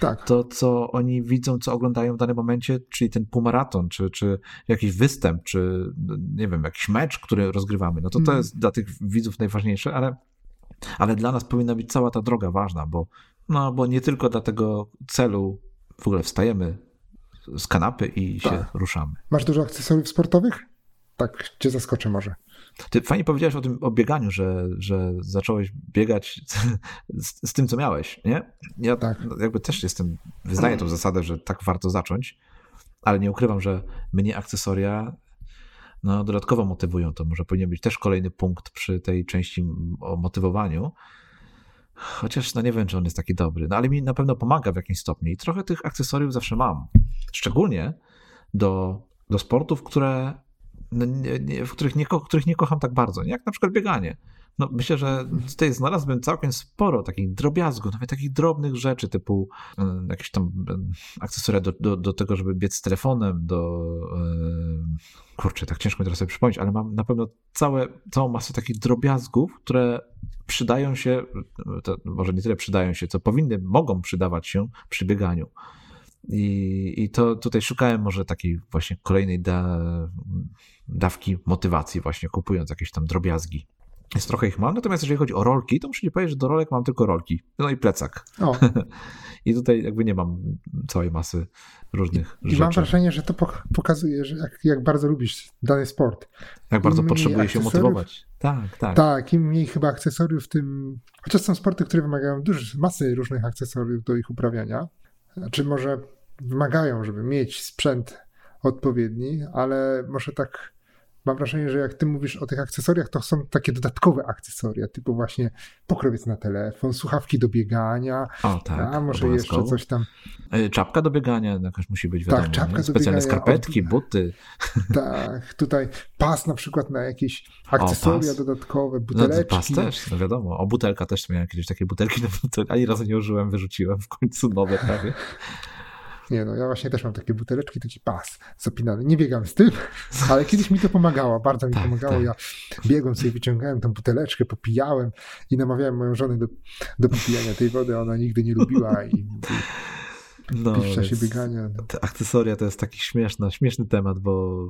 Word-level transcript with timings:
tak. 0.00 0.24
to 0.24 0.44
co 0.44 0.90
oni 0.90 1.22
widzą, 1.22 1.58
co 1.58 1.72
oglądają 1.72 2.14
w 2.14 2.16
danym 2.16 2.36
momencie, 2.36 2.80
czyli 2.90 3.10
ten 3.10 3.26
półmaraton, 3.26 3.88
czy, 3.88 4.10
czy 4.10 4.38
jakiś 4.68 4.96
występ, 4.96 5.42
czy 5.42 5.92
nie 6.34 6.48
wiem, 6.48 6.64
jakiś 6.64 6.88
mecz, 6.88 7.18
który 7.18 7.52
rozgrywamy, 7.52 8.00
no 8.00 8.10
to 8.10 8.20
to 8.20 8.32
mm. 8.32 8.36
jest 8.36 8.58
dla 8.58 8.70
tych 8.70 8.86
widzów 9.00 9.38
najważniejsze, 9.38 9.94
ale, 9.94 10.16
ale 10.98 11.16
dla 11.16 11.32
nas 11.32 11.44
powinna 11.44 11.74
być 11.74 11.92
cała 11.92 12.10
ta 12.10 12.22
droga 12.22 12.50
ważna, 12.50 12.86
bo, 12.86 13.06
no, 13.48 13.72
bo 13.72 13.86
nie 13.86 14.00
tylko 14.00 14.28
dla 14.28 14.40
tego 14.40 14.90
celu 15.08 15.58
w 16.00 16.06
ogóle 16.06 16.22
wstajemy 16.22 16.78
z 17.56 17.66
kanapy 17.66 18.06
i 18.06 18.40
tak. 18.40 18.52
się 18.52 18.64
ruszamy. 18.74 19.12
Masz 19.30 19.44
dużo 19.44 19.62
akcesoriów 19.62 20.08
sportowych? 20.08 20.75
Tak 21.16 21.56
cię 21.58 21.70
zaskoczę 21.70 22.10
może. 22.10 22.34
Ty 22.90 23.00
fajnie 23.00 23.24
powiedziałeś 23.24 23.54
o 23.54 23.60
tym 23.60 23.78
o 23.80 23.90
bieganiu, 23.90 24.30
że, 24.30 24.66
że 24.78 25.12
zacząłeś 25.20 25.72
biegać 25.92 26.40
z, 27.24 27.48
z 27.48 27.52
tym, 27.52 27.68
co 27.68 27.76
miałeś, 27.76 28.20
nie? 28.24 28.52
Ja 28.78 28.96
tak. 28.96 29.18
jakby 29.40 29.60
też 29.60 29.82
jestem, 29.82 30.16
wyznaję 30.44 30.76
tą 30.76 30.88
zasadę, 30.88 31.22
że 31.22 31.38
tak 31.38 31.64
warto 31.64 31.90
zacząć, 31.90 32.38
ale 33.02 33.18
nie 33.18 33.30
ukrywam, 33.30 33.60
że 33.60 33.82
mnie 34.12 34.36
akcesoria 34.36 35.16
no, 36.02 36.24
dodatkowo 36.24 36.64
motywują. 36.64 37.14
To 37.14 37.24
może 37.24 37.44
powinien 37.44 37.70
być 37.70 37.80
też 37.80 37.98
kolejny 37.98 38.30
punkt 38.30 38.70
przy 38.70 39.00
tej 39.00 39.26
części 39.26 39.66
o 40.00 40.16
motywowaniu. 40.16 40.92
Chociaż 41.94 42.54
no 42.54 42.62
nie 42.62 42.72
wiem, 42.72 42.86
czy 42.86 42.98
on 42.98 43.04
jest 43.04 43.16
taki 43.16 43.34
dobry, 43.34 43.68
no 43.68 43.76
ale 43.76 43.88
mi 43.88 44.02
na 44.02 44.14
pewno 44.14 44.36
pomaga 44.36 44.72
w 44.72 44.76
jakimś 44.76 44.98
stopniu 44.98 45.32
i 45.32 45.36
trochę 45.36 45.64
tych 45.64 45.86
akcesoriów 45.86 46.32
zawsze 46.32 46.56
mam. 46.56 46.86
Szczególnie 47.32 47.94
do, 48.54 49.02
do 49.30 49.38
sportów, 49.38 49.82
które 49.82 50.34
no, 50.92 51.04
nie, 51.04 51.38
nie, 51.38 51.62
których 51.62 51.96
nie, 51.96 52.06
których 52.24 52.46
nie 52.46 52.54
kocham 52.54 52.80
tak 52.80 52.94
bardzo, 52.94 53.22
jak 53.22 53.46
na 53.46 53.52
przykład 53.52 53.72
bieganie. 53.72 54.16
No, 54.58 54.68
myślę, 54.72 54.98
że 54.98 55.24
tutaj 55.48 55.72
znalazłbym 55.72 56.20
całkiem 56.20 56.52
sporo 56.52 57.02
takich 57.02 57.34
drobiazgów, 57.34 57.92
nawet 57.92 58.10
takich 58.10 58.32
drobnych 58.32 58.76
rzeczy, 58.76 59.08
typu 59.08 59.48
y, 59.78 59.82
jakieś 60.08 60.30
tam 60.30 60.44
y, 60.70 61.20
akcesoria 61.20 61.60
do, 61.60 61.72
do, 61.80 61.96
do, 61.96 62.12
tego, 62.12 62.36
żeby 62.36 62.54
biec 62.54 62.74
z 62.74 62.82
telefonem, 62.82 63.46
do. 63.46 63.90
Y, 65.32 65.36
kurczę, 65.36 65.66
tak 65.66 65.78
ciężko 65.78 66.02
mi 66.02 66.04
teraz 66.04 66.18
sobie 66.18 66.28
przypomnieć, 66.28 66.58
ale 66.58 66.72
mam 66.72 66.94
na 66.94 67.04
pewno 67.04 67.28
całe, 67.52 67.88
całą 68.10 68.28
masę 68.28 68.52
takich 68.52 68.78
drobiazgów, 68.78 69.50
które 69.64 70.00
przydają 70.46 70.94
się, 70.94 71.22
może 72.04 72.32
nie 72.32 72.42
tyle 72.42 72.56
przydają 72.56 72.92
się, 72.92 73.06
co 73.06 73.20
powinny, 73.20 73.58
mogą 73.58 74.02
przydawać 74.02 74.46
się 74.46 74.68
przy 74.88 75.04
bieganiu. 75.04 75.46
I, 76.28 76.94
I 76.96 77.10
to 77.10 77.36
tutaj 77.36 77.62
szukałem 77.62 78.02
może 78.02 78.24
takiej 78.24 78.60
właśnie 78.70 78.96
kolejnej 79.02 79.40
da, 79.40 79.78
dawki 80.88 81.38
motywacji, 81.46 82.00
właśnie 82.00 82.28
kupując 82.28 82.70
jakieś 82.70 82.90
tam 82.90 83.04
drobiazgi. 83.04 83.66
Jest 84.14 84.28
trochę 84.28 84.48
ich 84.48 84.58
mam, 84.58 84.74
natomiast 84.74 85.02
jeżeli 85.02 85.18
chodzi 85.18 85.34
o 85.34 85.44
rolki, 85.44 85.80
to 85.80 85.88
muszę 85.88 86.00
ci 86.00 86.10
powiedzieć, 86.10 86.30
że 86.30 86.36
do 86.36 86.48
rolek 86.48 86.70
mam 86.70 86.84
tylko 86.84 87.06
rolki. 87.06 87.42
No 87.58 87.70
i 87.70 87.76
plecak. 87.76 88.24
I 89.44 89.54
tutaj 89.54 89.82
jakby 89.82 90.04
nie 90.04 90.14
mam 90.14 90.38
całej 90.88 91.10
masy 91.10 91.46
różnych 91.92 92.38
I 92.42 92.48
rzeczy. 92.50 92.56
I 92.56 92.60
mam 92.60 92.72
wrażenie, 92.72 93.12
że 93.12 93.22
to 93.22 93.34
pokazuje, 93.74 94.24
że 94.24 94.36
jak, 94.36 94.58
jak 94.64 94.82
bardzo 94.82 95.08
lubisz 95.08 95.48
dany 95.62 95.86
sport. 95.86 96.28
Jak 96.70 96.82
bardzo 96.82 97.02
potrzebuje 97.02 97.48
się 97.48 97.60
motywować. 97.60 98.26
Tak, 98.38 98.78
tak. 98.78 98.96
Tak, 98.96 99.32
im 99.32 99.42
mniej 99.42 99.66
chyba 99.66 99.88
akcesoriów, 99.88 100.48
tym... 100.48 100.98
Chociaż 101.22 101.42
są 101.42 101.54
sporty, 101.54 101.84
które 101.84 102.02
wymagają 102.02 102.42
dużo, 102.42 102.78
masy 102.78 103.14
różnych 103.14 103.44
akcesoriów 103.44 104.04
do 104.04 104.16
ich 104.16 104.30
uprawiania. 104.30 104.88
Czy 105.50 105.64
może 105.64 106.00
wymagają, 106.40 107.04
żeby 107.04 107.22
mieć 107.22 107.62
sprzęt 107.62 108.18
odpowiedni, 108.62 109.40
ale 109.52 110.04
może 110.08 110.32
tak 110.32 110.75
mam 111.26 111.36
wrażenie, 111.36 111.70
że 111.70 111.78
jak 111.78 111.94
ty 111.94 112.06
mówisz 112.06 112.36
o 112.36 112.46
tych 112.46 112.60
akcesoriach, 112.60 113.08
to 113.08 113.22
są 113.22 113.46
takie 113.46 113.72
dodatkowe 113.72 114.26
akcesoria, 114.26 114.88
typu 114.88 115.14
właśnie 115.14 115.50
pokrowiec 115.86 116.26
na 116.26 116.36
telefon, 116.36 116.92
słuchawki 116.92 117.38
do 117.38 117.48
biegania, 117.48 118.28
o, 118.42 118.60
tak, 118.64 118.94
a 118.94 119.00
może 119.00 119.28
jeszcze 119.28 119.64
coś 119.64 119.86
tam. 119.86 120.04
E, 120.50 120.68
czapka 120.68 121.02
do 121.02 121.10
biegania 121.10 121.58
jakaś 121.62 121.90
musi 121.90 122.08
być, 122.08 122.24
wiadomo, 122.24 122.42
tak, 122.42 122.52
czapka 122.52 122.76
do 122.76 122.82
specjalne 122.82 123.20
biegania, 123.20 123.40
skarpetki, 123.40 123.80
od... 123.80 123.88
buty. 123.88 124.32
Tak, 124.94 125.54
tutaj 125.54 125.88
pas 126.18 126.46
na 126.46 126.54
przykład 126.54 126.90
na 126.90 127.04
jakieś 127.04 127.50
akcesoria 127.70 128.32
o, 128.32 128.34
dodatkowe, 128.34 129.00
buteleczki. 129.00 129.54
No, 129.54 129.56
pas 129.56 129.72
też, 129.72 130.10
no 130.10 130.18
wiadomo, 130.18 130.58
o 130.58 130.66
butelka 130.66 131.06
też 131.06 131.28
miałem 131.28 131.46
kiedyś 131.46 131.66
takie 131.66 131.86
butelki, 131.86 132.22
no, 132.56 132.64
ani 132.68 132.86
razu 132.86 133.04
nie 133.04 133.16
użyłem, 133.16 133.50
wyrzuciłem 133.50 133.98
w 134.00 134.08
końcu 134.08 134.48
nowe 134.48 134.78
prawie. 134.78 135.12
Nie 136.30 136.44
no, 136.44 136.54
ja 136.54 136.66
właśnie 136.66 136.90
też 136.90 137.04
mam 137.04 137.12
takie 137.12 137.34
buteleczki, 137.34 137.80
taki 137.80 138.00
pas 138.00 138.38
zapinany. 138.58 139.04
Nie 139.04 139.16
biegam 139.16 139.46
z 139.46 139.54
tym, 139.54 139.70
ale 140.30 140.44
kiedyś 140.44 140.70
mi 140.70 140.78
to 140.78 140.88
pomagało, 140.88 141.40
bardzo 141.40 141.66
mi 141.66 141.74
tak, 141.74 141.82
pomagało. 141.82 142.14
Tak. 142.14 142.24
Ja 142.24 142.34
biegłem 142.86 143.16
sobie, 143.16 143.30
wyciągałem 143.30 143.80
tą 143.80 143.92
buteleczkę, 143.92 144.44
popijałem 144.44 145.10
i 145.50 145.56
namawiałem 145.56 145.96
moją 145.96 146.14
żonę 146.14 146.38
do, 146.38 146.46
do 146.98 147.08
popijania 147.08 147.54
tej 147.54 147.68
wody, 147.68 147.98
ona 147.98 148.16
nigdy 148.16 148.42
nie 148.42 148.54
lubiła 148.54 149.04
i 149.04 149.26
no, 150.54 150.74
w 150.74 150.94
czasie 150.94 151.16
biegania. 151.16 151.70
Te 151.86 152.04
akcesoria 152.04 152.56
to 152.56 152.64
jest 152.64 152.80
taki 152.80 152.98
śmieszny, 152.98 153.50
śmieszny 153.50 153.86
temat, 153.86 154.18
bo 154.18 154.68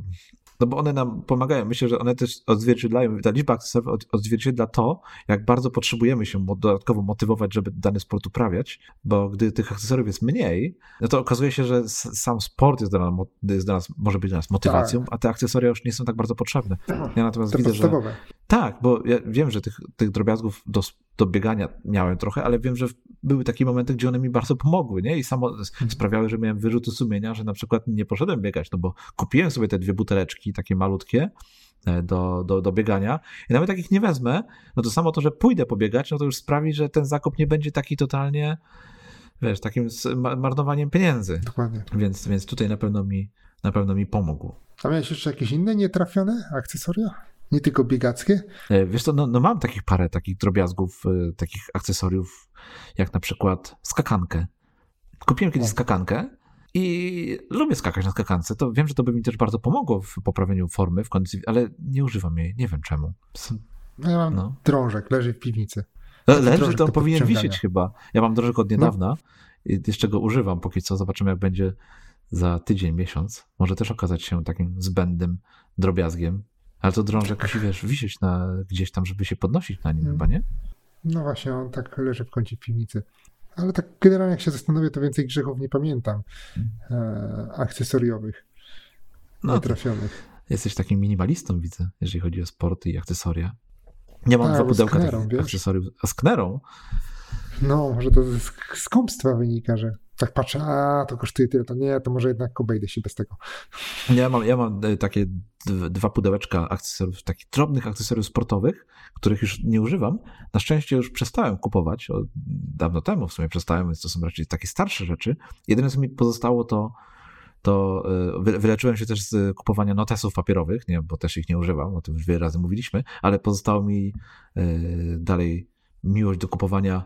no 0.61 0.67
bo 0.67 0.77
one 0.77 0.93
nam 0.93 1.23
pomagają. 1.23 1.65
Myślę, 1.65 1.89
że 1.89 1.99
one 1.99 2.15
też 2.15 2.43
odzwierciedlają, 2.47 3.19
ta 3.19 3.31
liczba 3.31 3.55
akcesoriów 3.55 4.01
odzwierciedla 4.13 4.67
to, 4.67 5.01
jak 5.29 5.45
bardzo 5.45 5.71
potrzebujemy 5.71 6.27
się 6.27 6.47
dodatkowo 6.59 7.03
motywować, 7.03 7.55
żeby 7.55 7.71
dany 7.77 8.01
sport 8.01 8.27
uprawiać, 8.27 8.81
bo 9.05 9.29
gdy 9.29 9.53
tych 9.53 9.73
akcesoriów 9.73 10.07
jest 10.07 10.23
mniej, 10.23 10.79
no 11.01 11.09
to 11.09 11.19
okazuje 11.19 11.53
się, 11.53 11.65
że 11.65 11.89
sam 11.89 12.41
sport 12.41 12.81
jest 12.81 12.93
dla 12.93 13.11
nas, 13.11 13.27
jest 13.43 13.67
dla 13.67 13.75
nas 13.75 13.89
może 13.99 14.19
być 14.19 14.31
dla 14.31 14.39
nas 14.39 14.51
motywacją, 14.51 15.01
tak. 15.01 15.09
a 15.15 15.19
te 15.19 15.29
akcesoria 15.29 15.69
już 15.69 15.85
nie 15.85 15.93
są 15.93 16.05
tak 16.05 16.17
bardzo 16.17 16.35
potrzebne. 16.35 16.77
Ja 17.17 17.23
natomiast 17.23 17.53
to 17.53 17.59
widzę, 17.59 17.75
że 17.75 17.91
Tak, 18.47 18.79
bo 18.83 19.03
ja 19.05 19.17
wiem, 19.27 19.51
że 19.51 19.61
tych, 19.61 19.81
tych 19.97 20.11
drobiazgów 20.11 20.63
do, 20.67 20.81
do 21.17 21.27
biegania 21.27 21.69
miałem 21.85 22.17
trochę, 22.17 22.45
ale 22.45 22.59
wiem, 22.59 22.77
że 22.77 22.87
były 23.23 23.45
takie 23.45 23.65
momenty, 23.65 23.95
gdzie 23.95 24.09
one 24.09 24.19
mi 24.19 24.31
bardzo 24.31 24.57
pomogły, 24.57 25.03
nie? 25.03 25.19
I 25.19 25.25
samo 25.25 25.49
mhm. 25.49 25.91
sprawiały, 25.91 26.29
że 26.29 26.39
miałem 26.39 26.59
wyrzuty 26.59 26.91
sumienia, 26.91 27.35
że 27.35 27.45
na 27.45 27.53
przykład 27.53 27.87
nie 27.87 28.05
poszedłem 28.05 28.41
biegać, 28.41 28.71
no 28.71 28.79
bo 28.79 28.95
kupiłem 29.17 29.51
sobie 29.51 29.69
te 29.69 29.79
dwie 29.79 29.95
buteleczki, 29.95 30.53
takie 30.53 30.77
malutkie, 30.77 31.31
e, 31.87 32.03
do, 32.03 32.45
do, 32.45 32.63
do 32.63 32.73
biegania 32.73 33.21
i 33.51 33.53
nawet 33.53 33.69
jak 33.69 33.79
ich 33.79 33.91
nie 33.91 34.01
wezmę, 34.01 34.43
no 34.77 34.83
to 34.83 34.91
samo 34.91 35.13
to, 35.13 35.21
że 35.21 35.31
pójdę 35.31 35.67
pobiegać, 35.67 36.11
no 36.11 36.19
to 36.19 36.25
już 36.25 36.37
sprawi, 36.37 36.73
że 36.73 36.89
ten 36.89 37.05
zakup 37.05 37.39
nie 37.39 37.47
będzie 37.47 37.73
taki 37.73 37.97
totalnie, 37.97 38.57
wiesz, 39.43 39.61
takim 39.61 39.89
marnowaniem 40.37 40.91
pieniędzy. 40.91 41.41
Dokładnie. 41.45 41.83
Więc, 41.93 42.29
więc 42.29 42.47
tutaj 42.47 42.69
na 42.69 42.77
pewno 42.77 43.05
mi, 43.05 43.31
na 43.65 43.73
pewno 43.73 43.95
mi 43.95 44.07
pomógł. 44.07 44.55
A 44.83 44.89
miałeś 44.89 45.11
jeszcze 45.11 45.31
jakieś 45.31 45.53
inne 45.53 45.77
nietrafione 45.77 46.51
akcesoria? 46.55 47.15
Nie 47.53 47.61
tylko 47.61 47.85
biegackie? 47.85 48.43
E, 48.71 48.87
wiesz 48.87 49.03
co, 49.03 49.13
no, 49.13 49.27
no 49.27 49.41
mam 49.41 49.59
takich 49.59 49.83
parę 49.83 50.09
takich 50.09 50.37
drobiazgów, 50.37 51.03
y, 51.07 51.33
takich 51.33 51.63
akcesoriów, 51.75 52.49
jak 52.99 53.15
na 53.15 53.21
przykład 53.21 53.77
skakankę. 53.83 54.47
Kupiłem 55.27 55.53
kiedyś 55.53 55.69
skakankę 55.69 56.29
i 56.75 57.39
lubię 57.51 57.75
skakać 57.75 58.05
na 58.05 58.11
skakance. 58.11 58.57
To 58.57 58.73
wiem, 58.73 58.89
że 58.89 58.95
to 58.95 59.03
by 59.03 59.13
mi 59.13 59.23
też 59.23 59.37
bardzo 59.37 59.59
pomogło 59.59 60.03
w 60.03 60.15
poprawieniu 60.25 60.69
formy, 60.69 61.05
w 61.05 61.09
kondycji, 61.09 61.41
ale 61.47 61.69
nie 61.79 62.05
używam 62.05 62.39
jej, 62.39 62.55
nie 62.59 62.69
wiem 62.69 62.81
czemu. 62.81 63.13
No 63.99 64.11
ja 64.11 64.17
mam 64.17 64.35
no. 64.35 64.57
drążek, 64.65 65.11
leży 65.11 65.35
w 65.35 65.39
piwnicy. 65.39 65.85
Le, 66.27 66.41
leży, 66.41 66.75
to 66.75 66.89
powinien 66.89 67.27
wisieć 67.27 67.61
chyba. 67.61 67.93
Ja 68.15 68.21
mam 68.21 68.35
drążek 68.35 68.59
od 68.59 68.71
niedawna 68.71 69.07
no. 69.07 69.17
i 69.65 69.83
jeszcze 69.87 70.09
go 70.09 70.21
używam 70.21 70.61
póki 70.61 70.83
co. 70.83 70.97
Zobaczymy, 70.97 71.31
jak 71.31 71.39
będzie 71.39 71.73
za 72.31 72.59
tydzień, 72.59 72.95
miesiąc. 72.95 73.47
Może 73.59 73.77
też 73.77 73.91
okazać 73.91 74.23
się 74.23 74.45
takim 74.45 74.75
zbędnym 74.79 75.39
drobiazgiem. 75.79 76.43
Ale 76.81 76.93
to 76.93 77.03
drążek 77.03 77.43
musi, 77.43 77.59
wiesz, 77.59 77.87
wisieć 77.87 78.21
na, 78.21 78.49
gdzieś 78.71 78.91
tam, 78.91 79.07
żeby 79.07 79.25
się 79.25 79.37
podnosić 79.37 79.83
na 79.85 79.93
nim 79.93 80.03
hmm. 80.03 80.19
chyba, 80.19 80.27
nie? 80.27 80.43
No 81.05 81.23
właśnie, 81.23 81.55
on 81.55 81.71
tak 81.71 81.99
leży 81.99 82.25
w 82.25 82.31
kącie 82.31 82.57
piwnicy. 82.57 83.03
Ale 83.57 83.73
tak 83.73 83.87
generalnie 84.01 84.31
jak 84.31 84.41
się 84.41 84.51
zastanowię, 84.51 84.91
to 84.91 85.01
więcej 85.01 85.27
grzechów 85.27 85.59
nie 85.59 85.69
pamiętam. 85.69 86.23
Hmm. 86.55 86.73
E, 86.91 87.53
akcesoriowych, 87.57 88.47
no, 89.43 89.55
nietrafionych. 89.55 90.23
Jesteś 90.51 90.75
takim 90.75 91.01
minimalistą, 91.01 91.61
widzę, 91.61 91.89
jeżeli 92.01 92.21
chodzi 92.21 92.43
o 92.43 92.47
sporty 92.47 92.91
i 92.91 92.99
akcesoria. 92.99 93.53
Nie 94.27 94.39
mam 94.39 94.47
tak, 94.47 94.57
dwa 94.57 94.65
pudełka 94.65 94.99
sknerą, 94.99 95.23
takich 95.23 95.41
akcesoriów. 95.41 95.87
A 96.03 96.07
z 96.07 96.15
knerą? 96.15 96.61
No, 97.63 97.93
może 97.93 98.11
to 98.11 98.23
ze 98.23 98.39
skąpstwa 98.75 99.35
wynika, 99.35 99.77
że 99.77 99.93
tak 100.17 100.33
patrzę, 100.33 100.63
a 100.63 101.05
to 101.09 101.17
kosztuje 101.17 101.49
tyle, 101.49 101.65
to 101.65 101.75
nie, 101.75 102.01
to 102.01 102.11
może 102.11 102.29
jednak 102.29 102.61
obejdę 102.61 102.89
się 102.89 103.01
bez 103.01 103.15
tego. 103.15 103.37
Ja 104.15 104.29
mam, 104.29 104.47
ja 104.47 104.57
mam 104.57 104.81
e, 104.85 104.97
takie 104.97 105.27
dwa 105.91 106.11
pudełeczka 106.11 106.69
akcesoriów, 106.69 107.23
takich 107.23 107.47
drobnych 107.53 107.87
akcesoriów 107.87 108.27
sportowych, 108.27 108.87
których 109.15 109.43
już 109.43 109.65
nie 109.65 109.81
używam. 109.81 110.19
Na 110.55 110.61
szczęście 110.61 110.97
już 110.97 111.11
przestałem 111.11 111.57
kupować, 111.57 112.09
dawno 112.77 113.03
temu 113.03 113.29
w 113.29 113.33
sumie 113.33 113.49
przestałem, 113.49 113.87
więc 113.87 114.01
to 114.01 114.09
są 114.09 114.21
raczej 114.21 114.47
takie 114.47 114.67
starsze 114.67 115.05
rzeczy. 115.05 115.37
Jedyne, 115.69 115.91
co 115.91 116.01
mi 116.01 116.09
pozostało, 116.09 116.65
to 116.65 116.93
to 117.63 118.05
e, 118.47 118.59
wyleczyłem 118.59 118.97
się 118.97 119.07
też 119.07 119.29
z 119.29 119.57
kupowania 119.57 119.95
notesów 119.95 120.35
papierowych, 120.35 120.89
nie, 120.89 121.03
bo 121.03 121.17
też 121.17 121.37
ich 121.37 121.49
nie 121.49 121.59
używam, 121.59 121.95
o 121.95 122.01
tym 122.01 122.15
już 122.15 122.27
wiele 122.27 122.39
razy 122.39 122.59
mówiliśmy, 122.59 123.05
ale 123.23 123.39
pozostało 123.39 123.83
mi 123.83 124.13
e, 124.57 124.63
dalej 125.19 125.71
miłość 126.05 126.41
do 126.41 126.49
kupowania 126.49 127.05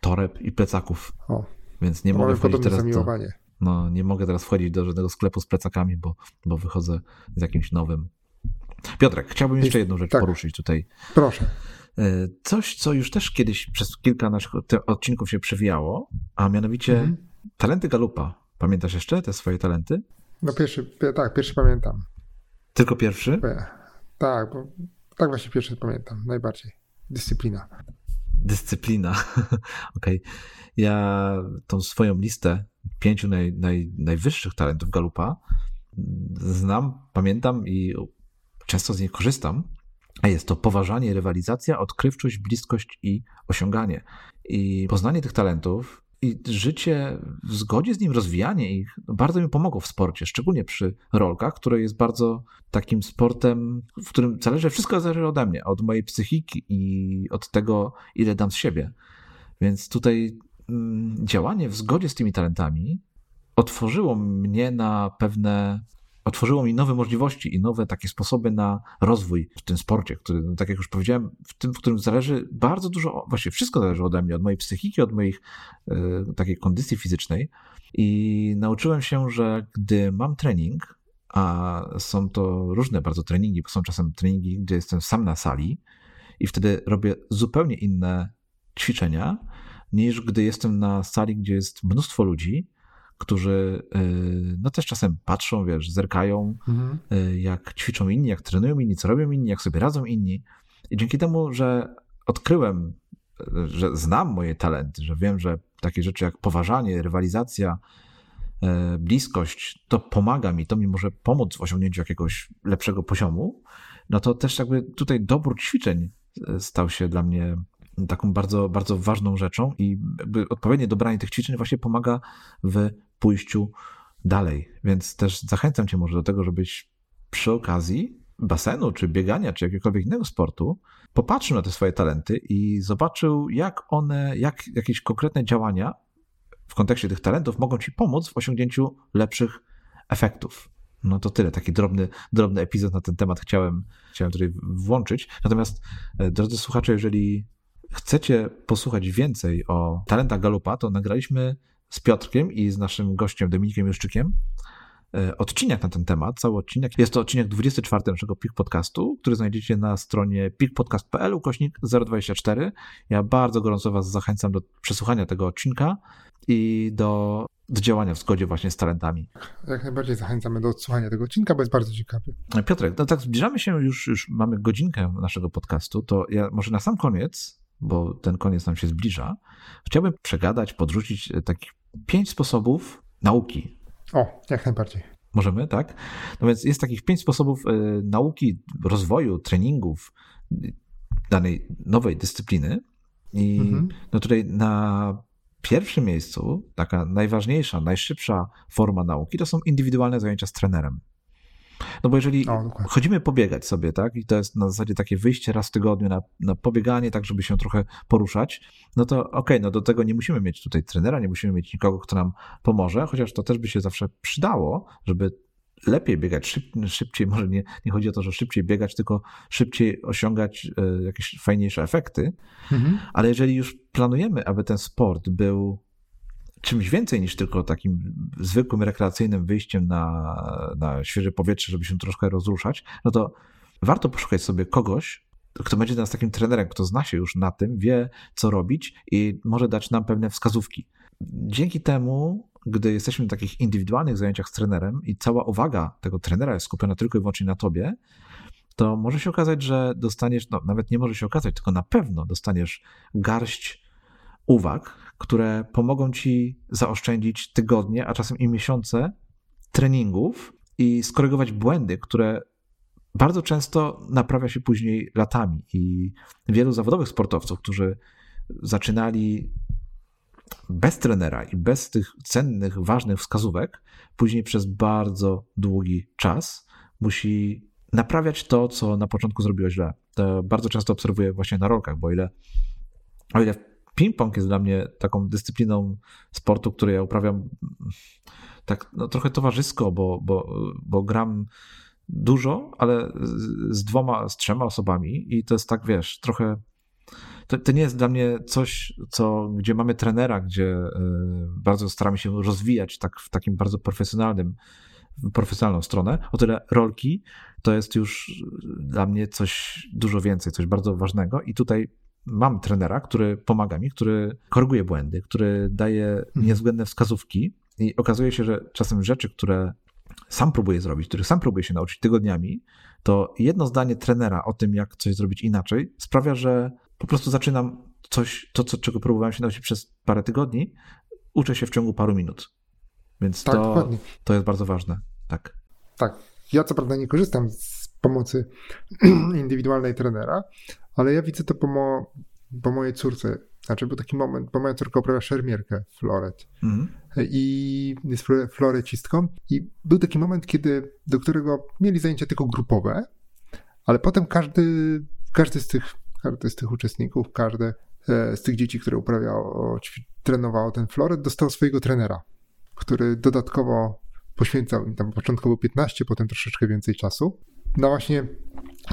toreb 0.00 0.40
i 0.40 0.52
plecaków. 0.52 1.12
O. 1.28 1.44
Więc 1.82 2.04
nie 2.04 2.14
mogę 2.14 2.36
wchodzić 2.36 2.62
teraz 2.62 2.84
do, 2.84 3.06
no, 3.60 3.90
nie 3.90 4.04
mogę 4.04 4.26
teraz 4.26 4.44
wchodzić 4.44 4.70
do 4.70 4.84
żadnego 4.84 5.08
sklepu 5.08 5.40
z 5.40 5.46
plecakami, 5.46 5.96
bo, 5.96 6.16
bo 6.46 6.56
wychodzę 6.56 7.00
z 7.36 7.42
jakimś 7.42 7.72
nowym. 7.72 8.08
Piotrek, 8.98 9.28
chciałbym 9.28 9.58
jeszcze 9.58 9.78
jedną 9.78 9.98
rzecz 9.98 10.10
tak. 10.10 10.20
poruszyć 10.20 10.56
tutaj. 10.56 10.86
Proszę. 11.14 11.44
E, 11.98 12.28
coś, 12.42 12.74
co 12.74 12.92
już 12.92 13.10
też 13.10 13.30
kiedyś 13.30 13.70
przez 13.70 13.96
kilka 13.96 14.30
naszych 14.30 14.52
odcinków 14.86 15.30
się 15.30 15.38
przewijało, 15.38 16.08
a 16.36 16.48
mianowicie 16.48 16.92
mhm. 16.92 17.16
talenty 17.56 17.88
Galupa. 17.88 18.42
Pamiętasz 18.58 18.94
jeszcze 18.94 19.22
te 19.22 19.32
swoje 19.32 19.58
talenty? 19.58 20.02
No 20.42 20.52
pierwszy, 20.52 20.96
tak, 21.14 21.34
pierwszy 21.34 21.54
pamiętam. 21.54 22.02
Tylko 22.72 22.96
pierwszy? 22.96 23.40
Tak, 24.18 24.52
bo 24.52 24.66
tak 25.16 25.28
właśnie 25.28 25.50
pierwszy 25.50 25.76
pamiętam, 25.76 26.24
najbardziej. 26.26 26.72
Dyscyplina. 27.10 27.68
Dyscyplina. 28.44 29.10
Okej. 29.96 30.20
Okay. 30.20 30.20
Ja 30.76 31.36
tą 31.66 31.80
swoją 31.80 32.18
listę 32.18 32.64
pięciu 32.98 33.28
naj, 33.28 33.52
naj, 33.52 33.92
najwyższych 33.98 34.54
talentów 34.54 34.90
Galupa 34.90 35.36
znam, 36.40 36.98
pamiętam 37.12 37.66
i 37.66 37.94
często 38.66 38.94
z 38.94 39.00
niej 39.00 39.08
korzystam. 39.08 39.68
A 40.22 40.28
jest 40.28 40.48
to 40.48 40.56
poważanie, 40.56 41.14
rywalizacja, 41.14 41.78
odkrywczość, 41.78 42.38
bliskość 42.38 42.98
i 43.02 43.22
osiąganie. 43.48 44.04
I 44.44 44.86
poznanie 44.90 45.22
tych 45.22 45.32
talentów 45.32 46.02
i 46.22 46.38
życie 46.46 47.18
w 47.42 47.54
zgodzie 47.54 47.94
z 47.94 48.00
nim, 48.00 48.12
rozwijanie 48.12 48.76
ich 48.76 48.96
bardzo 49.08 49.40
mi 49.40 49.48
pomogło 49.48 49.80
w 49.80 49.86
sporcie, 49.86 50.26
szczególnie 50.26 50.64
przy 50.64 50.94
rolkach, 51.12 51.54
które 51.54 51.80
jest 51.80 51.96
bardzo 51.96 52.44
takim 52.70 53.02
sportem, 53.02 53.82
w 54.04 54.08
którym 54.08 54.38
zależy, 54.42 54.70
wszystko 54.70 55.00
zależy 55.00 55.26
ode 55.26 55.46
mnie, 55.46 55.64
od 55.64 55.80
mojej 55.80 56.02
psychiki 56.02 56.64
i 56.68 57.30
od 57.30 57.50
tego, 57.50 57.92
ile 58.14 58.34
dam 58.34 58.50
z 58.50 58.54
siebie. 58.54 58.92
Więc 59.60 59.88
tutaj 59.88 60.38
mm, 60.68 61.26
działanie 61.26 61.68
w 61.68 61.74
zgodzie 61.74 62.08
z 62.08 62.14
tymi 62.14 62.32
talentami 62.32 63.00
otworzyło 63.56 64.16
mnie 64.16 64.70
na 64.70 65.10
pewne 65.18 65.84
otworzyło 66.24 66.62
mi 66.62 66.74
nowe 66.74 66.94
możliwości 66.94 67.54
i 67.54 67.60
nowe 67.60 67.86
takie 67.86 68.08
sposoby 68.08 68.50
na 68.50 68.80
rozwój 69.00 69.48
w 69.56 69.62
tym 69.62 69.78
sporcie, 69.78 70.16
który, 70.16 70.42
tak 70.56 70.68
jak 70.68 70.78
już 70.78 70.88
powiedziałem, 70.88 71.30
w 71.46 71.54
tym, 71.54 71.74
w 71.74 71.78
którym 71.78 71.98
zależy 71.98 72.48
bardzo 72.52 72.90
dużo, 72.90 73.26
właściwie 73.28 73.50
wszystko 73.50 73.80
zależy 73.80 74.04
ode 74.04 74.22
mnie, 74.22 74.36
od 74.36 74.42
mojej 74.42 74.56
psychiki, 74.56 75.02
od 75.02 75.12
moich 75.12 75.40
y, 75.88 75.94
takiej 76.36 76.56
kondycji 76.56 76.96
fizycznej. 76.96 77.48
I 77.94 78.54
nauczyłem 78.58 79.02
się, 79.02 79.30
że 79.30 79.66
gdy 79.74 80.12
mam 80.12 80.36
trening, 80.36 80.98
a 81.28 81.84
są 81.98 82.28
to 82.28 82.74
różne 82.74 83.02
bardzo 83.02 83.22
treningi, 83.22 83.62
bo 83.62 83.68
są 83.68 83.82
czasem 83.82 84.12
treningi, 84.12 84.60
gdzie 84.60 84.74
jestem 84.74 85.00
sam 85.00 85.24
na 85.24 85.36
sali 85.36 85.78
i 86.40 86.46
wtedy 86.46 86.82
robię 86.86 87.14
zupełnie 87.30 87.74
inne 87.74 88.28
ćwiczenia, 88.78 89.38
niż 89.92 90.20
gdy 90.20 90.42
jestem 90.42 90.78
na 90.78 91.02
sali, 91.02 91.36
gdzie 91.36 91.54
jest 91.54 91.84
mnóstwo 91.84 92.24
ludzi 92.24 92.66
którzy 93.22 93.82
y, 93.96 94.58
no 94.62 94.70
też 94.70 94.86
czasem 94.86 95.16
patrzą, 95.24 95.64
wiesz, 95.64 95.90
zerkają, 95.90 96.56
mhm. 96.68 96.98
Y, 97.12 97.40
jak 97.40 97.74
ćwiczą 97.74 98.08
inni, 98.08 98.28
jak 98.28 98.42
trenują 98.42 98.78
inni, 98.78 98.96
co 98.96 99.08
robią 99.08 99.30
inni, 99.30 99.48
jak 99.48 99.62
sobie 99.62 99.80
radzą 99.80 100.04
inni. 100.04 100.42
I 100.90 100.96
dzięki 100.96 101.18
temu, 101.18 101.52
że 101.52 101.94
odkryłem, 102.26 102.92
że 103.64 103.96
znam 103.96 104.32
moje 104.32 104.54
talenty, 104.54 105.02
że 105.02 105.16
wiem, 105.16 105.38
że 105.38 105.58
takie 105.80 106.02
rzeczy 106.02 106.24
jak 106.24 106.38
poważanie, 106.38 107.02
rywalizacja, 107.02 107.78
y, 108.62 108.98
bliskość, 108.98 109.84
to 109.88 109.98
pomaga 109.98 110.52
mi, 110.52 110.66
to 110.66 110.76
mi 110.76 110.86
może 110.86 111.10
pomóc 111.10 111.56
w 111.56 111.60
osiągnięciu 111.60 112.00
jakiegoś 112.00 112.48
lepszego 112.64 113.02
poziomu, 113.02 113.62
no 114.10 114.20
to 114.20 114.34
też 114.34 114.58
jakby 114.58 114.82
tutaj 114.82 115.20
dobór 115.20 115.60
ćwiczeń 115.60 116.10
stał 116.58 116.90
się 116.90 117.08
dla 117.08 117.22
mnie 117.22 117.56
taką 118.08 118.32
bardzo, 118.32 118.68
bardzo 118.68 118.98
ważną 118.98 119.36
rzeczą 119.36 119.72
i 119.78 119.98
odpowiednie 120.50 120.88
dobranie 120.88 121.18
tych 121.18 121.30
ćwiczeń 121.30 121.56
właśnie 121.56 121.78
pomaga 121.78 122.20
w 122.64 122.90
pójściu 123.22 123.70
dalej. 124.24 124.68
Więc 124.84 125.16
też 125.16 125.42
zachęcam 125.42 125.86
Cię 125.86 125.96
może 125.96 126.14
do 126.14 126.22
tego, 126.22 126.44
żebyś 126.44 126.90
przy 127.30 127.52
okazji 127.52 128.22
basenu, 128.38 128.92
czy 128.92 129.08
biegania, 129.08 129.52
czy 129.52 129.64
jakiegokolwiek 129.64 130.06
innego 130.06 130.24
sportu, 130.24 130.80
popatrzył 131.12 131.56
na 131.56 131.62
te 131.62 131.70
swoje 131.70 131.92
talenty 131.92 132.36
i 132.36 132.80
zobaczył, 132.80 133.50
jak 133.50 133.82
one, 133.88 134.36
jak 134.36 134.62
jakieś 134.74 135.00
konkretne 135.00 135.44
działania 135.44 135.94
w 136.68 136.74
kontekście 136.74 137.08
tych 137.08 137.20
talentów 137.20 137.58
mogą 137.58 137.78
Ci 137.78 137.92
pomóc 137.92 138.28
w 138.28 138.36
osiągnięciu 138.36 138.96
lepszych 139.14 139.58
efektów. 140.08 140.68
No 141.04 141.18
to 141.18 141.30
tyle, 141.30 141.50
taki 141.50 141.72
drobny, 141.72 142.08
drobny 142.32 142.60
epizod 142.60 142.94
na 142.94 143.00
ten 143.00 143.16
temat 143.16 143.40
chciałem, 143.40 143.84
chciałem 144.12 144.32
tutaj 144.32 144.52
włączyć. 144.62 145.28
Natomiast, 145.44 145.82
e, 146.18 146.30
drodzy 146.30 146.58
słuchacze, 146.58 146.92
jeżeli 146.92 147.46
chcecie 147.92 148.48
posłuchać 148.66 149.10
więcej 149.10 149.66
o 149.66 150.04
talentach 150.06 150.40
Galupa, 150.40 150.76
to 150.76 150.90
nagraliśmy 150.90 151.56
z 151.92 152.00
Piotrkiem 152.00 152.52
i 152.52 152.70
z 152.70 152.78
naszym 152.78 153.16
gościem 153.16 153.50
Dominikiem 153.50 153.86
Juszczykiem 153.86 154.32
e, 155.14 155.38
odcinek 155.38 155.82
na 155.82 155.88
ten 155.88 156.04
temat, 156.04 156.40
cały 156.40 156.58
odcinek. 156.58 156.92
Jest 156.98 157.12
to 157.12 157.20
odcinek 157.20 157.48
24 157.48 158.02
naszego 158.06 158.36
PIK 158.36 158.52
Podcastu, 158.52 159.16
który 159.20 159.36
znajdziecie 159.36 159.76
na 159.76 159.96
stronie 159.96 160.50
pikpodcast.pl 160.50 161.34
ukośnik 161.34 161.78
024. 161.82 162.72
Ja 163.10 163.22
bardzo 163.22 163.60
gorąco 163.60 163.90
Was 163.90 164.10
zachęcam 164.10 164.52
do 164.52 164.60
przesłuchania 164.80 165.26
tego 165.26 165.46
odcinka 165.46 165.96
i 166.48 166.90
do, 166.94 167.46
do 167.68 167.80
działania 167.80 168.14
w 168.14 168.18
zgodzie 168.18 168.46
właśnie 168.46 168.70
z 168.70 168.76
talentami. 168.76 169.28
Jak 169.68 169.82
najbardziej 169.82 170.16
zachęcamy 170.16 170.60
do 170.60 170.68
odsłuchania 170.68 171.10
tego 171.10 171.24
odcinka, 171.24 171.54
bo 171.54 171.62
jest 171.62 171.72
bardzo 171.72 171.92
ciekawy. 171.92 172.34
Piotrek, 172.66 172.98
no 172.98 173.06
tak 173.06 173.20
zbliżamy 173.20 173.58
się 173.58 173.82
już, 173.82 174.06
już 174.06 174.28
mamy 174.28 174.58
godzinkę 174.58 175.14
naszego 175.20 175.50
podcastu, 175.50 176.02
to 176.02 176.24
ja 176.28 176.48
może 176.52 176.70
na 176.70 176.80
sam 176.80 176.96
koniec, 176.96 177.60
bo 177.80 178.14
ten 178.14 178.38
koniec 178.38 178.66
nam 178.66 178.76
się 178.76 178.86
zbliża, 178.86 179.36
chciałbym 179.86 180.12
przegadać, 180.22 180.72
podrzucić 180.72 181.32
takich 181.44 181.81
pięć 182.06 182.30
sposobów 182.30 183.02
nauki. 183.22 183.78
O, 184.12 184.40
jak 184.50 184.66
najbardziej. 184.66 185.02
Możemy, 185.34 185.68
tak? 185.68 185.94
No 186.40 186.46
więc 186.46 186.64
jest 186.64 186.80
takich 186.80 187.02
pięć 187.02 187.20
sposobów 187.20 187.66
y, 187.66 188.02
nauki, 188.04 188.62
rozwoju, 188.84 189.38
treningów 189.38 190.12
danej 191.30 191.66
nowej 191.86 192.16
dyscypliny. 192.16 192.80
I 193.32 193.58
mhm. 193.60 193.88
no 194.12 194.20
tutaj 194.20 194.44
na 194.44 195.22
pierwszym 195.62 196.04
miejscu, 196.04 196.70
taka 196.74 197.04
najważniejsza, 197.04 197.80
najszybsza 197.80 198.46
forma 198.70 199.04
nauki, 199.04 199.38
to 199.38 199.46
są 199.46 199.58
indywidualne 199.66 200.20
zajęcia 200.20 200.46
z 200.46 200.52
trenerem. 200.52 201.00
No 202.04 202.10
bo 202.10 202.16
jeżeli 202.16 202.48
o, 202.48 202.70
chodzimy 202.88 203.20
pobiegać 203.20 203.66
sobie, 203.66 203.92
tak, 203.92 204.16
i 204.16 204.24
to 204.24 204.36
jest 204.36 204.56
na 204.56 204.68
zasadzie 204.68 204.94
takie 204.94 205.16
wyjście 205.16 205.52
raz 205.52 205.68
w 205.68 205.70
tygodniu 205.70 206.08
na, 206.08 206.22
na 206.40 206.54
pobieganie, 206.54 207.10
tak, 207.10 207.24
żeby 207.24 207.42
się 207.42 207.56
trochę 207.56 207.84
poruszać, 208.08 208.60
no 208.96 209.04
to 209.04 209.20
okej, 209.20 209.32
okay, 209.32 209.60
no 209.60 209.70
do 209.70 209.80
tego 209.80 210.02
nie 210.02 210.14
musimy 210.14 210.40
mieć 210.40 210.62
tutaj 210.62 210.84
trenera, 210.84 211.20
nie 211.20 211.28
musimy 211.28 211.52
mieć 211.52 211.72
nikogo, 211.72 211.98
kto 211.98 212.16
nam 212.16 212.32
pomoże, 212.62 213.06
chociaż 213.06 213.32
to 213.32 213.42
też 213.42 213.58
by 213.58 213.68
się 213.68 213.80
zawsze 213.80 214.08
przydało, 214.20 214.86
żeby 215.04 215.30
lepiej 215.86 216.18
biegać, 216.18 216.46
szyb, 216.46 216.64
szybciej, 216.86 217.26
może 217.26 217.48
nie, 217.48 217.62
nie 217.84 217.92
chodzi 217.92 218.08
o 218.08 218.12
to, 218.12 218.22
że 218.22 218.32
szybciej 218.32 218.64
biegać, 218.64 218.94
tylko 218.94 219.22
szybciej 219.50 220.02
osiągać 220.02 220.70
e, 220.76 221.02
jakieś 221.02 221.38
fajniejsze 221.40 221.82
efekty. 221.82 222.32
Mhm. 222.72 222.98
Ale 223.12 223.28
jeżeli 223.28 223.54
już 223.54 223.76
planujemy, 223.92 224.46
aby 224.46 224.64
ten 224.64 224.78
sport 224.78 225.28
był 225.28 225.78
czymś 226.62 226.90
więcej 226.90 227.20
niż 227.20 227.36
tylko 227.36 227.62
takim 227.62 228.14
zwykłym 228.40 228.82
rekreacyjnym 228.82 229.46
wyjściem 229.46 229.86
na, 229.86 230.34
na 230.78 231.04
świeże 231.04 231.32
powietrze, 231.32 231.72
żeby 231.72 231.84
się 231.84 231.98
troszkę 231.98 232.28
rozruszać, 232.28 232.84
no 233.04 233.10
to 233.10 233.32
warto 233.82 234.08
poszukać 234.08 234.42
sobie 234.42 234.66
kogoś, 234.66 235.26
kto 235.64 235.76
będzie 235.76 235.94
nas 235.94 236.10
takim 236.10 236.30
trenerem, 236.30 236.68
kto 236.68 236.84
zna 236.84 237.04
się 237.04 237.16
już 237.16 237.36
na 237.36 237.50
tym, 237.50 237.78
wie 237.78 238.10
co 238.34 238.50
robić 238.50 238.94
i 239.12 239.40
może 239.44 239.68
dać 239.68 239.90
nam 239.90 240.04
pewne 240.04 240.30
wskazówki. 240.30 240.86
Dzięki 241.30 241.80
temu, 241.80 242.48
gdy 242.66 242.92
jesteśmy 242.92 243.24
w 243.24 243.28
takich 243.28 243.60
indywidualnych 243.60 244.16
zajęciach 244.16 244.48
z 244.48 244.52
trenerem 244.52 245.00
i 245.04 245.16
cała 245.16 245.44
uwaga 245.44 245.96
tego 246.00 246.18
trenera 246.18 246.54
jest 246.54 246.66
skupiona 246.66 246.94
tylko 246.94 247.18
i 247.18 247.20
wyłącznie 247.20 247.46
na 247.46 247.56
tobie, 247.56 247.94
to 248.76 248.96
może 248.96 249.20
się 249.20 249.30
okazać, 249.30 249.62
że 249.62 249.92
dostaniesz, 249.96 250.50
no 250.50 250.60
nawet 250.66 250.90
nie 250.90 250.98
może 250.98 251.14
się 251.14 251.26
okazać, 251.26 251.54
tylko 251.54 251.72
na 251.72 251.82
pewno 251.82 252.26
dostaniesz 252.26 252.82
garść 253.14 253.82
uwag, 254.46 254.96
które 255.22 255.64
pomogą 255.72 256.12
ci 256.12 256.60
zaoszczędzić 256.68 257.52
tygodnie, 257.52 258.06
a 258.06 258.14
czasem 258.14 258.38
i 258.38 258.48
miesiące 258.48 259.12
treningów 259.72 260.52
i 260.78 261.02
skorygować 261.02 261.52
błędy, 261.52 261.98
które 261.98 262.40
bardzo 263.14 263.42
często 263.42 264.06
naprawia 264.10 264.48
się 264.48 264.60
później 264.60 265.10
latami. 265.14 265.62
I 265.72 266.12
wielu 266.48 266.72
zawodowych 266.72 267.08
sportowców, 267.08 267.58
którzy 267.58 267.98
zaczynali 268.62 269.52
bez 270.68 270.98
trenera 270.98 271.42
i 271.42 271.56
bez 271.56 271.90
tych 271.90 272.12
cennych, 272.24 272.84
ważnych 272.84 273.18
wskazówek, 273.18 273.82
później 274.16 274.42
przez 274.42 274.66
bardzo 274.66 275.44
długi 275.56 276.06
czas 276.16 276.66
musi 277.00 277.66
naprawiać 277.92 278.46
to, 278.46 278.68
co 278.68 278.96
na 278.96 279.06
początku 279.06 279.42
zrobiło 279.42 279.70
źle. 279.70 279.92
To 280.14 280.42
bardzo 280.42 280.68
często 280.68 280.92
obserwuję 280.92 281.32
właśnie 281.32 281.58
na 281.58 281.68
rolkach, 281.68 281.98
bo 281.98 282.10
ile, 282.10 282.30
o 283.34 283.42
ile 283.42 283.71
ping-pong 283.96 284.36
jest 284.36 284.48
dla 284.48 284.58
mnie 284.58 284.88
taką 284.98 285.28
dyscypliną 285.28 285.96
sportu, 286.32 286.72
której 286.72 286.94
ja 286.94 287.02
uprawiam 287.02 287.48
tak 288.64 288.90
no, 288.92 289.08
trochę 289.08 289.30
towarzysko, 289.30 289.92
bo, 289.92 290.20
bo, 290.22 290.54
bo 290.82 291.02
gram 291.02 291.46
dużo, 292.08 292.70
ale 292.78 293.12
z 293.70 293.84
dwoma, 293.84 294.28
z 294.28 294.36
trzema 294.36 294.64
osobami 294.64 295.26
i 295.28 295.44
to 295.44 295.54
jest 295.54 295.68
tak, 295.68 295.86
wiesz, 295.86 296.20
trochę 296.20 296.56
to, 297.46 297.58
to, 297.58 297.72
nie 297.72 297.82
jest 297.82 297.96
dla 297.96 298.08
mnie 298.08 298.38
coś, 298.46 298.92
co, 299.10 299.48
gdzie 299.48 299.74
mamy 299.74 299.94
trenera, 299.94 300.40
gdzie 300.40 300.66
e, 300.66 300.90
bardzo 301.56 301.88
staramy 301.88 302.18
się 302.18 302.42
rozwijać 302.42 302.98
tak, 302.98 303.20
w 303.20 303.30
takim 303.30 303.56
bardzo 303.56 303.78
profesjonalnym, 303.78 304.54
profesjonalną 305.32 305.82
stronę. 305.82 306.18
O 306.32 306.38
tyle 306.38 306.60
rolki 306.70 307.22
to 307.62 307.74
jest 307.74 307.94
już 307.94 308.42
dla 308.80 309.06
mnie 309.06 309.28
coś 309.28 309.82
dużo 309.92 310.20
więcej, 310.20 310.52
coś 310.52 310.66
bardzo 310.66 310.96
ważnego 310.96 311.42
i 311.42 311.54
tutaj 311.54 311.88
mam 312.26 312.60
trenera, 312.60 313.00
który 313.00 313.36
pomaga 313.36 313.78
mi, 313.78 313.90
który 313.90 314.36
koryguje 314.48 314.84
błędy, 314.84 315.22
który 315.22 315.68
daje 315.70 316.06
mhm. 316.06 316.46
niezbędne 316.46 316.86
wskazówki 316.86 317.54
i 317.78 317.96
okazuje 317.96 318.32
się, 318.32 318.44
że 318.44 318.64
czasem 318.72 319.04
rzeczy, 319.04 319.30
które 319.30 319.72
sam 320.28 320.52
próbuję 320.52 320.80
zrobić, 320.80 321.08
których 321.08 321.26
sam 321.26 321.40
próbuję 321.40 321.64
się 321.64 321.74
nauczyć 321.74 322.00
tygodniami, 322.00 322.62
to 323.02 323.34
jedno 323.38 323.66
zdanie 323.66 323.96
trenera 323.96 324.44
o 324.44 324.52
tym, 324.52 324.74
jak 324.74 324.96
coś 324.96 325.14
zrobić 325.14 325.42
inaczej, 325.42 325.92
sprawia, 325.98 326.34
że 326.34 326.70
po 326.98 327.06
prostu 327.06 327.30
zaczynam 327.30 327.82
coś, 328.10 328.50
to, 328.52 328.64
co, 328.64 328.76
czego 328.76 329.00
próbowałem 329.00 329.32
się 329.32 329.42
nauczyć 329.42 329.60
przez 329.60 329.92
parę 330.04 330.22
tygodni, 330.22 330.72
uczę 331.34 331.54
się 331.54 331.66
w 331.66 331.70
ciągu 331.70 331.94
paru 331.94 332.14
minut. 332.14 332.52
Więc 333.20 333.44
tak, 333.44 333.54
to, 333.54 333.90
to 334.24 334.34
jest 334.34 334.46
bardzo 334.46 334.66
ważne. 334.66 335.00
Tak. 335.28 335.56
Tak. 335.96 336.14
Ja 336.52 336.64
co 336.64 336.74
prawda 336.74 336.96
nie 336.96 337.06
korzystam 337.06 337.50
z 337.50 337.88
pomocy 338.00 338.48
indywidualnej 339.42 339.94
trenera, 339.94 340.42
ale 340.94 341.12
ja 341.12 341.22
widzę 341.22 341.44
to 341.44 341.54
po, 341.54 341.66
mo, 341.66 342.12
po 342.62 342.70
mojej 342.70 342.94
córce. 342.94 343.38
Znaczy 343.66 343.86
był 343.86 343.96
taki 343.96 344.16
moment, 344.16 344.50
bo 344.50 344.60
moja 344.60 344.74
córka 344.74 345.00
uprawia 345.00 345.20
szermierkę, 345.20 345.84
floret. 345.98 346.48
Mm. 346.62 346.88
I 347.16 347.96
jest 348.04 348.26
florecistką. 348.50 349.28
I 349.50 349.70
był 349.84 349.98
taki 349.98 350.18
moment, 350.18 350.46
kiedy, 350.46 350.92
do 351.06 351.20
którego 351.20 351.66
mieli 351.80 351.98
zajęcia 351.98 352.26
tylko 352.26 352.46
grupowe, 352.46 353.04
ale 353.84 353.98
potem 353.98 354.26
każdy, 354.26 354.62
każdy 355.32 355.60
z 355.60 355.66
tych 355.66 355.94
każdy 356.22 356.50
z 356.50 356.54
tych 356.54 356.72
uczestników, 356.72 357.32
każde 357.32 357.74
e, 358.08 358.36
z 358.36 358.42
tych 358.42 358.56
dzieci, 358.56 358.80
które 358.80 358.96
uprawiało, 358.96 359.80
trenowało 360.22 360.70
ten 360.70 360.86
floret, 360.86 361.22
dostał 361.22 361.50
swojego 361.50 361.80
trenera, 361.80 362.22
który 362.74 363.16
dodatkowo 363.16 364.02
poświęcał 364.36 364.86
im 364.86 364.94
tam 364.94 365.12
początkowo 365.12 365.56
15, 365.56 366.04
potem 366.04 366.28
troszeczkę 366.28 366.66
więcej 366.66 366.94
czasu 366.94 367.38
na 367.76 367.88
właśnie 367.88 368.26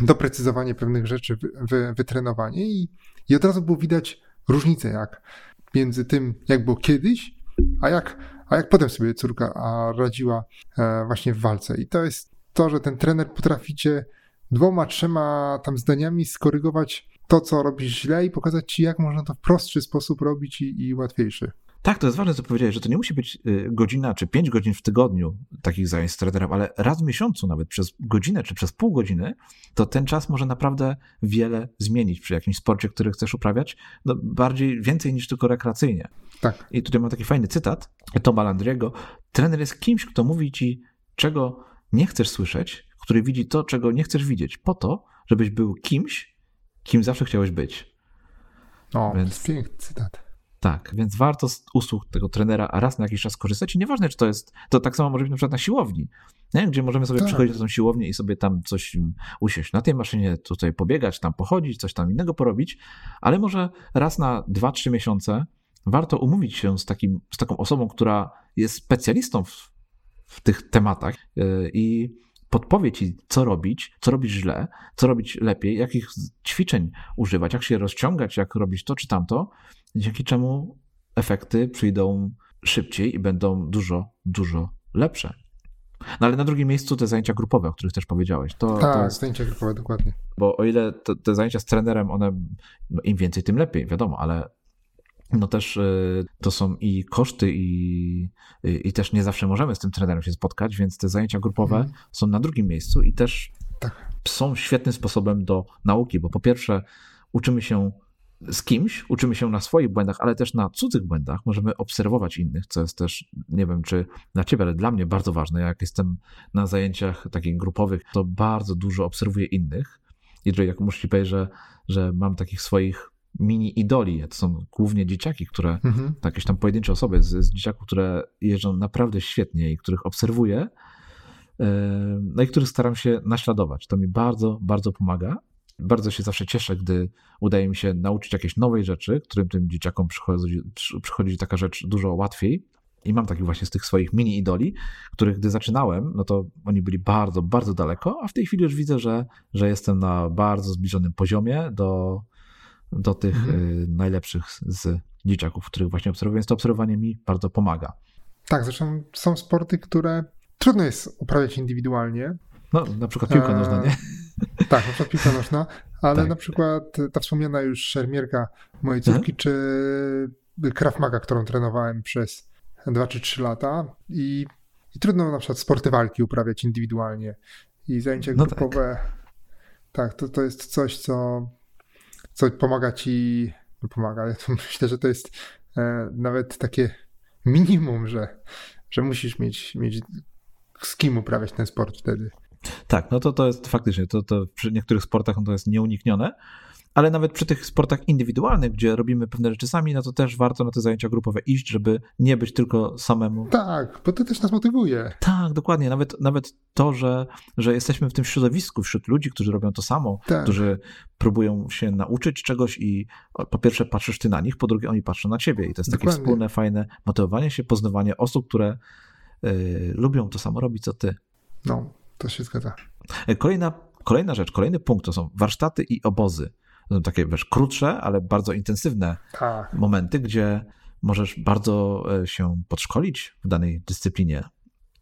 doprecyzowanie 0.01 0.75
pewnych 0.75 1.07
rzeczy, 1.07 1.35
wy, 1.35 1.51
wy, 1.61 1.93
wytrenowanie 1.93 2.65
i, 2.65 2.89
i 3.29 3.35
od 3.35 3.45
razu 3.45 3.61
było 3.61 3.77
widać 3.77 4.21
różnicę 4.49 4.89
jak 4.89 5.21
między 5.75 6.05
tym, 6.05 6.35
jak 6.47 6.65
było 6.65 6.77
kiedyś, 6.77 7.35
a 7.81 7.89
jak, 7.89 8.17
a 8.47 8.55
jak 8.55 8.69
potem 8.69 8.89
sobie 8.89 9.13
córka 9.13 9.53
radziła 9.97 10.43
e, 10.77 11.05
właśnie 11.05 11.33
w 11.33 11.39
walce. 11.39 11.77
I 11.77 11.87
to 11.87 12.03
jest 12.03 12.31
to, 12.53 12.69
że 12.69 12.79
ten 12.79 12.97
trener 12.97 13.33
potrafi 13.33 13.75
cię 13.75 14.05
dwoma, 14.51 14.85
trzema 14.85 15.59
tam 15.63 15.77
zdaniami 15.77 16.25
skorygować 16.25 17.09
to, 17.27 17.41
co 17.41 17.63
robisz 17.63 18.01
źle 18.01 18.25
i 18.25 18.31
pokazać 18.31 18.73
ci, 18.73 18.83
jak 18.83 18.99
można 18.99 19.23
to 19.23 19.33
w 19.33 19.39
prostszy 19.39 19.81
sposób 19.81 20.21
robić 20.21 20.61
i, 20.61 20.87
i 20.87 20.93
łatwiejszy. 20.93 21.51
Tak, 21.81 21.97
to 21.97 22.07
jest 22.07 22.17
ważne, 22.17 22.33
co 22.33 22.43
powiedziałeś, 22.43 22.75
że 22.75 22.81
to 22.81 22.89
nie 22.89 22.97
musi 22.97 23.13
być 23.13 23.37
y, 23.47 23.67
godzina 23.71 24.13
czy 24.13 24.27
pięć 24.27 24.49
godzin 24.49 24.73
w 24.73 24.81
tygodniu 24.81 25.37
takich 25.61 25.87
zajęć 25.87 26.11
z 26.11 26.17
trenerem, 26.17 26.53
ale 26.53 26.69
raz 26.77 27.01
w 27.01 27.05
miesiącu, 27.05 27.47
nawet 27.47 27.67
przez 27.67 27.93
godzinę 27.99 28.43
czy 28.43 28.55
przez 28.55 28.71
pół 28.71 28.91
godziny, 28.91 29.33
to 29.73 29.85
ten 29.85 30.05
czas 30.05 30.29
może 30.29 30.45
naprawdę 30.45 30.95
wiele 31.23 31.69
zmienić 31.77 32.19
przy 32.19 32.33
jakimś 32.33 32.57
sporcie, 32.57 32.89
który 32.89 33.11
chcesz 33.11 33.33
uprawiać, 33.33 33.77
no 34.05 34.15
bardziej, 34.23 34.81
więcej 34.81 35.13
niż 35.13 35.27
tylko 35.27 35.47
rekreacyjnie. 35.47 36.07
Tak. 36.41 36.67
I 36.71 36.83
tutaj 36.83 37.01
mam 37.01 37.09
taki 37.09 37.23
fajny 37.23 37.47
cytat 37.47 37.89
Toma 38.23 38.43
Landriego. 38.43 38.93
Trener 39.31 39.59
jest 39.59 39.79
kimś, 39.79 40.05
kto 40.05 40.23
mówi 40.23 40.51
ci, 40.51 40.81
czego 41.15 41.65
nie 41.93 42.07
chcesz 42.07 42.29
słyszeć, 42.29 42.87
który 43.01 43.23
widzi 43.23 43.47
to, 43.47 43.63
czego 43.63 43.91
nie 43.91 44.03
chcesz 44.03 44.25
widzieć, 44.25 44.57
po 44.57 44.73
to, 44.73 45.05
żebyś 45.27 45.49
był 45.49 45.73
kimś, 45.73 46.37
kim 46.83 47.03
zawsze 47.03 47.25
chciałeś 47.25 47.51
być. 47.51 47.95
O, 48.93 49.13
więc 49.15 49.43
piękny 49.43 49.77
cytat. 49.77 50.28
Tak, 50.59 50.91
więc 50.95 51.15
warto 51.15 51.49
z 51.49 51.65
usług 51.73 52.05
tego 52.05 52.29
trenera 52.29 52.69
raz 52.73 52.99
na 52.99 53.05
jakiś 53.05 53.21
czas 53.21 53.37
korzystać 53.37 53.75
i 53.75 53.79
nieważne, 53.79 54.09
czy 54.09 54.17
to 54.17 54.25
jest, 54.25 54.53
to 54.69 54.79
tak 54.79 54.95
samo 54.95 55.09
może 55.09 55.23
być 55.23 55.31
na 55.31 55.35
przykład 55.35 55.51
na 55.51 55.57
siłowni, 55.57 56.07
nie? 56.53 56.67
gdzie 56.67 56.83
możemy 56.83 57.05
sobie 57.05 57.19
tak. 57.19 57.27
przychodzić 57.27 57.53
na 57.53 57.59
tą 57.59 57.67
siłownię 57.67 58.07
i 58.07 58.13
sobie 58.13 58.35
tam 58.35 58.63
coś 58.63 58.97
usiąść 59.39 59.73
na 59.73 59.81
tej 59.81 59.95
maszynie, 59.95 60.37
tutaj 60.37 60.73
pobiegać, 60.73 61.19
tam 61.19 61.33
pochodzić, 61.33 61.77
coś 61.77 61.93
tam 61.93 62.11
innego 62.11 62.33
porobić, 62.33 62.77
ale 63.21 63.39
może 63.39 63.69
raz 63.93 64.19
na 64.19 64.43
dwa, 64.47 64.71
trzy 64.71 64.89
miesiące 64.89 65.45
warto 65.85 66.17
umówić 66.17 66.55
się 66.55 66.77
z, 66.77 66.85
takim, 66.85 67.19
z 67.33 67.37
taką 67.37 67.57
osobą, 67.57 67.87
która 67.87 68.31
jest 68.55 68.75
specjalistą 68.75 69.43
w, 69.43 69.71
w 70.25 70.41
tych 70.41 70.69
tematach 70.69 71.15
yy, 71.35 71.71
i 71.73 72.15
podpowie 72.49 72.91
ci, 72.91 73.17
co 73.27 73.45
robić, 73.45 73.95
co 74.01 74.11
robić 74.11 74.31
źle, 74.31 74.67
co 74.95 75.07
robić 75.07 75.37
lepiej, 75.41 75.77
jakich 75.77 76.07
ćwiczeń 76.47 76.91
używać, 77.17 77.53
jak 77.53 77.63
się 77.63 77.77
rozciągać, 77.77 78.37
jak 78.37 78.55
robić 78.55 78.83
to 78.83 78.95
czy 78.95 79.07
tamto, 79.07 79.49
dzięki 79.95 80.23
czemu 80.23 80.77
efekty 81.15 81.67
przyjdą 81.67 82.31
szybciej 82.65 83.15
i 83.15 83.19
będą 83.19 83.69
dużo, 83.69 84.05
dużo 84.25 84.69
lepsze. 84.93 85.33
No 85.99 86.27
ale 86.27 86.35
na 86.35 86.43
drugim 86.43 86.67
miejscu 86.67 86.95
te 86.95 87.07
zajęcia 87.07 87.33
grupowe, 87.33 87.67
o 87.67 87.73
których 87.73 87.93
też 87.93 88.05
powiedziałeś. 88.05 88.53
To, 88.53 88.77
tak, 88.77 88.93
to 88.93 89.03
jest, 89.03 89.19
zajęcia 89.19 89.45
grupowe, 89.45 89.73
dokładnie. 89.73 90.13
Bo 90.37 90.57
o 90.57 90.63
ile 90.63 90.93
te, 90.93 91.15
te 91.15 91.35
zajęcia 91.35 91.59
z 91.59 91.65
trenerem, 91.65 92.11
one 92.11 92.31
no 92.89 93.01
im 93.03 93.17
więcej, 93.17 93.43
tym 93.43 93.57
lepiej, 93.57 93.85
wiadomo, 93.85 94.19
ale 94.19 94.49
no 95.31 95.47
też 95.47 95.77
y, 95.77 96.25
to 96.41 96.51
są 96.51 96.75
i 96.75 97.05
koszty, 97.05 97.51
i, 97.53 98.29
i 98.63 98.93
też 98.93 99.13
nie 99.13 99.23
zawsze 99.23 99.47
możemy 99.47 99.75
z 99.75 99.79
tym 99.79 99.91
trenerem 99.91 100.23
się 100.23 100.31
spotkać, 100.31 100.75
więc 100.75 100.97
te 100.97 101.09
zajęcia 101.09 101.39
grupowe 101.39 101.75
mm. 101.75 101.91
są 102.11 102.27
na 102.27 102.39
drugim 102.39 102.67
miejscu 102.67 103.01
i 103.01 103.13
też 103.13 103.51
tak. 103.79 104.11
są 104.27 104.55
świetnym 104.55 104.93
sposobem 104.93 105.45
do 105.45 105.65
nauki, 105.85 106.19
bo 106.19 106.29
po 106.29 106.39
pierwsze 106.39 106.83
uczymy 107.31 107.61
się 107.61 107.91
z 108.47 108.63
kimś, 108.63 109.05
uczymy 109.09 109.35
się 109.35 109.49
na 109.49 109.59
swoich 109.59 109.89
błędach, 109.89 110.17
ale 110.19 110.35
też 110.35 110.53
na 110.53 110.69
cudzych 110.69 111.03
błędach. 111.03 111.39
Możemy 111.45 111.77
obserwować 111.77 112.37
innych, 112.37 112.67
co 112.67 112.81
jest 112.81 112.97
też, 112.97 113.25
nie 113.49 113.65
wiem, 113.65 113.81
czy 113.81 114.05
dla 114.33 114.43
ciebie, 114.43 114.63
ale 114.63 114.73
dla 114.73 114.91
mnie 114.91 115.05
bardzo 115.05 115.33
ważne. 115.33 115.61
Jak 115.61 115.81
jestem 115.81 116.17
na 116.53 116.67
zajęciach 116.67 117.27
takich 117.31 117.57
grupowych, 117.57 118.01
to 118.13 118.23
bardzo 118.23 118.75
dużo 118.75 119.05
obserwuję 119.05 119.45
innych. 119.45 119.99
I 120.45 120.51
jak 120.65 120.79
muszę 120.79 121.01
ci 121.01 121.07
powiedzieć, 121.07 121.29
że, 121.29 121.47
że 121.87 122.11
mam 122.13 122.35
takich 122.35 122.61
swoich 122.61 123.11
mini 123.39 123.79
idoli. 123.79 124.23
To 124.29 124.35
są 124.35 124.65
głównie 124.71 125.05
dzieciaki, 125.05 125.45
które, 125.45 125.79
mhm. 125.83 126.13
jakieś 126.23 126.43
tam 126.43 126.57
pojedyncze 126.57 126.91
osoby 126.91 127.23
z, 127.23 127.45
z 127.45 127.53
dzieciaków, 127.53 127.85
które 127.85 128.23
jeżdżą 128.41 128.77
naprawdę 128.77 129.21
świetnie 129.21 129.71
i 129.71 129.77
których 129.77 130.05
obserwuję, 130.05 130.67
e, 131.59 131.67
no 132.23 132.43
i 132.43 132.47
których 132.47 132.69
staram 132.69 132.95
się 132.95 133.21
naśladować. 133.25 133.87
To 133.87 133.97
mi 133.97 134.07
bardzo, 134.07 134.59
bardzo 134.61 134.91
pomaga. 134.91 135.37
Bardzo 135.79 136.11
się 136.11 136.23
zawsze 136.23 136.45
cieszę, 136.45 136.75
gdy 136.75 137.09
udaje 137.41 137.69
mi 137.69 137.75
się 137.75 137.93
nauczyć 137.93 138.33
jakiejś 138.33 138.57
nowej 138.57 138.83
rzeczy, 138.83 139.21
którym 139.21 139.49
tym 139.49 139.69
dzieciakom 139.69 140.07
przychodzi, 140.07 140.61
przychodzi 141.01 141.37
taka 141.37 141.57
rzecz 141.57 141.87
dużo 141.87 142.13
łatwiej. 142.13 142.65
I 143.05 143.13
mam 143.13 143.25
takich 143.25 143.45
właśnie 143.45 143.67
z 143.67 143.69
tych 143.69 143.85
swoich 143.85 144.13
mini 144.13 144.37
idoli, 144.37 144.73
których 145.11 145.37
gdy 145.37 145.49
zaczynałem, 145.49 146.13
no 146.15 146.23
to 146.23 146.45
oni 146.65 146.81
byli 146.81 146.99
bardzo, 146.99 147.41
bardzo 147.41 147.73
daleko, 147.73 148.19
a 148.23 148.27
w 148.27 148.33
tej 148.33 148.45
chwili 148.45 148.63
już 148.63 148.75
widzę, 148.75 148.99
że, 148.99 149.25
że 149.53 149.67
jestem 149.67 149.99
na 149.99 150.29
bardzo 150.29 150.71
zbliżonym 150.71 151.13
poziomie 151.13 151.69
do, 151.71 152.21
do 152.91 153.13
tych 153.13 153.35
mhm. 153.35 153.69
Y, 153.69 153.87
najlepszych 153.87 154.43
z 154.61 154.99
dzieciaków, 155.25 155.65
których 155.65 155.89
właśnie 155.89 156.11
obserwuję, 156.11 156.35
więc 156.35 156.45
to 156.45 156.53
obserwowanie 156.53 156.97
mi 156.97 157.19
bardzo 157.25 157.49
pomaga. 157.49 157.93
Tak, 158.47 158.63
zresztą 158.63 159.03
są 159.13 159.35
sporty, 159.35 159.77
które 159.77 160.23
trudno 160.57 160.83
jest 160.83 161.15
uprawiać 161.19 161.57
indywidualnie. 161.57 162.37
No, 162.73 162.85
na 162.99 163.07
przykład 163.07 163.31
piłka 163.31 163.57
nożna, 163.57 163.83
nie? 163.83 163.95
Tak, 164.69 164.87
na 164.87 164.93
przykład 164.93 165.09
piłka 165.09 165.31
nożna, 165.31 165.65
ale 166.01 166.15
tak. 166.15 166.29
na 166.29 166.35
przykład 166.35 166.97
ta 167.13 167.19
wspomniana 167.19 167.61
już 167.61 167.85
szermierka 167.85 168.47
mojej 168.81 169.01
córki, 169.01 169.31
mhm. 169.31 169.35
czy 169.35 170.71
Krav 170.75 170.99
Maga, 170.99 171.19
którą 171.19 171.45
trenowałem 171.45 172.03
przez 172.03 172.49
2 172.87 173.07
czy 173.07 173.19
3 173.19 173.41
lata 173.41 173.95
i, 174.09 174.45
i 174.95 174.99
trudno 174.99 175.31
na 175.31 175.37
przykład 175.37 175.59
sporty 175.59 175.89
walki 175.89 176.23
uprawiać 176.23 176.63
indywidualnie 176.63 177.35
i 177.87 178.01
zajęcia 178.01 178.31
no 178.35 178.45
grupowe. 178.45 178.97
Tak. 179.91 180.09
tak, 180.09 180.13
to, 180.13 180.29
to 180.29 180.41
jest 180.41 180.65
coś, 180.65 180.97
co 180.97 181.47
co 182.39 182.51
pomaga 182.51 182.91
ci, 182.91 183.53
no 183.83 183.89
pomaga, 183.89 184.21
ale 184.21 184.35
to 184.45 184.51
myślę, 184.51 184.87
że 184.87 184.97
to 184.97 185.07
jest 185.07 185.29
e, 185.77 186.09
nawet 186.13 186.57
takie 186.57 186.95
minimum, 187.45 188.07
że, 188.07 188.39
że 188.91 189.01
musisz 189.01 189.39
mieć, 189.39 189.75
mieć 189.75 190.01
z 190.81 190.95
kim 190.95 191.17
uprawiać 191.17 191.51
ten 191.51 191.65
sport 191.65 191.97
wtedy. 191.97 192.29
Tak, 192.87 193.11
no 193.11 193.19
to 193.19 193.33
to 193.33 193.47
jest 193.47 193.67
faktycznie, 193.67 194.07
to, 194.07 194.23
to 194.23 194.45
przy 194.55 194.71
niektórych 194.71 195.03
sportach 195.03 195.35
to 195.45 195.51
jest 195.51 195.67
nieuniknione 195.67 196.31
ale 196.93 197.11
nawet 197.11 197.31
przy 197.31 197.45
tych 197.45 197.65
sportach 197.65 198.07
indywidualnych, 198.07 198.71
gdzie 198.71 198.95
robimy 198.95 199.27
pewne 199.27 199.49
rzeczy 199.49 199.67
sami, 199.67 199.93
no 199.93 200.01
to 200.01 200.13
też 200.13 200.37
warto 200.37 200.63
na 200.63 200.71
te 200.71 200.81
zajęcia 200.81 201.09
grupowe 201.09 201.39
iść, 201.45 201.69
żeby 201.69 202.01
nie 202.19 202.37
być 202.37 202.53
tylko 202.53 202.97
samemu. 202.97 203.47
Tak, 203.47 204.01
bo 204.05 204.13
to 204.13 204.23
też 204.23 204.41
nas 204.41 204.51
motywuje. 204.51 205.11
Tak, 205.19 205.53
dokładnie. 205.53 205.89
Nawet, 205.89 206.21
nawet 206.21 206.53
to, 206.73 206.93
że, 206.93 207.25
że 207.57 207.73
jesteśmy 207.73 208.09
w 208.09 208.13
tym 208.13 208.25
środowisku, 208.25 208.83
wśród 208.83 209.07
ludzi, 209.07 209.29
którzy 209.29 209.51
robią 209.51 209.73
to 209.73 209.81
samo, 209.81 210.19
tak. 210.25 210.43
którzy 210.43 210.79
próbują 211.17 211.69
się 211.69 211.91
nauczyć 211.91 212.43
czegoś 212.43 212.77
i 212.77 213.07
po 213.49 213.59
pierwsze 213.59 213.85
patrzysz 213.85 214.19
ty 214.19 214.29
na 214.29 214.41
nich, 214.41 214.57
po 214.57 214.67
drugie 214.67 214.89
oni 214.89 215.01
patrzą 215.01 215.29
na 215.29 215.37
ciebie 215.37 215.65
i 215.65 215.73
to 215.73 215.79
jest 215.79 215.91
dokładnie. 215.91 216.11
takie 216.11 216.21
wspólne, 216.23 216.49
fajne 216.49 216.85
motywowanie 217.05 217.51
się, 217.51 217.63
poznawanie 217.63 218.17
osób, 218.17 218.47
które 218.47 218.77
y, 219.45 219.93
lubią 219.95 220.29
to 220.29 220.39
samo 220.39 220.59
robić, 220.59 220.83
co 220.83 220.93
ty. 220.93 221.15
No, 221.65 221.93
to 222.19 222.29
się 222.29 222.43
zgadza. 222.43 222.73
Kolejna, 223.37 223.73
kolejna 224.03 224.35
rzecz, 224.35 224.51
kolejny 224.51 224.79
punkt 224.79 225.05
to 225.05 225.13
są 225.13 225.29
warsztaty 225.35 225.83
i 225.83 226.03
obozy 226.03 226.53
są 226.91 227.01
takie, 227.01 227.25
wiesz, 227.25 227.45
krótsze, 227.45 228.01
ale 228.01 228.21
bardzo 228.21 228.53
intensywne 228.53 229.17
tak. 229.31 229.73
momenty, 229.73 230.19
gdzie 230.19 230.65
możesz 231.01 231.39
bardzo 231.39 232.03
e, 232.21 232.27
się 232.27 232.61
podszkolić 232.67 233.37
w 233.43 233.47
danej 233.47 233.81
dyscyplinie. 233.81 234.43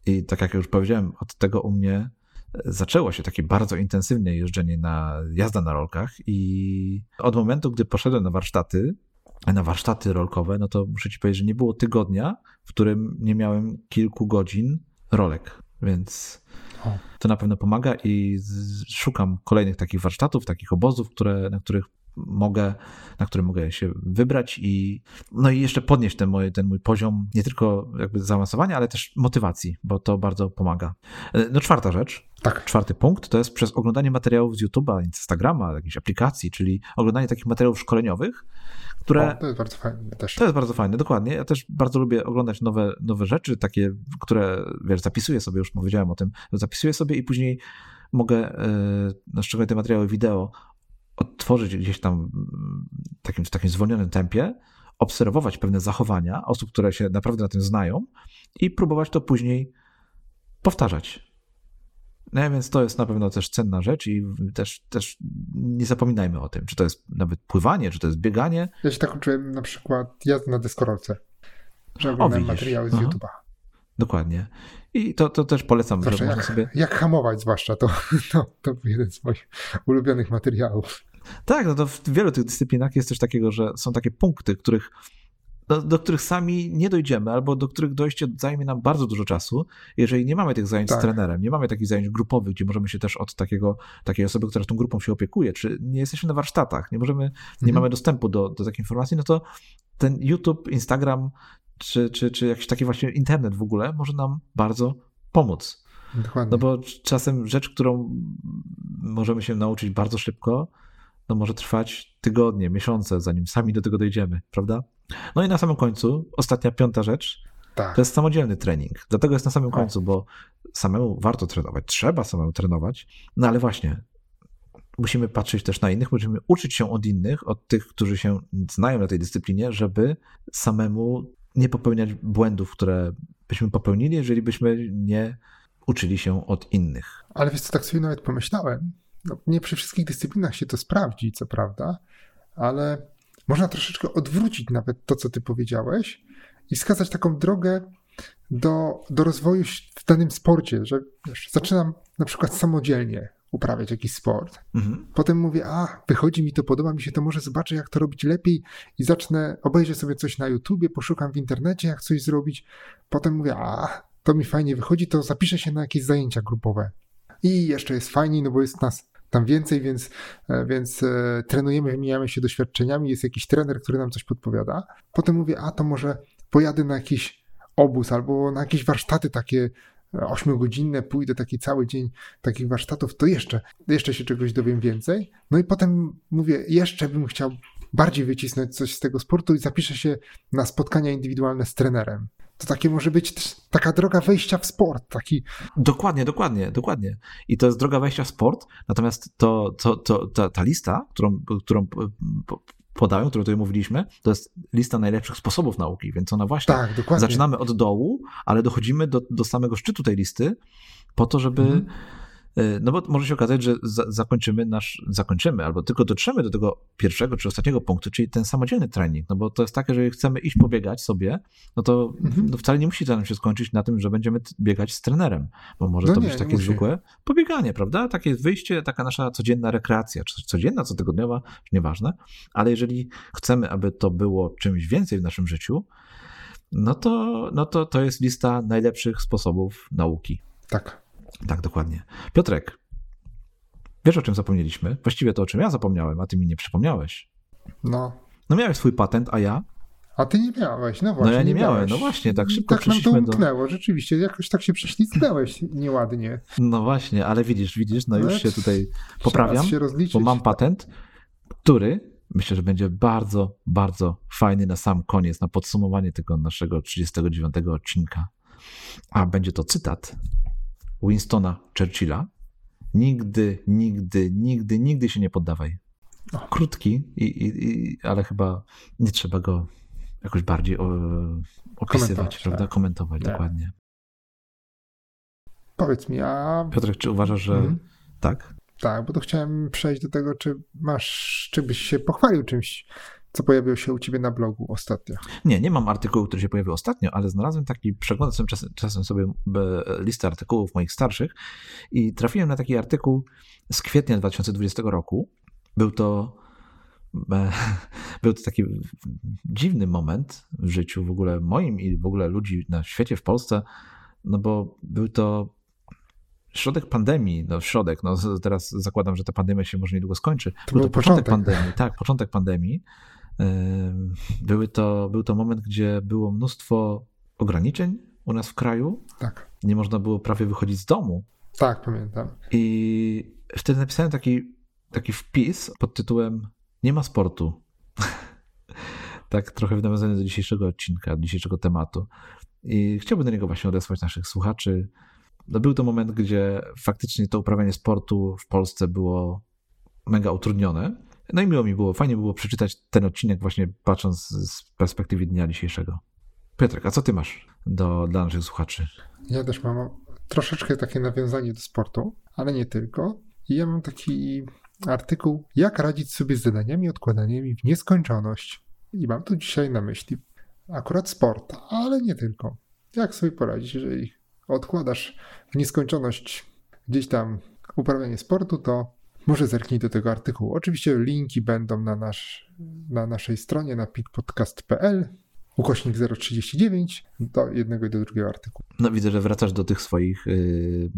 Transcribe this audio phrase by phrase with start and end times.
[0.06, 2.10] I tak jak już powiedziałem, od tego u mnie e,
[2.64, 8.22] zaczęło się takie bardzo intensywne jeżdżenie na jazda na rolkach i od momentu, gdy poszedłem
[8.22, 8.94] na warsztaty,
[9.46, 13.34] na warsztaty rolkowe, no to muszę ci powiedzieć, że nie było tygodnia, w którym nie
[13.34, 14.78] miałem kilku godzin
[15.12, 15.62] rolek.
[15.82, 16.42] Więc
[17.18, 18.38] to na pewno pomaga i
[18.88, 21.84] szukam kolejnych takich warsztatów, takich obozów, które, na których
[22.26, 22.74] mogę,
[23.18, 25.02] na które mogę się wybrać i
[25.32, 29.12] no i jeszcze podnieść ten mój, ten mój poziom nie tylko jakby zaawansowania, ale też
[29.16, 30.94] motywacji, bo to bardzo pomaga.
[31.32, 32.64] E, no czwarta rzecz, tak.
[32.64, 37.46] czwarty punkt, to jest przez oglądanie materiałów z YouTube'a, Instagrama, jakiejś aplikacji, czyli oglądanie takich
[37.46, 38.44] materiałów szkoleniowych,
[39.08, 39.36] które...
[39.36, 40.34] O, to jest bardzo fajne też.
[40.34, 41.34] To jest bardzo fajne, dokładnie.
[41.34, 43.90] Ja też bardzo lubię oglądać nowe, nowe rzeczy, takie,
[44.20, 47.58] które, wiesz, zapisuję sobie, już powiedziałem o tym, zapisuję sobie i później
[48.12, 48.56] mogę,
[49.34, 50.50] na szczególnie te materiały wideo,
[51.16, 52.30] odtworzyć gdzieś tam
[53.22, 54.54] takim, w takim zwolnionym tempie,
[54.98, 58.06] obserwować pewne zachowania osób, które się naprawdę na tym znają
[58.60, 59.72] i próbować to później
[60.62, 61.27] powtarzać.
[62.32, 64.24] No więc to jest na pewno też cenna rzecz i
[64.54, 65.16] też, też
[65.54, 68.68] nie zapominajmy o tym, czy to jest nawet pływanie, czy to jest bieganie.
[68.84, 71.16] Ja się tak uczyłem na przykład jazdy na deskorolce,
[71.98, 73.28] że oglądam materiały z YouTube'a.
[73.98, 74.46] Dokładnie.
[74.94, 76.70] I to, to też polecam, że jak, sobie...
[76.74, 77.86] Jak hamować zwłaszcza, to,
[78.32, 79.48] to, to jeden z moich
[79.86, 81.04] ulubionych materiałów.
[81.44, 84.90] Tak, no to w wielu tych dyscyplinach jest coś takiego, że są takie punkty, których
[85.68, 89.66] do, do, których sami nie dojdziemy, albo do których dojście zajmie nam bardzo dużo czasu,
[89.96, 90.98] jeżeli nie mamy tych zajęć tak.
[90.98, 94.46] z trenerem, nie mamy takich zajęć grupowych, gdzie możemy się też od takiego, takiej osoby,
[94.48, 97.74] która tą grupą się opiekuje, czy nie jesteśmy na warsztatach, nie możemy, nie mhm.
[97.74, 99.42] mamy dostępu do, do takiej informacji, no to
[99.98, 101.30] ten YouTube, Instagram,
[101.78, 104.94] czy, czy, czy jakiś taki właśnie internet w ogóle może nam bardzo
[105.32, 105.84] pomóc.
[106.14, 106.50] Dokładnie.
[106.50, 108.16] No bo czasem rzecz, którą
[109.02, 110.68] możemy się nauczyć bardzo szybko,
[111.28, 114.82] no może trwać tygodnie, miesiące, zanim sami do tego dojdziemy, prawda?
[115.36, 117.42] No i na samym końcu, ostatnia, piąta rzecz,
[117.74, 117.94] tak.
[117.94, 119.06] to jest samodzielny trening.
[119.10, 120.24] Dlatego jest na samym końcu, bo
[120.74, 123.06] samemu warto trenować, trzeba samemu trenować,
[123.36, 124.04] no ale właśnie,
[124.98, 128.38] musimy patrzeć też na innych, musimy uczyć się od innych, od tych, którzy się
[128.70, 130.16] znają na tej dyscyplinie, żeby
[130.52, 133.12] samemu nie popełniać błędów, które
[133.48, 135.38] byśmy popełnili, jeżeli byśmy nie
[135.86, 137.24] uczyli się od innych.
[137.34, 138.92] Ale wiesz co, tak sobie nawet pomyślałem,
[139.28, 141.98] no, nie przy wszystkich dyscyplinach się to sprawdzi, co prawda,
[142.56, 143.02] ale
[143.48, 146.24] można troszeczkę odwrócić nawet to, co ty powiedziałeś
[146.70, 147.80] i wskazać taką drogę
[148.50, 149.64] do, do rozwoju
[149.94, 154.58] w danym sporcie, że wiesz, zaczynam na przykład samodzielnie uprawiać jakiś sport.
[154.74, 155.06] Mhm.
[155.14, 158.24] Potem mówię, a wychodzi mi to, podoba mi się to, może zobaczę jak to robić
[158.24, 158.62] lepiej
[158.98, 162.64] i zacznę, obejrzę sobie coś na YouTubie, poszukam w internecie jak coś zrobić.
[163.08, 166.90] Potem mówię, a to mi fajnie wychodzi, to zapiszę się na jakieś zajęcia grupowe.
[167.42, 170.10] I jeszcze jest fajniej, no bo jest nas tam więcej, więc,
[170.48, 174.82] e, więc e, trenujemy, wymieniamy się doświadczeniami, jest jakiś trener, który nam coś podpowiada.
[175.12, 176.18] Potem mówię, a to może
[176.50, 177.44] pojadę na jakiś
[177.76, 179.70] obóz albo na jakieś warsztaty takie
[180.12, 182.10] ośmiogodzinne, pójdę taki cały dzień
[182.42, 185.30] takich warsztatów, to jeszcze, jeszcze się czegoś dowiem więcej.
[185.50, 187.50] No i potem mówię, jeszcze bym chciał
[187.92, 190.16] bardziej wycisnąć coś z tego sportu i zapiszę się
[190.52, 192.28] na spotkania indywidualne z trenerem.
[192.58, 195.04] To takie może być też taka droga wejścia w sport.
[195.08, 195.42] Taki...
[195.76, 197.16] Dokładnie, dokładnie, dokładnie.
[197.48, 201.40] I to jest droga wejścia w sport, natomiast to, to, to, ta, ta lista, którą,
[201.64, 201.86] którą
[202.94, 207.20] podają, którą tutaj mówiliśmy, to jest lista najlepszych sposobów nauki, więc ona właśnie, tak, dokładnie.
[207.20, 210.56] zaczynamy od dołu, ale dochodzimy do, do samego szczytu tej listy
[211.14, 211.86] po to, żeby mhm
[212.80, 216.80] no bo może się okazać, że za, zakończymy nasz, zakończymy albo tylko dotrzemy do tego
[216.96, 220.18] pierwszego czy ostatniego punktu, czyli ten samodzielny trening, no bo to jest takie, że jeżeli
[220.18, 221.38] chcemy iść pobiegać sobie,
[221.76, 222.46] no to mhm.
[222.50, 225.48] no wcale nie musi to nam się skończyć na tym, że będziemy biegać z trenerem,
[225.78, 228.08] bo może no to nie, być takie zwykłe pobieganie, prawda?
[228.08, 231.42] Takie wyjście, taka nasza codzienna rekreacja, czy codzienna, cotygodniowa,
[231.72, 232.12] nieważne,
[232.54, 235.84] ale jeżeli chcemy, aby to było czymś więcej w naszym życiu,
[236.72, 240.42] no to, no to to jest lista najlepszych sposobów nauki.
[240.68, 241.07] Tak.
[241.46, 242.02] Tak, dokładnie.
[242.32, 242.78] Piotrek,
[244.04, 244.96] wiesz o czym zapomnieliśmy?
[245.02, 247.28] Właściwie to, o czym ja zapomniałem, a ty mi nie przypomniałeś.
[247.84, 248.12] No.
[248.50, 249.62] No miałeś swój patent, a ja?
[250.16, 251.32] A ty nie miałeś, no właśnie.
[251.32, 251.90] No ja nie, nie miałem, miałeś.
[251.90, 253.70] no właśnie, tak szybko tak nam to umknęło, do...
[253.70, 256.40] rzeczywiście, jakoś tak się prześlizgnąłeś nieładnie.
[256.58, 258.86] No właśnie, ale widzisz, widzisz, no już się tutaj
[259.22, 259.80] poprawiam, się
[260.12, 260.86] bo mam patent,
[261.48, 267.54] który myślę, że będzie bardzo, bardzo fajny na sam koniec, na podsumowanie tego naszego 39
[267.56, 268.28] odcinka.
[269.10, 270.16] A będzie to cytat
[271.02, 272.26] Winstona Churchilla.
[272.94, 275.78] Nigdy, nigdy, nigdy, nigdy się nie poddawaj.
[276.50, 278.62] Krótki, i, i, i, ale chyba
[278.98, 279.66] nie trzeba go
[280.24, 280.84] jakoś bardziej o,
[281.76, 282.58] opisywać, Komentować, prawda?
[282.58, 282.70] Tak.
[282.70, 283.32] Komentować, tak.
[283.32, 283.72] dokładnie.
[285.76, 286.64] Powiedz mi, a...
[286.72, 287.78] Piotrek, czy uważasz, że mhm.
[288.20, 288.54] tak?
[288.80, 292.86] Tak, bo to chciałem przejść do tego, czy masz, czy byś się pochwalił czymś
[293.38, 295.16] co pojawiło się u ciebie na blogu ostatnio.
[295.44, 299.32] Nie, nie mam artykułu, który się pojawił ostatnio, ale znalazłem taki, przeglądałem czasem, czasem sobie
[299.98, 301.34] listę artykułów moich starszych
[301.90, 303.24] i trafiłem na taki artykuł
[303.72, 305.28] z kwietnia 2020 roku.
[305.76, 306.36] Był to
[307.32, 307.52] e,
[308.22, 308.64] był to taki
[309.44, 313.62] dziwny moment w życiu w ogóle moim i w ogóle ludzi na świecie, w Polsce,
[314.24, 315.54] no bo był to
[316.50, 320.52] środek pandemii, no środek, no teraz zakładam, że ta pandemia się może niedługo skończy.
[320.66, 321.24] To był, to początek.
[321.24, 322.82] początek pandemii, tak, początek pandemii.
[324.42, 327.06] Były to, był to moment, gdzie było mnóstwo
[327.38, 329.04] ograniczeń u nas w kraju.
[329.18, 329.50] Tak.
[329.62, 331.24] Nie można było prawie wychodzić z domu.
[331.58, 332.28] Tak, pamiętam.
[332.50, 334.54] I wtedy napisałem taki,
[334.90, 336.48] taki wpis pod tytułem
[336.82, 337.62] Nie ma sportu.
[339.28, 342.06] tak trochę w nawiązaniu do dzisiejszego odcinka, do dzisiejszego tematu.
[342.62, 344.88] I chciałbym do niego właśnie odesłać naszych słuchaczy.
[345.48, 349.42] No był to moment, gdzie faktycznie to uprawianie sportu w Polsce było
[350.06, 351.07] mega utrudnione.
[351.32, 355.48] No i miło mi było, fajnie było przeczytać ten odcinek właśnie patrząc z perspektywy dnia
[355.48, 355.98] dzisiejszego.
[356.56, 358.86] Piotrek, a co ty masz do, dla naszych słuchaczy?
[359.30, 359.88] Ja też mam
[360.28, 363.20] troszeczkę takie nawiązanie do sportu, ale nie tylko.
[363.48, 364.42] I ja mam taki
[364.86, 368.64] artykuł, jak radzić sobie z zadaniami odkładanymi w nieskończoność.
[368.92, 370.16] I mam tu dzisiaj na myśli
[370.68, 372.56] akurat sport, ale nie tylko.
[372.96, 374.12] Jak sobie poradzić, jeżeli
[374.48, 375.18] odkładasz
[375.52, 376.46] w nieskończoność
[376.88, 377.38] gdzieś tam
[377.76, 378.97] uprawianie sportu, to
[379.28, 380.54] może zerknij do tego artykułu.
[380.54, 382.52] Oczywiście linki będą na, nasz,
[382.90, 385.08] na naszej stronie na pikpodcast.pl
[385.56, 388.68] ukośnik 039 do jednego i do drugiego artykułu.
[388.78, 390.90] No widzę, że wracasz do tych swoich y,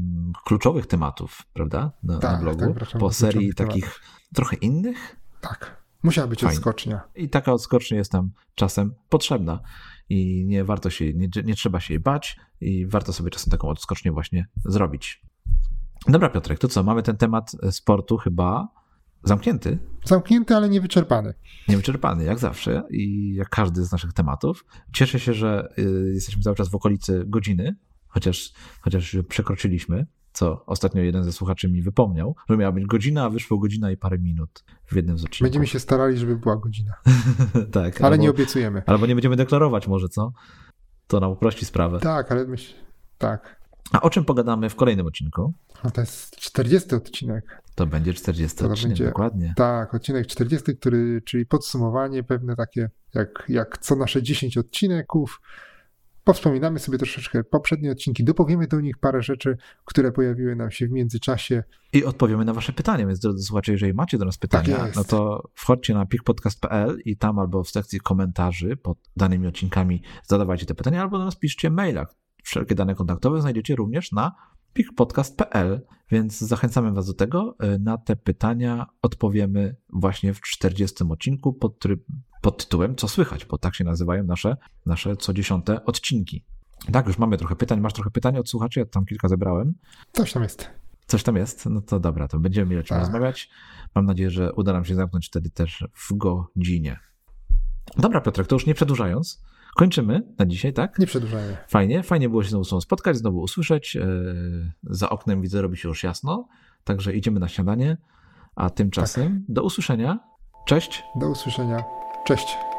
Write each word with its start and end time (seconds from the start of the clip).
kluczowych 0.45 0.87
tematów, 0.87 1.43
prawda? 1.53 1.93
Na, 2.03 2.19
tak, 2.19 2.33
na 2.33 2.39
blogu. 2.39 2.75
Tak, 2.75 2.89
po 3.01 3.13
serii 3.13 3.55
takich 3.55 3.85
tematów. 3.85 4.01
trochę 4.35 4.57
innych. 4.57 5.17
Tak. 5.41 5.81
Musiała 6.03 6.27
być 6.27 6.41
Fajnie. 6.41 6.57
odskocznia. 6.57 7.01
I 7.15 7.29
taka 7.29 7.53
odskocznia 7.53 7.99
jest 7.99 8.13
nam 8.13 8.31
czasem 8.55 8.95
potrzebna. 9.09 9.61
I 10.09 10.45
nie 10.47 10.65
warto 10.65 10.91
się, 10.91 11.15
nie, 11.15 11.29
nie 11.45 11.55
trzeba 11.55 11.81
się 11.81 11.95
jej 11.95 12.01
bać 12.01 12.37
i 12.61 12.87
warto 12.87 13.13
sobie 13.13 13.31
czasem 13.31 13.51
taką 13.51 13.69
odskocznię 13.69 14.13
właśnie 14.13 14.47
zrobić. 14.65 15.23
Dobra, 16.09 16.29
Piotrek, 16.29 16.59
to 16.59 16.69
co? 16.69 16.83
Mamy 16.83 17.03
ten 17.03 17.17
temat 17.17 17.53
sportu 17.71 18.17
chyba 18.17 18.69
zamknięty. 19.25 19.79
Zamknięty, 20.05 20.57
ale 20.57 20.69
niewyczerpany. 20.69 21.35
Niewyczerpany, 21.69 22.25
jak 22.25 22.39
zawsze 22.39 22.83
i 22.91 23.35
jak 23.35 23.49
każdy 23.49 23.85
z 23.85 23.93
naszych 23.93 24.13
tematów. 24.13 24.65
Cieszę 24.93 25.21
się, 25.21 25.35
że 25.35 25.69
y, 25.79 26.13
jesteśmy 26.15 26.43
cały 26.43 26.57
czas 26.57 26.69
w 26.69 26.75
okolicy 26.75 27.25
godziny, 27.27 27.77
chociaż, 28.09 28.53
chociaż 28.81 29.17
przekroczyliśmy, 29.29 30.07
co 30.33 30.67
ostatnio 30.67 31.03
jeden 31.03 31.25
ze 31.25 31.33
słuchaczy 31.33 31.69
mi 31.69 31.83
wypomniał, 31.83 32.37
że 32.49 32.57
miała 32.57 32.73
być 32.73 32.87
godzina, 32.87 33.25
a 33.25 33.31
wyszło 33.31 33.59
godzina 33.59 33.91
i 33.91 33.97
parę 33.97 34.19
minut 34.19 34.65
w 34.87 34.97
jednym 34.97 35.19
z 35.19 35.25
odcinków. 35.25 35.45
Będziemy 35.45 35.67
się 35.67 35.79
starali, 35.81 36.19
żeby 36.19 36.37
była 36.37 36.57
godzina. 36.57 36.93
tak. 37.73 38.01
Ale 38.01 38.11
albo, 38.11 38.23
nie 38.23 38.31
obiecujemy. 38.31 38.83
Albo 38.87 39.07
nie 39.07 39.15
będziemy 39.15 39.37
deklarować 39.37 39.89
może, 39.89 40.09
co? 40.09 40.33
To 41.07 41.21
nam 41.21 41.31
uprości 41.31 41.65
sprawę. 41.65 42.01
Tak, 42.01 42.33
ale 42.33 42.47
myśl, 42.47 42.75
tak. 43.19 43.60
A 43.93 44.01
o 44.01 44.11
czym 44.11 44.25
pogadamy 44.25 44.71
w 44.71 44.75
kolejnym 44.75 45.07
odcinku? 45.07 45.55
No 45.85 45.91
to 45.91 46.01
jest 46.01 46.37
40 46.37 46.95
odcinek. 46.95 47.63
To 47.75 47.87
będzie 47.87 48.15
40 48.15 48.57
to 48.57 48.67
odcinek, 48.67 48.89
będzie, 48.89 49.05
dokładnie. 49.05 49.55
Tak, 49.57 49.95
odcinek 49.95 50.27
40, 50.27 50.77
który, 50.77 51.23
czyli 51.25 51.47
podsumowanie 51.47 52.23
pewne 52.23 52.57
takie, 52.57 52.91
jak, 53.15 53.45
jak 53.49 53.79
co 53.79 53.97
nasze 53.97 54.23
10 54.23 54.59
odcinków. 54.59 55.41
Powspominamy 56.25 56.79
sobie 56.79 56.99
troszeczkę 56.99 57.45
poprzednie 57.45 57.93
odcinki, 57.93 58.25
dopowiemy 58.25 58.67
do 58.67 58.81
nich 58.81 58.99
parę 58.99 59.23
rzeczy, 59.23 59.57
które 59.85 60.13
pojawiły 60.13 60.57
nam 60.57 60.71
się 60.71 60.87
w 60.87 60.91
międzyczasie. 60.91 61.65
I 61.93 62.05
odpowiemy 62.05 62.45
na 62.45 62.55
wasze 62.55 62.73
pytania, 62.73 63.07
więc 63.07 63.21
drodzy 63.21 63.43
słuchacze, 63.43 63.73
jeżeli 63.73 63.95
macie 63.95 64.19
do 64.19 64.25
nas 64.25 64.39
pytania, 64.39 64.77
tak 64.77 64.97
no 64.97 65.05
to 65.05 65.49
wchodźcie 65.55 65.95
na 65.95 66.07
pikpodcast.pl 66.07 66.99
i 67.05 67.17
tam 67.17 67.39
albo 67.39 67.65
w 67.65 67.71
sekcji 67.71 68.01
komentarzy 68.01 68.77
pod 68.77 68.99
danymi 69.17 69.47
odcinkami 69.47 70.03
zadawajcie 70.27 70.67
te 70.67 70.75
pytania, 70.75 71.03
albo 71.03 71.19
do 71.19 71.25
nas 71.25 71.37
piszcie 71.37 71.71
maila, 71.71 72.07
Wszelkie 72.43 72.75
dane 72.75 72.95
kontaktowe 72.95 73.41
znajdziecie 73.41 73.77
również 73.77 74.13
na 74.13 74.35
pikpodcast.pl, 74.73 75.81
więc 76.11 76.39
zachęcamy 76.39 76.93
Was 76.93 77.07
do 77.07 77.15
tego. 77.15 77.57
Na 77.81 77.99
te 77.99 78.17
pytania 78.17 78.87
odpowiemy 79.03 79.77
właśnie 79.93 80.35
w 80.35 80.41
40 80.41 81.05
odcinku 81.11 81.53
pod, 81.53 81.85
pod 82.43 82.65
tytułem 82.65 82.97
Co 82.97 83.09
słychać, 83.09 83.45
bo 83.45 83.59
tak 83.59 83.75
się 83.75 83.85
nazywają 83.85 84.25
nasze, 84.25 84.57
nasze 84.87 85.17
co 85.17 85.33
dziesiąte 85.33 85.85
odcinki. 85.85 86.45
Tak, 86.93 87.07
już 87.07 87.19
mamy 87.19 87.37
trochę 87.37 87.57
pytań. 87.57 87.81
Masz 87.81 87.93
trochę 87.93 88.11
pytań 88.11 88.39
od 88.39 88.51
słuchaczy? 88.51 88.81
Ja 88.81 88.87
tam 88.87 89.05
kilka 89.05 89.29
zebrałem. 89.29 89.75
Coś 90.13 90.33
tam 90.33 90.43
jest. 90.43 90.71
Coś 91.07 91.23
tam 91.23 91.37
jest? 91.37 91.67
No 91.67 91.81
to 91.81 92.01
dobra, 92.01 92.29
to 92.29 92.39
będziemy 92.39 92.71
mieli 92.71 92.81
o 92.81 92.85
czym 92.85 92.95
tak. 92.95 93.01
rozmawiać. 93.01 93.51
Mam 93.95 94.07
nadzieję, 94.07 94.31
że 94.31 94.53
uda 94.53 94.73
nam 94.73 94.85
się 94.85 94.95
zamknąć 94.95 95.27
wtedy 95.27 95.51
też 95.51 95.85
w 95.95 96.15
godzinie. 96.17 97.01
Dobra, 97.97 98.21
Piotrek, 98.21 98.47
to 98.47 98.57
już 98.57 98.67
nie 98.67 98.75
przedłużając, 98.75 99.43
kończymy 99.75 100.23
na 100.39 100.47
dzisiaj, 100.47 100.73
tak? 100.73 100.99
Nie 100.99 101.07
przedłużajmy. 101.07 101.57
Fajnie, 101.69 102.03
fajnie 102.03 102.29
było 102.29 102.43
się 102.43 102.49
znowu 102.51 102.81
spotkać, 102.81 103.17
znowu 103.17 103.41
usłyszeć. 103.41 103.97
E, 103.97 104.07
za 104.83 105.11
oknem 105.11 105.43
widzę, 105.43 105.63
robi 105.63 105.77
się 105.77 105.89
już 105.89 106.03
jasno, 106.05 106.49
także 106.85 107.15
idziemy 107.15 107.41
na 107.41 107.49
śniadanie. 107.49 107.97
A 108.57 108.71
tymczasem 108.71 109.45
tak. 109.47 109.55
do 109.55 109.63
usłyszenia. 109.63 110.19
Cześć. 110.67 111.03
Do 111.21 111.31
usłyszenia. 111.31 111.85
Cześć. 112.25 112.70